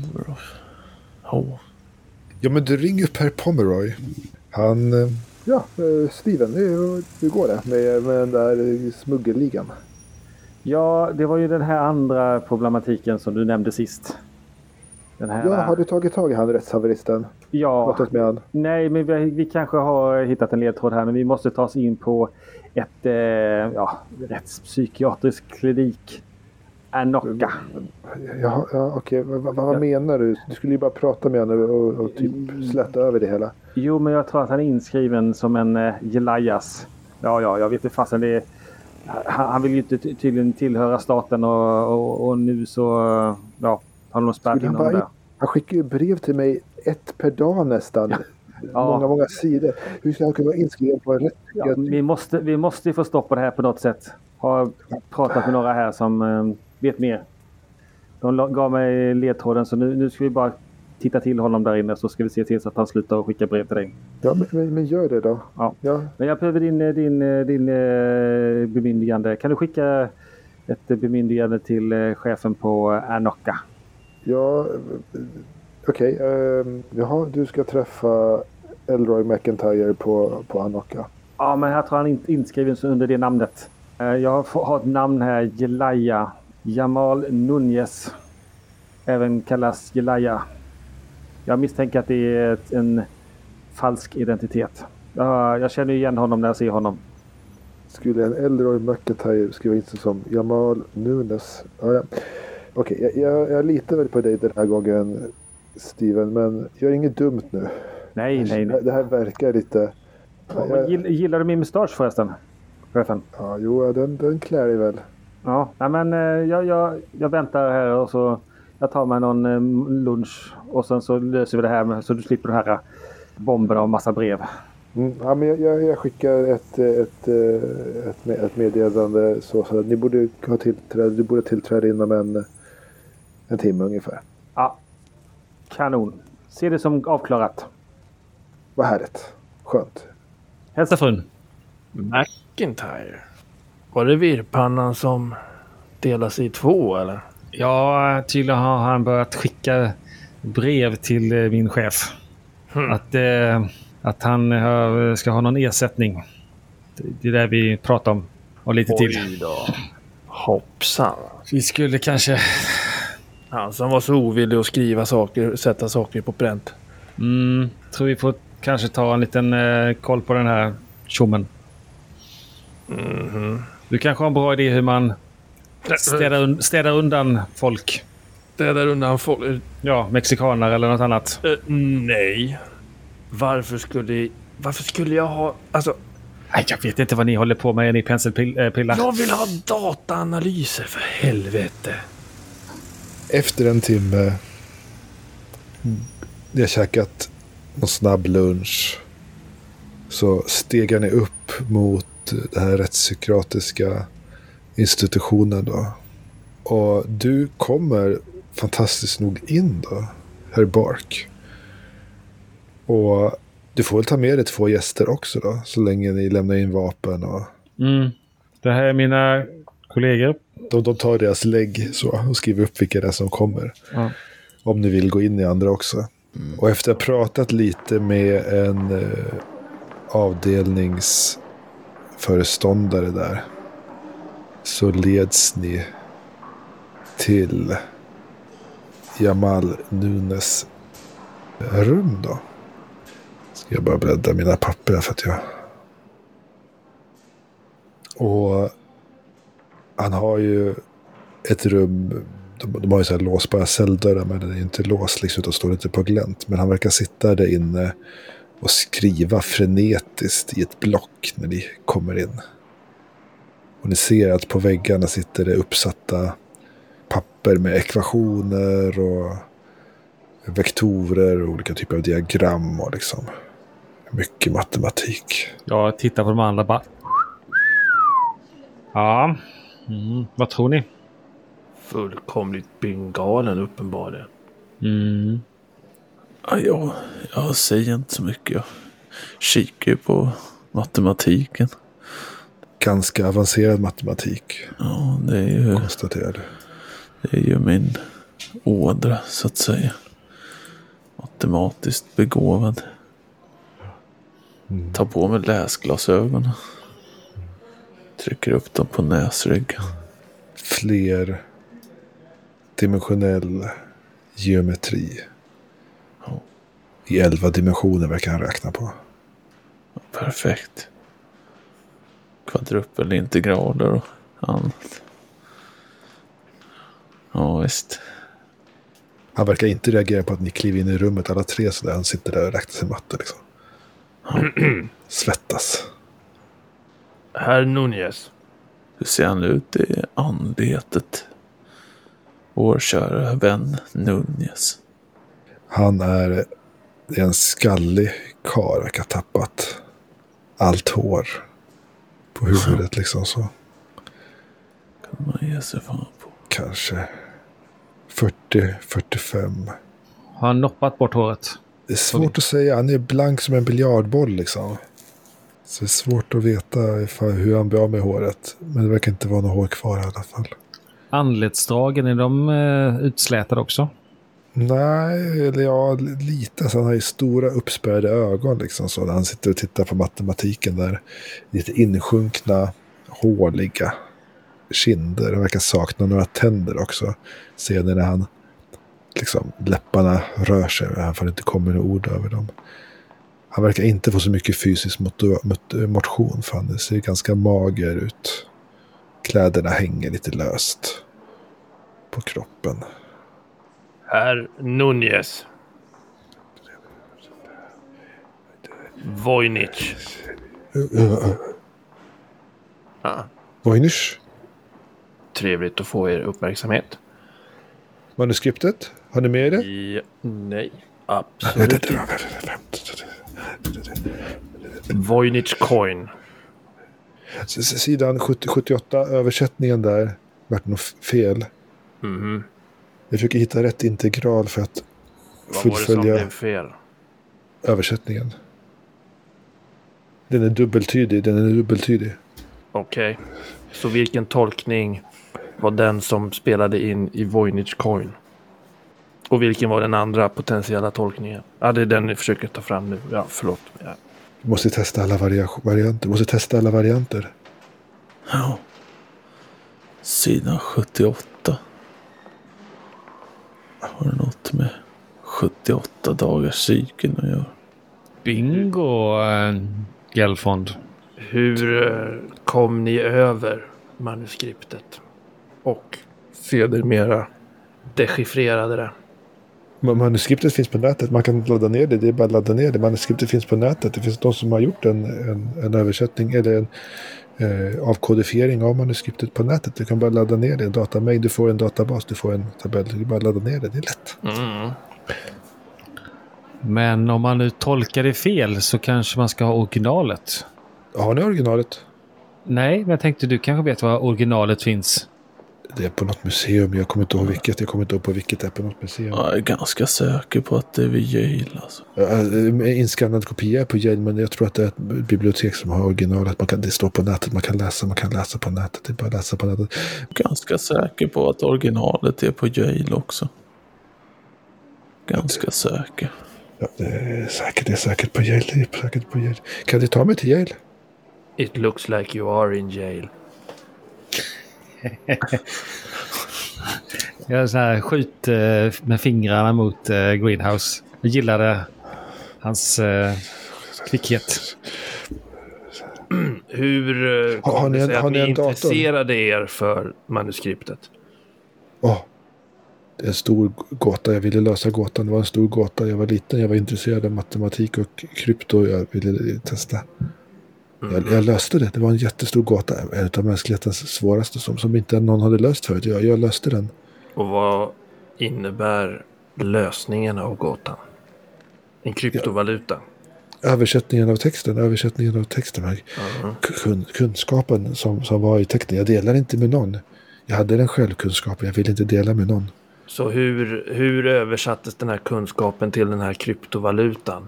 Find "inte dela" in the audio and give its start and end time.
581.70-582.14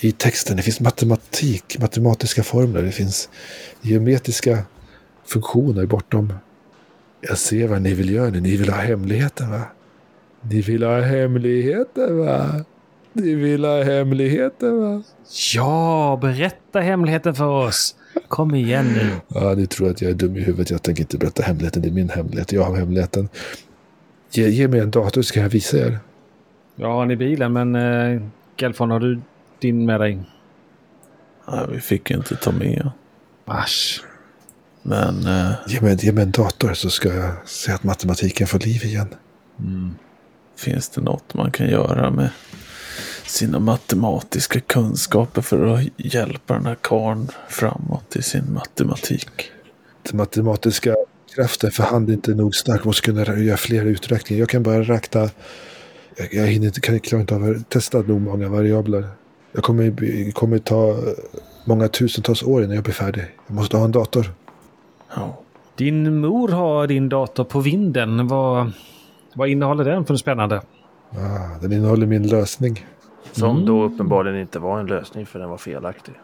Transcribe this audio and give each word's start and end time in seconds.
I 0.00 0.12
texten. 0.12 0.56
Det 0.56 0.62
finns 0.62 0.80
matematik, 0.80 1.78
matematiska 1.80 2.42
formler. 2.42 2.82
Det 2.82 2.92
finns 2.92 3.28
geometriska 3.80 4.58
funktioner 5.26 5.86
bortom. 5.86 6.32
Jag 7.20 7.38
ser 7.38 7.68
vad 7.68 7.82
ni 7.82 7.94
vill 7.94 8.10
göra. 8.10 8.30
Ni 8.30 8.56
vill 8.56 8.68
ha 8.68 8.80
hemligheten 8.80 9.50
va? 9.50 9.62
Ni 10.40 10.60
vill 10.60 10.82
ha 10.82 11.00
hemligheten 11.00 12.18
va? 12.18 12.64
Ni 13.12 13.34
vill 13.34 13.64
ha 13.64 13.82
hemligheten 13.82 14.80
va? 14.80 15.02
Ja, 15.54 16.18
berätta 16.22 16.80
hemligheten 16.80 17.34
för 17.34 17.66
oss. 17.66 17.96
Kom 18.28 18.54
igen 18.54 18.86
nu. 18.86 19.10
Ja, 19.28 19.54
ni 19.54 19.66
tror 19.66 19.90
att 19.90 20.02
jag 20.02 20.10
är 20.10 20.14
dum 20.14 20.36
i 20.36 20.40
huvudet. 20.40 20.70
Jag 20.70 20.82
tänker 20.82 21.02
inte 21.02 21.18
berätta 21.18 21.42
hemligheten. 21.42 21.82
Det 21.82 21.88
är 21.88 21.92
min 21.92 22.08
hemlighet. 22.08 22.52
Jag 22.52 22.62
har 22.62 22.76
hemligheten. 22.76 23.28
Ge, 24.30 24.48
ge 24.48 24.68
mig 24.68 24.80
en 24.80 24.90
dator 24.90 25.22
så 25.22 25.26
ska 25.26 25.40
jag 25.40 25.48
visa 25.48 25.78
er. 25.78 25.98
Jag 26.76 26.88
har 26.88 27.00
den 27.00 27.10
i 27.10 27.16
bilen, 27.16 27.52
men 27.52 27.74
eh, 27.74 28.22
Gelfond, 28.56 28.92
har 28.92 29.00
du 29.00 29.20
din 29.58 29.86
med 29.86 30.00
dig? 30.00 30.22
Nej, 31.48 31.66
vi 31.70 31.80
fick 31.80 32.10
inte 32.10 32.36
ta 32.36 32.52
med. 32.52 32.90
Asch. 33.44 34.04
Men 34.82 35.26
eh, 35.26 35.52
Ge 35.66 35.80
mig, 35.80 35.96
ge 36.00 36.12
mig 36.12 36.22
en 36.22 36.30
dator 36.30 36.74
så 36.74 36.90
ska 36.90 37.14
jag 37.14 37.32
se 37.44 37.72
att 37.72 37.84
matematiken 37.84 38.46
får 38.46 38.58
liv 38.58 38.84
igen. 38.84 39.14
finns 40.56 40.88
det 40.88 41.00
något 41.00 41.34
man 41.34 41.50
kan 41.50 41.68
göra 41.68 42.10
med 42.10 42.28
sina 43.26 43.58
matematiska 43.58 44.60
kunskaper 44.60 45.42
för 45.42 45.66
att 45.66 45.84
hjälpa 45.96 46.54
den 46.54 46.66
här 46.66 46.76
karln 46.80 47.28
framåt 47.48 48.16
i 48.16 48.22
sin 48.22 48.52
matematik? 48.52 49.50
Den 50.02 50.16
matematiska 50.16 50.94
kraften 51.34 51.70
för 51.70 51.82
hand 51.82 52.08
är 52.08 52.12
inte 52.12 52.34
nog 52.34 52.54
stark. 52.54 52.84
Måste 52.84 53.02
kunna 53.02 53.38
göra 53.38 53.56
fler 53.56 53.84
uträkningar. 53.84 54.40
Jag 54.40 54.48
kan 54.48 54.62
bara 54.62 54.82
räkna. 54.82 55.28
Jag, 56.16 56.34
jag 56.34 56.46
hinner 56.46 56.66
inte, 56.66 56.80
kan 56.80 57.00
klara 57.00 57.20
inte 57.20 57.34
av 57.34 57.44
att 57.44 57.70
testa 57.70 57.98
nog 57.98 58.20
många 58.20 58.48
variabler. 58.48 59.08
Jag 59.54 59.64
kommer, 59.64 60.30
kommer 60.32 60.58
ta 60.58 60.96
många 61.64 61.88
tusentals 61.88 62.42
år 62.42 62.62
innan 62.62 62.74
jag 62.74 62.84
blir 62.84 62.94
färdig. 62.94 63.24
Jag 63.46 63.54
måste 63.54 63.76
ha 63.76 63.84
en 63.84 63.92
dator. 63.92 64.32
Ja. 65.14 65.40
Din 65.76 66.20
mor 66.20 66.48
har 66.48 66.86
din 66.86 67.08
dator 67.08 67.44
på 67.44 67.60
vinden. 67.60 68.28
Vad, 68.28 68.72
vad 69.34 69.48
innehåller 69.48 69.84
den 69.84 70.04
för 70.04 70.14
något 70.14 70.20
spännande? 70.20 70.62
Ah, 71.10 71.58
den 71.60 71.72
innehåller 71.72 72.06
min 72.06 72.28
lösning. 72.28 72.86
Som 73.32 73.66
då 73.66 73.82
uppenbarligen 73.84 74.40
inte 74.40 74.58
var 74.58 74.80
en 74.80 74.86
lösning 74.86 75.26
för 75.26 75.38
den 75.38 75.48
var 75.48 75.58
felaktig. 75.58 76.14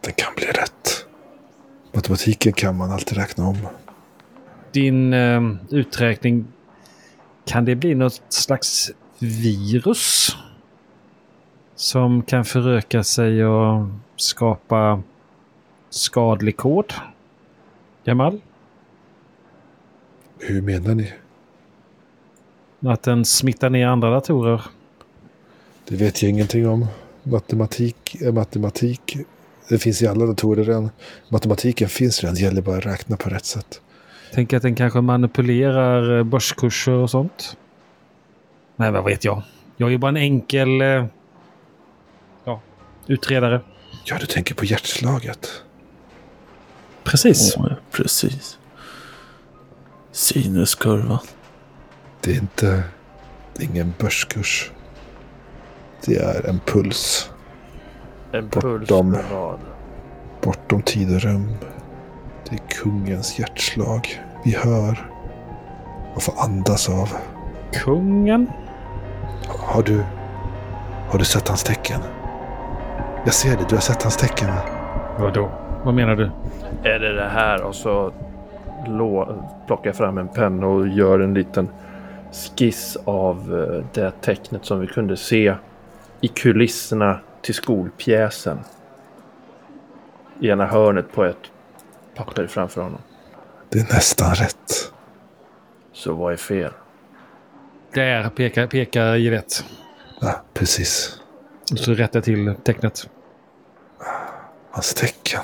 Den 0.00 0.12
kan 0.12 0.34
bli 0.36 0.46
rätt. 0.46 1.06
Matematiken 1.92 2.52
kan 2.52 2.76
man 2.76 2.90
alltid 2.90 3.18
räkna 3.18 3.46
om. 3.46 3.56
Din 4.72 5.12
eh, 5.12 5.40
uträkning, 5.70 6.44
kan 7.44 7.64
det 7.64 7.74
bli 7.74 7.94
något 7.94 8.22
slags 8.28 8.90
virus? 9.18 10.36
Som 11.76 12.22
kan 12.22 12.44
föröka 12.44 13.04
sig 13.04 13.44
och 13.44 13.86
skapa 14.16 15.02
skadlig 15.90 16.56
kod? 16.56 16.92
Jamal? 18.04 18.40
Hur 20.38 20.62
menar 20.62 20.94
ni? 20.94 21.12
Att 22.86 23.02
den 23.02 23.24
smittar 23.24 23.70
ner 23.70 23.86
andra 23.86 24.10
datorer? 24.10 24.62
Det 25.88 25.96
vet 25.96 26.22
jag 26.22 26.30
ingenting 26.30 26.68
om. 26.68 26.86
Matematik 27.22 28.16
är 28.20 28.32
matematik. 28.32 29.16
Det 29.68 29.78
finns 29.78 30.02
i 30.02 30.06
alla 30.06 30.26
datorer 30.26 30.64
redan. 30.64 30.90
Matematiken 31.28 31.88
finns 31.88 32.20
redan. 32.22 32.34
Det 32.34 32.40
gäller 32.40 32.62
bara 32.62 32.76
att 32.76 32.86
räkna 32.86 33.16
på 33.16 33.30
rätt 33.30 33.44
sätt. 33.44 33.80
Tänk 34.34 34.52
att 34.52 34.62
den 34.62 34.74
kanske 34.74 35.00
manipulerar 35.00 36.18
eh, 36.18 36.24
börskurser 36.24 36.92
och 36.92 37.10
sånt. 37.10 37.56
Nej, 38.76 38.90
vad 38.90 39.04
vet 39.04 39.24
jag. 39.24 39.42
Jag 39.76 39.92
är 39.92 39.98
bara 39.98 40.08
en 40.08 40.16
enkel 40.16 40.80
eh, 40.80 41.04
utredare. 43.06 43.60
Ja, 44.04 44.16
du 44.20 44.26
tänker 44.26 44.54
på 44.54 44.64
hjärtslaget. 44.64 45.62
Precis. 47.04 47.54
Ja, 47.56 47.76
precis. 47.90 48.58
Sinuskurvan. 50.12 51.18
Det 52.20 52.30
är 52.30 52.36
inte... 52.36 52.82
Det 53.54 53.64
är 53.64 53.68
ingen 53.68 53.94
börskurs. 53.98 54.70
Det 56.04 56.16
är 56.16 56.46
en 56.48 56.60
puls. 56.60 57.30
En 58.32 58.50
puls 58.50 58.88
Bortom. 58.88 59.16
Bortom 60.40 60.82
tid 60.82 61.14
och 61.14 61.20
rum. 61.20 61.56
Det 62.48 62.54
är 62.54 62.68
kungens 62.68 63.38
hjärtslag. 63.38 64.22
Vi 64.44 64.56
hör 64.56 65.10
och 66.14 66.22
får 66.22 66.34
andas 66.38 66.88
av. 66.88 67.08
Kungen? 67.72 68.50
Har 69.46 69.82
du... 69.82 70.04
Har 71.08 71.18
du 71.18 71.24
sett 71.24 71.48
hans 71.48 71.62
tecken? 71.62 72.00
Jag 73.26 73.34
ser 73.34 73.56
det. 73.56 73.66
Du 73.68 73.74
har 73.74 73.82
sett 73.82 74.02
hans 74.02 74.16
tecken. 74.16 74.48
va? 74.48 74.62
Vadå? 75.18 75.50
Vad 75.84 75.94
menar 75.94 76.16
du? 76.16 76.30
Är 76.82 76.98
det 76.98 77.14
det 77.14 77.28
här? 77.28 77.62
Och 77.62 77.74
så 77.74 78.12
plockar 79.66 79.86
jag 79.86 79.96
fram 79.96 80.18
en 80.18 80.28
penna 80.28 80.66
och 80.66 80.88
gör 80.88 81.20
en 81.20 81.34
liten 81.34 81.68
skiss 82.32 82.96
av 83.04 83.36
eh, 83.38 83.84
det 83.94 84.10
tecknet 84.20 84.64
som 84.64 84.80
vi 84.80 84.86
kunde 84.86 85.16
se 85.16 85.54
i 86.20 86.28
kulisserna 86.28 87.20
till 87.42 87.54
skolpjäsen. 87.54 88.58
I 90.40 90.48
ena 90.48 90.66
hörnet 90.66 91.12
på 91.12 91.24
ett 91.24 91.50
papper 92.14 92.46
framför 92.46 92.82
honom. 92.82 93.00
Det 93.68 93.78
är 93.78 93.94
nästan 93.94 94.34
rätt. 94.34 94.92
Så 95.92 96.14
vad 96.14 96.32
är 96.32 96.36
fel? 96.36 96.72
Där 97.94 98.28
pekar, 98.28 98.66
pekar 98.66 99.14
Gillette. 99.14 99.54
Ja, 100.20 100.42
precis. 100.54 101.20
Och 101.72 101.78
så 101.78 101.94
rättar 101.94 102.16
jag 102.16 102.24
till 102.24 102.54
tecknet. 102.64 103.08
Hans 104.76 104.94
tecken. 104.94 105.42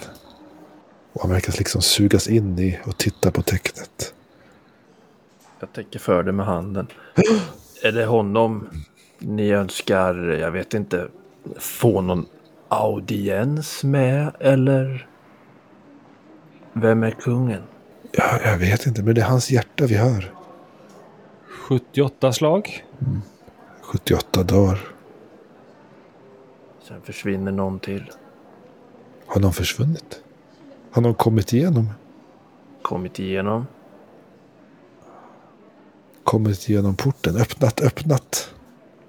Och 1.12 1.22
han 1.22 1.30
verkar 1.30 1.52
liksom 1.58 1.82
sugas 1.82 2.28
in 2.28 2.58
i 2.58 2.78
och 2.84 2.96
titta 2.96 3.30
på 3.30 3.42
tecknet. 3.42 4.14
Jag 5.60 5.72
täcker 5.72 5.98
för 5.98 6.22
det 6.22 6.32
med 6.32 6.46
handen. 6.46 6.86
är 7.82 7.92
det 7.92 8.04
honom 8.04 8.68
ni 9.18 9.50
önskar, 9.50 10.14
jag 10.14 10.50
vet 10.50 10.74
inte, 10.74 11.08
få 11.56 12.00
någon 12.00 12.26
audiens 12.68 13.84
med 13.84 14.32
eller? 14.40 15.08
Vem 16.72 17.02
är 17.02 17.10
kungen? 17.10 17.62
Ja, 18.12 18.40
jag 18.44 18.58
vet 18.58 18.86
inte, 18.86 19.02
men 19.02 19.14
det 19.14 19.20
är 19.20 19.26
hans 19.26 19.50
hjärta 19.50 19.86
vi 19.86 19.94
hör. 19.94 20.34
78 21.68 22.32
slag. 22.32 22.84
78 23.82 24.42
dagar. 24.42 24.78
Sen 26.88 27.02
försvinner 27.02 27.52
någon 27.52 27.80
till. 27.80 28.10
Har 29.32 29.40
någon 29.40 29.52
försvunnit? 29.52 30.22
Har 30.90 31.02
någon 31.02 31.14
kommit 31.14 31.52
igenom? 31.52 31.90
Kommit 32.82 33.18
igenom. 33.18 33.66
Kommit 36.24 36.68
igenom 36.68 36.96
porten? 36.96 37.36
Öppnat, 37.36 37.80
öppnat 37.80 38.54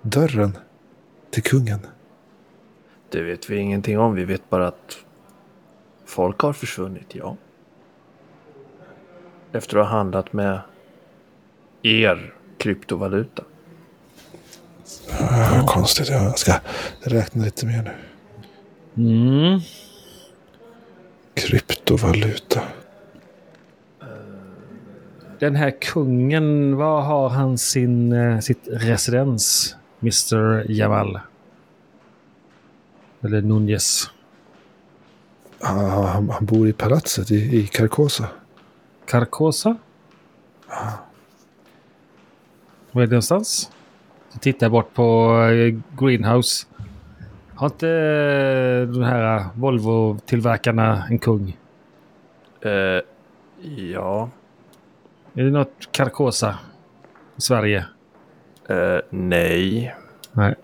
dörren 0.01 0.57
till 1.29 1.43
kungen? 1.43 1.79
Det 3.09 3.21
vet 3.21 3.49
vi 3.49 3.57
ingenting 3.57 3.99
om. 3.99 4.15
Vi 4.15 4.25
vet 4.25 4.49
bara 4.49 4.67
att 4.67 4.97
folk 6.05 6.39
har 6.39 6.53
försvunnit, 6.53 7.15
ja. 7.15 7.37
Efter 9.51 9.77
att 9.77 9.89
ha 9.89 9.97
handlat 9.97 10.33
med 10.33 10.61
er 11.81 12.33
kryptovaluta. 12.57 13.43
Ja, 15.09 15.65
konstigt. 15.67 16.09
Jag 16.09 16.39
ska 16.39 16.53
räkna 16.99 17.43
lite 17.43 17.65
mer 17.65 17.83
nu. 17.83 17.93
Mm. 18.95 19.59
Kryptovaluta. 21.33 22.61
Den 25.39 25.55
här 25.55 25.81
kungen, 25.81 26.75
var 26.75 27.01
har 27.01 27.29
han 27.29 27.57
sin, 27.57 28.13
eh, 28.13 28.39
sitt 28.39 28.67
residens? 28.71 29.75
Mr 30.01 30.71
Jamal. 30.71 31.19
Eller 33.21 33.41
Nunez. 33.41 34.09
Han, 35.59 35.89
han, 35.89 36.29
han 36.29 36.45
bor 36.45 36.67
i 36.67 36.73
palatset 36.73 37.31
i, 37.31 37.57
i 37.57 37.67
Carcosa. 37.67 38.27
Carcosa? 39.05 39.77
Var 42.91 43.01
är 43.01 43.05
det 43.05 43.11
någonstans? 43.11 43.71
Jag 44.31 44.41
tittar 44.41 44.69
bort 44.69 44.93
på 44.93 45.37
eh, 45.51 45.79
Greenhouse. 45.99 46.65
Har 47.63 47.69
inte 47.69 47.89
eh, 47.89 48.93
de 48.93 49.03
här 49.03 49.45
Volvo-tillverkarna 49.55 51.03
en 51.09 51.19
kung? 51.19 51.57
Eh, 52.61 53.01
ja. 53.93 54.29
Är 55.33 55.43
det 55.43 55.51
något 55.51 55.91
Carcosa 55.91 56.59
i 57.37 57.41
Sverige? 57.41 57.85
Eh, 58.69 58.97
nej. 59.09 59.95
Nej. 60.31 60.55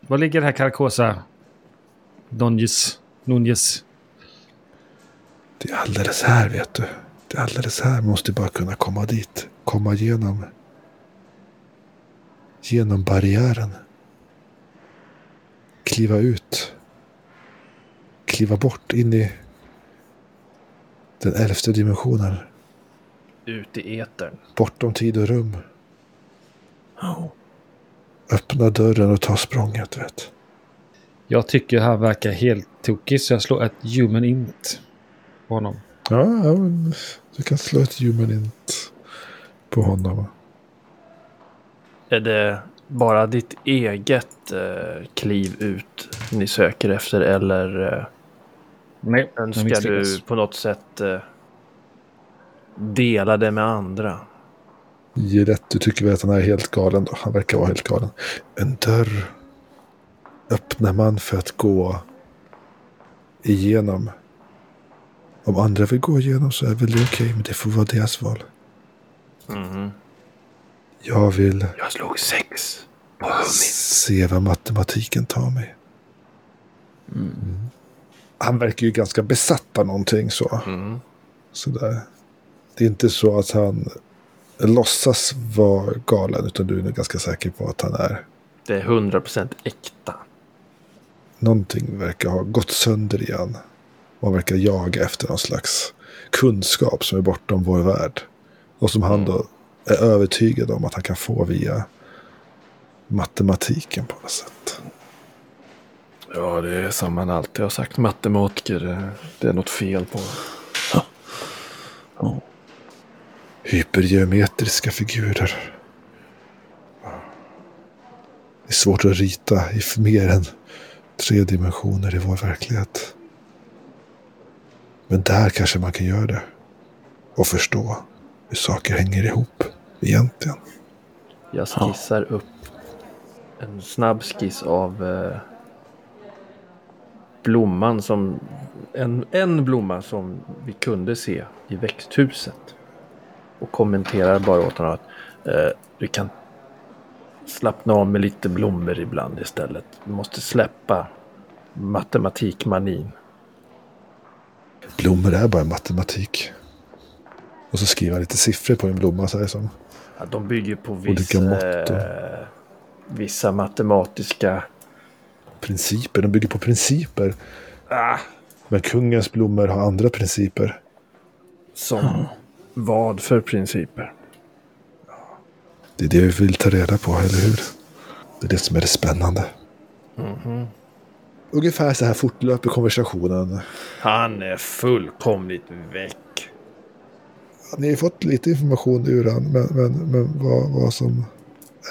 Var 0.00 0.18
ligger 0.18 0.40
det 0.40 0.46
här 0.46 0.52
Carcosa? 0.52 1.22
Nunez. 2.28 3.00
Nunez. 3.24 3.84
Det 5.58 5.70
är 5.70 5.76
alldeles 5.76 6.22
här 6.22 6.48
vet 6.48 6.74
du. 6.74 6.84
Det 7.28 7.38
är 7.38 7.42
alldeles 7.42 7.80
här. 7.80 8.00
Man 8.00 8.10
måste 8.10 8.32
bara 8.32 8.48
kunna 8.48 8.74
komma 8.74 9.04
dit. 9.04 9.48
Komma 9.64 9.94
igenom. 9.94 10.44
Genom 12.62 13.04
barriären. 13.04 13.70
Kliva 15.88 16.16
ut. 16.16 16.74
Kliva 18.24 18.56
bort 18.56 18.92
in 18.92 19.12
i 19.12 19.32
den 21.22 21.34
elfte 21.34 21.72
dimensionen. 21.72 22.34
Ut 23.44 23.76
i 23.76 24.00
etern. 24.00 24.38
Bortom 24.56 24.94
tid 24.94 25.16
och 25.16 25.28
rum. 25.28 25.56
Öppna 28.32 28.70
dörren 28.70 29.10
och 29.10 29.20
ta 29.20 29.36
språnget 29.36 29.98
vet. 29.98 30.32
Jag 31.26 31.48
tycker 31.48 31.80
han 31.80 32.00
verkar 32.00 32.30
helt 32.30 32.68
tokig 32.82 33.20
så 33.20 33.34
jag 33.34 33.42
slår 33.42 33.64
ett 33.64 33.96
human 33.96 34.24
int 34.24 34.80
på 35.48 35.54
honom. 35.54 35.76
Ja, 36.10 36.20
ja 36.20 36.56
men 36.56 36.94
du 37.36 37.42
kan 37.42 37.58
slå 37.58 37.80
ett 37.80 38.00
human 38.00 38.30
int 38.30 38.92
på 39.70 39.82
honom. 39.82 40.26
Är 42.08 42.20
det 42.20 42.62
bara 42.88 43.26
ditt 43.26 43.54
eget 43.64 44.52
eh, 44.52 45.06
kliv 45.14 45.56
ut 45.58 46.16
ni 46.32 46.46
söker 46.46 46.90
efter 46.90 47.20
eller 47.20 47.92
eh, 47.92 48.04
Nej, 49.00 49.32
önskar 49.36 49.80
du 49.80 50.20
på 50.20 50.34
något 50.34 50.54
sätt 50.54 51.00
eh, 51.00 51.18
dela 52.74 53.36
det 53.36 53.50
med 53.50 53.64
andra? 53.64 54.18
Ge 55.14 55.44
rätt, 55.44 55.62
du 55.68 55.78
tycker 55.78 56.04
väl 56.04 56.14
att 56.14 56.22
han 56.22 56.30
är 56.30 56.40
helt 56.40 56.70
galen 56.70 57.04
då? 57.04 57.12
Han 57.16 57.32
verkar 57.32 57.58
vara 57.58 57.66
helt 57.66 57.88
galen. 57.88 58.08
En 58.54 58.76
dörr 58.86 59.30
öppnar 60.50 60.92
man 60.92 61.18
för 61.18 61.38
att 61.38 61.56
gå 61.56 61.96
igenom. 63.42 64.10
Om 65.44 65.56
andra 65.56 65.84
vill 65.84 66.00
gå 66.00 66.20
igenom 66.20 66.50
så 66.50 66.66
är 66.66 66.74
väl 66.74 66.90
det 66.90 67.04
okej, 67.04 67.32
men 67.32 67.42
det 67.42 67.54
får 67.54 67.70
vara 67.70 67.84
deras 67.84 68.22
val. 68.22 68.42
Mhm. 69.46 69.90
Jag 71.02 71.30
vill 71.30 71.66
Jag 71.78 71.92
slog 71.92 72.18
sex. 72.18 72.78
se 73.46 74.26
vad 74.26 74.42
matematiken 74.42 75.26
tar 75.26 75.50
mig. 75.50 75.74
Mm. 77.14 77.34
Han 78.38 78.58
verkar 78.58 78.86
ju 78.86 78.92
ganska 78.92 79.22
besatt 79.22 79.78
av 79.78 79.86
någonting 79.86 80.30
så. 80.30 80.60
Mm. 80.66 81.00
Sådär. 81.52 82.00
Det 82.74 82.84
är 82.84 82.88
inte 82.88 83.08
så 83.08 83.38
att 83.38 83.50
han 83.50 83.88
låtsas 84.58 85.32
vara 85.56 85.94
galen. 86.06 86.46
Utan 86.46 86.66
du 86.66 86.78
är 86.78 86.82
nog 86.82 86.94
ganska 86.94 87.18
säker 87.18 87.50
på 87.50 87.68
att 87.68 87.80
han 87.80 87.94
är. 87.94 88.24
Det 88.66 88.74
är 88.74 88.82
100% 88.84 89.48
äkta. 89.64 90.14
Någonting 91.38 91.98
verkar 91.98 92.28
ha 92.30 92.42
gått 92.42 92.70
sönder 92.70 93.30
i 93.30 93.32
han. 93.32 93.56
Och 94.20 94.28
han 94.28 94.32
verkar 94.34 94.56
jaga 94.56 95.04
efter 95.04 95.28
någon 95.28 95.38
slags 95.38 95.94
kunskap 96.30 97.04
som 97.04 97.18
är 97.18 97.22
bortom 97.22 97.62
vår 97.62 97.78
värld. 97.78 98.20
Och 98.78 98.90
som 98.90 99.02
han 99.02 99.24
då 99.24 99.46
är 99.90 100.02
övertygad 100.02 100.70
om 100.70 100.84
att 100.84 100.94
han 100.94 101.02
kan 101.02 101.16
få 101.16 101.44
via 101.44 101.84
matematiken 103.08 104.06
på 104.06 104.14
något 104.22 104.30
sätt. 104.30 104.80
Ja, 106.34 106.60
det 106.60 106.74
är 106.76 106.90
som 106.90 107.14
man 107.14 107.30
alltid 107.30 107.62
har 107.62 107.70
sagt. 107.70 107.96
Matematiker, 107.96 108.80
det- 108.80 109.10
det 109.38 109.48
är 109.48 109.52
något 109.52 109.70
fel 109.70 110.04
på. 110.06 110.18
Hypergeometriska 113.62 114.90
figurer. 114.90 115.72
Det 118.66 118.70
är 118.70 118.74
svårt 118.74 119.04
att 119.04 119.12
rita 119.16 119.72
i 119.72 119.80
mer 120.00 120.28
än 120.28 120.44
tre 121.28 121.40
dimensioner 121.44 122.14
i 122.14 122.18
vår 122.18 122.36
verklighet. 122.36 123.14
Men 125.08 125.22
där 125.22 125.50
kanske 125.50 125.78
man 125.78 125.92
kan 125.92 126.06
göra 126.06 126.26
det. 126.26 126.42
Och 127.34 127.46
förstå 127.46 127.96
hur 128.48 128.56
saker 128.56 128.94
hänger 128.98 129.24
ihop 129.24 129.64
egentligen. 130.00 130.56
Jag 131.50 131.68
skissar 131.68 132.22
upp 132.22 132.44
en 133.58 133.82
snabb 133.82 134.22
skiss 134.22 134.62
av 134.62 135.04
eh, 135.04 135.36
blomman 137.42 138.02
som 138.02 138.40
en, 138.92 139.24
en 139.30 139.64
blomma 139.64 140.02
som 140.02 140.40
vi 140.64 140.72
kunde 140.72 141.16
se 141.16 141.44
i 141.68 141.76
växthuset. 141.76 142.74
Och 143.58 143.70
kommenterar 143.70 144.38
bara 144.38 144.66
åt 144.66 144.78
honom 144.78 144.92
att 144.94 145.00
eh, 145.46 145.70
du 145.98 146.06
kan 146.06 146.28
slappna 147.46 147.92
av 147.94 148.06
med 148.06 148.20
lite 148.20 148.48
blommor 148.48 148.98
ibland 148.98 149.40
istället. 149.40 149.84
Du 150.04 150.12
måste 150.12 150.40
släppa 150.40 151.06
matematikmanin. 151.72 153.12
Blommor 154.96 155.34
är 155.34 155.48
bara 155.48 155.64
matematik. 155.64 156.52
Och 157.70 157.78
så 157.78 157.86
skriver 157.86 158.12
han 158.12 158.20
lite 158.20 158.36
siffror 158.36 158.74
på 158.74 158.86
en 158.86 158.96
blomma 158.96 159.28
så 159.28 159.38
här 159.38 159.46
som. 159.46 159.68
Ja, 160.18 160.26
de 160.30 160.48
bygger 160.48 160.76
på 160.76 160.92
och- 160.92 161.90
eh, 161.90 162.46
vissa 163.08 163.52
matematiska 163.52 164.64
Principer, 165.60 166.22
de 166.22 166.28
bygger 166.28 166.48
på 166.48 166.58
principer. 166.58 167.34
ah, 167.88 168.18
Men 168.68 168.80
kungens 168.80 169.32
blommor 169.32 169.66
har 169.68 169.80
andra 169.82 170.08
principer. 170.10 170.80
som 171.74 172.24
vad 172.74 173.20
för 173.20 173.40
principer. 173.40 174.12
Det 175.96 176.04
är 176.04 176.08
det 176.08 176.20
vi 176.20 176.28
vill 176.28 176.54
ta 176.54 176.70
reda 176.70 176.98
på, 176.98 177.12
eller 177.12 177.46
hur? 177.46 177.60
Det 178.40 178.46
är 178.46 178.48
det 178.50 178.58
som 178.58 178.76
är 178.76 178.80
det 178.80 178.86
spännande. 178.86 179.44
Ungefär 181.50 181.94
så 181.94 182.04
här 182.04 182.14
fortlöper 182.14 182.68
konversationen. 182.68 183.60
Han 184.00 184.42
är 184.42 184.56
fullkomligt 184.56 185.64
väck. 185.92 186.16
Ni 187.78 187.88
har 187.88 187.96
fått 187.96 188.24
lite 188.24 188.50
information 188.50 189.08
ur 189.08 189.24
han, 189.24 189.42
men, 189.42 189.66
men, 189.70 189.92
men 189.92 190.38
vad, 190.44 190.70
vad 190.70 190.94
som 190.94 191.24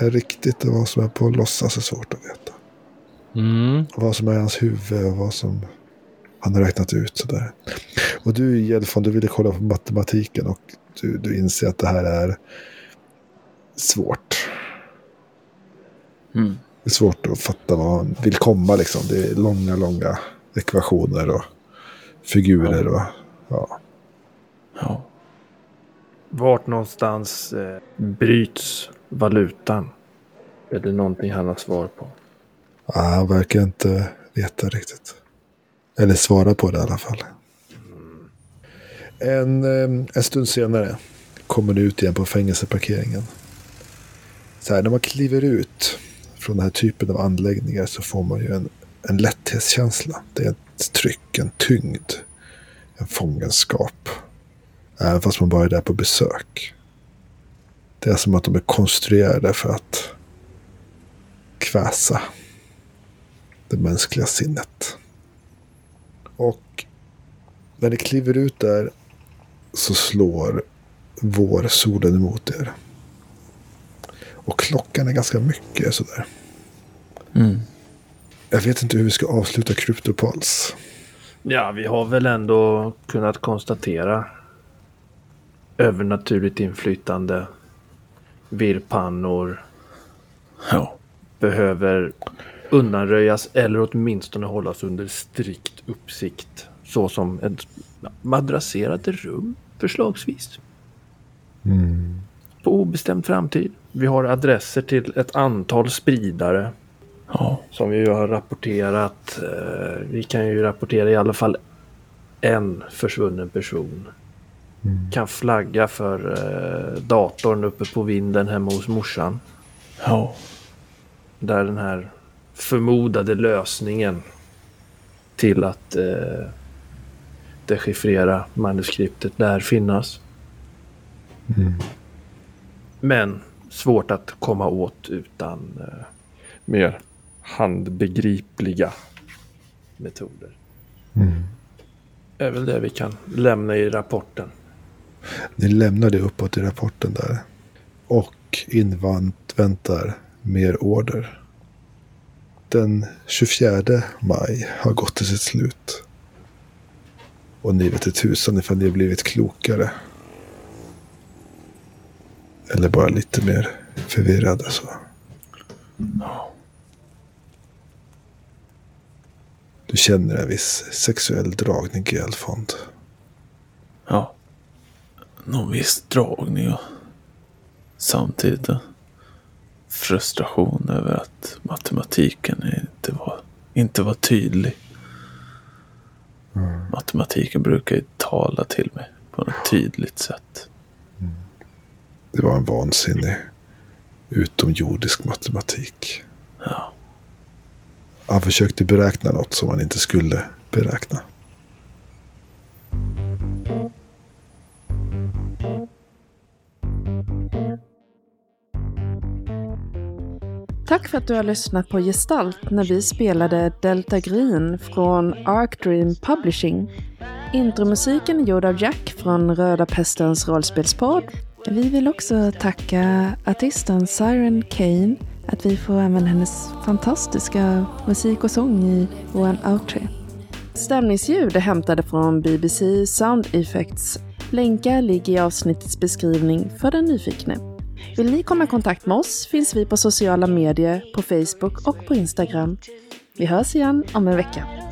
är 0.02 0.10
riktigt 0.10 0.64
och 0.64 0.74
vad 0.74 0.88
som 0.88 1.04
är 1.04 1.08
på 1.08 1.30
låtsas 1.30 1.78
är 1.78 1.82
svårt 1.82 2.14
att 2.14 2.20
veta. 2.20 2.54
Mm. 3.36 3.86
Vad 3.96 4.16
som 4.16 4.28
är 4.28 4.34
i 4.34 4.38
hans 4.38 4.62
huvud 4.62 5.06
och 5.06 5.18
vad 5.18 5.34
som 5.34 5.62
han 6.40 6.56
har 6.56 6.62
räknat 6.62 6.94
ut. 6.94 7.18
Sådär. 7.18 7.52
Och 8.24 8.34
du 8.34 8.62
Jelfon, 8.62 9.04
du 9.04 9.12
ville 9.12 9.28
kolla 9.28 9.52
på 9.52 9.64
matematiken 9.64 10.48
och 10.48 10.60
du, 11.02 11.18
du 11.18 11.38
inser 11.38 11.68
att 11.68 11.78
det 11.78 11.88
här 11.88 12.04
är 12.04 12.38
svårt. 13.76 14.50
Mm. 16.36 16.58
Det 16.84 16.90
är 16.90 16.94
svårt 16.94 17.28
att 17.28 17.40
fatta 17.40 17.76
vad 17.76 17.98
han 17.98 18.16
vill 18.24 18.36
komma 18.36 18.76
liksom. 18.76 19.02
Det 19.10 19.28
är 19.28 19.36
långa, 19.36 19.76
långa 19.76 20.18
ekvationer 20.56 21.30
och 21.30 21.44
figurer 22.24 22.88
och 22.88 23.02
ja. 23.48 23.80
Ja. 24.82 25.07
Vart 26.40 26.68
någonstans 26.68 27.54
eh, 27.54 27.78
bryts 27.98 28.90
valutan? 29.10 29.90
Är 30.70 30.80
det 30.80 30.92
någonting 30.92 31.32
han 31.32 31.48
har 31.48 31.56
svar 31.56 31.88
på? 31.88 32.08
Ja, 32.86 33.02
Han 33.02 33.28
verkar 33.28 33.62
inte 33.62 34.10
veta 34.34 34.70
riktigt. 34.70 35.16
Eller 36.00 36.14
svara 36.14 36.56
på 36.56 36.72
det 36.72 36.78
i 36.78 36.82
alla 36.82 36.98
fall. 36.98 37.24
En, 39.20 39.64
eh, 39.64 40.06
en 40.14 40.24
stund 40.24 40.50
senare 40.50 40.96
kommer 41.48 41.74
du 41.74 41.82
ut 41.82 42.02
igen 42.02 42.14
på 42.14 42.26
fängelseparkeringen. 42.26 43.24
Så 44.60 44.76
här, 44.76 44.84
när 44.84 44.90
man 44.90 45.00
kliver 45.00 45.44
ut 45.44 46.00
från 46.36 46.58
den 46.58 46.64
här 46.64 46.72
typen 46.72 47.10
av 47.10 47.18
anläggningar 47.18 47.86
så 47.86 48.02
får 48.02 48.24
man 48.24 48.40
ju 48.40 48.56
en, 48.56 48.70
en 49.10 49.18
lätthetskänsla. 49.18 50.22
Det 50.34 50.44
är 50.44 50.50
ett 50.50 50.94
tryck, 50.94 51.38
en 51.38 51.52
tyngd, 51.58 52.12
en 52.98 53.08
fångenskap. 53.08 54.10
Även 55.00 55.22
fast 55.22 55.40
man 55.40 55.50
bara 55.50 55.66
är 55.66 55.70
där 55.70 55.82
på 55.82 55.94
besök. 55.94 56.74
Det 58.00 58.10
är 58.10 58.16
som 58.16 58.36
att 58.36 58.44
de 58.44 58.56
är 58.56 58.60
konstruerade 58.60 59.54
för 59.54 59.70
att 59.70 60.10
kväsa 61.58 62.22
det 63.68 63.78
mänskliga 63.78 64.26
sinnet. 64.26 64.98
Och 66.38 66.86
när 67.78 67.90
ni 67.90 67.98
kliver 67.98 68.38
ut 68.38 68.60
där 68.60 68.92
så 69.74 69.94
slår 69.94 70.64
vårsolen 71.22 72.16
emot 72.16 72.50
er. 72.50 72.72
Och 74.32 74.60
klockan 74.60 75.08
är 75.08 75.14
ganska 75.14 75.40
mycket 75.40 75.94
sådär. 75.94 76.26
Mm. 77.36 77.60
Jag 78.50 78.62
vet 78.62 78.84
inte 78.84 78.98
hur 78.98 79.04
vi 79.04 79.12
ska 79.12 79.28
avsluta 79.28 79.74
Kryptopals. 79.74 80.76
Ja, 81.42 81.72
vi 81.72 81.86
har 81.86 82.06
väl 82.06 82.26
ändå 82.26 82.94
kunnat 83.06 83.38
konstatera 83.38 84.26
övernaturligt 85.78 86.60
inflytande, 86.60 87.48
virrpannor, 88.50 89.62
Ja. 90.72 90.96
behöver 91.40 92.12
undanröjas 92.70 93.50
eller 93.54 93.90
åtminstone 93.92 94.46
hållas 94.46 94.84
under 94.84 95.08
strikt 95.08 95.84
uppsikt. 95.86 96.68
Så 96.84 97.10
som 97.10 97.40
ett 97.40 97.68
madrasserade 98.22 99.12
rum 99.12 99.56
förslagsvis. 99.80 100.60
På 102.64 102.82
obestämd 102.82 103.26
framtid. 103.26 103.72
Vi 103.92 104.06
har 104.08 104.24
adresser 104.24 104.82
till 104.82 105.14
ett 105.16 105.36
antal 105.36 105.90
spridare 105.90 106.70
Ja. 107.34 107.62
som 107.72 107.90
vi 107.90 108.10
har 108.10 108.28
rapporterat. 108.28 109.40
Eh, 109.44 110.02
vi 110.12 110.24
kan 110.24 110.48
ju 110.48 110.62
rapportera 110.62 111.10
i 111.10 111.16
alla 111.16 111.34
fall 111.34 111.58
en 112.42 112.84
försvunnen 112.90 113.50
person. 113.50 114.08
Kan 115.12 115.28
flagga 115.28 115.88
för 115.88 116.32
eh, 116.32 117.02
datorn 117.02 117.64
uppe 117.64 117.86
på 117.94 118.04
vinden 118.04 118.48
hemma 118.48 118.72
hos 118.72 118.88
morsan. 118.88 119.40
Ja. 120.06 120.36
Där 121.40 121.64
den 121.64 121.78
här 121.78 122.12
förmodade 122.54 123.36
lösningen 123.36 124.24
till 125.36 125.64
att 125.64 125.96
eh, 125.96 126.48
dechiffrera 127.66 128.46
manuskriptet 128.54 129.40
lär 129.40 129.60
finnas. 129.60 130.20
Men 133.00 133.42
svårt 133.70 134.12
att 134.12 134.36
komma 134.40 134.68
åt 134.68 135.10
utan 135.10 135.60
eh, 135.80 136.06
mer 136.66 137.00
handbegripliga 137.42 138.92
metoder. 139.98 140.50
är 142.38 142.52
väl 142.52 142.66
det 142.66 142.80
vi 142.80 142.90
kan 142.90 143.18
lämna 143.36 143.78
i 143.78 143.90
rapporten. 143.90 144.50
Ni 145.56 145.68
lämnar 145.68 146.10
det 146.10 146.20
uppåt 146.20 146.58
i 146.58 146.62
rapporten 146.62 147.14
där. 147.14 147.38
Och 148.08 148.66
inväntar 148.68 150.18
mer 150.42 150.84
order. 150.84 151.42
Den 152.70 153.06
24 153.26 154.04
maj 154.20 154.70
har 154.80 154.94
gått 154.94 155.16
till 155.16 155.26
sitt 155.26 155.42
slut. 155.42 156.04
Och 157.62 157.76
ni 157.76 157.90
vet 157.90 158.08
inte 158.08 158.22
tusan 158.22 158.58
ifall 158.58 158.78
ni 158.78 158.86
har 158.86 158.92
blivit 158.92 159.24
klokare. 159.24 159.92
Eller 162.70 162.90
bara 162.90 163.08
lite 163.08 163.46
mer 163.46 163.70
förvirrade 163.96 164.72
så. 164.72 164.90
Du 169.86 169.98
känner 169.98 170.36
en 170.36 170.48
viss 170.48 170.84
sexuell 170.92 171.52
dragning 171.52 172.06
i 172.12 172.16
Elfond. 172.16 172.74
Ja. 174.08 174.34
Någon 175.50 175.72
viss 175.72 176.04
dragning 176.08 176.74
och 176.74 176.80
samtidigt 177.98 178.70
en 178.70 178.80
frustration 179.90 180.90
över 180.90 181.14
att 181.14 181.58
matematiken 181.62 182.64
inte 182.82 183.12
var, 183.12 183.40
inte 183.74 184.04
var 184.04 184.14
tydlig. 184.14 184.78
Matematiken 186.92 187.62
brukar 187.62 187.96
ju 187.96 188.04
tala 188.18 188.64
till 188.64 188.90
mig 188.94 189.10
på 189.32 189.42
ett 189.42 189.70
tydligt 189.72 190.20
sätt. 190.20 190.70
Det 192.32 192.42
var 192.42 192.58
en 192.58 192.66
vansinnig 192.66 193.36
utomjordisk 194.30 195.24
matematik. 195.24 196.24
Ja. 196.66 196.94
Han 198.26 198.42
försökte 198.42 198.86
beräkna 198.86 199.32
något 199.32 199.54
som 199.54 199.70
han 199.70 199.82
inte 199.82 200.00
skulle 200.00 200.44
beräkna. 200.72 201.22
Tack 210.88 211.08
för 211.08 211.18
att 211.18 211.28
du 211.28 211.34
har 211.34 211.44
lyssnat 211.44 211.90
på 211.90 212.00
Gestalt 212.00 212.72
när 212.72 212.84
vi 212.84 213.02
spelade 213.02 213.72
Delta 213.82 214.20
Green 214.20 214.80
från 214.80 215.34
Arc 215.34 215.78
Dream 215.84 216.16
Publishing. 216.16 216.92
Intromusiken 217.54 218.40
är 218.40 218.44
gjord 218.44 218.66
av 218.66 218.82
Jack 218.82 219.16
från 219.18 219.56
Röda 219.56 219.86
Pestens 219.86 220.48
rollspelspodd. 220.48 221.24
Vi 221.68 221.90
vill 221.90 222.08
också 222.08 222.52
tacka 222.60 223.32
artisten 223.46 224.08
Siren 224.08 224.64
Kane 224.70 225.16
att 225.48 225.66
vi 225.66 225.78
får 225.78 226.00
använda 226.00 226.30
hennes 226.30 226.70
fantastiska 226.86 227.86
musik 228.08 228.44
och 228.44 228.52
sång 228.52 228.84
i 228.84 229.08
vår 229.32 229.58
outro. 229.66 230.02
Stämningsljud 230.74 231.56
är 231.56 231.60
hämtade 231.60 232.04
från 232.04 232.42
BBC 232.42 233.08
Sound 233.08 233.48
Effects. 233.52 234.20
Länkar 234.52 235.02
ligger 235.02 235.34
i 235.34 235.40
avsnittets 235.40 236.00
beskrivning 236.00 236.72
för 236.80 236.92
den 236.92 237.06
nyfikne. 237.06 237.77
Vill 238.18 238.32
ni 238.32 238.44
komma 238.44 238.64
i 238.64 238.68
kontakt 238.68 239.06
med 239.06 239.18
oss 239.18 239.48
finns 239.48 239.76
vi 239.76 239.86
på 239.86 239.98
sociala 239.98 240.48
medier, 240.48 241.04
på 241.16 241.22
Facebook 241.22 241.88
och 241.88 242.06
på 242.06 242.16
Instagram. 242.16 242.78
Vi 243.38 243.46
hörs 243.46 243.76
igen 243.76 244.04
om 244.14 244.28
en 244.28 244.36
vecka. 244.36 244.87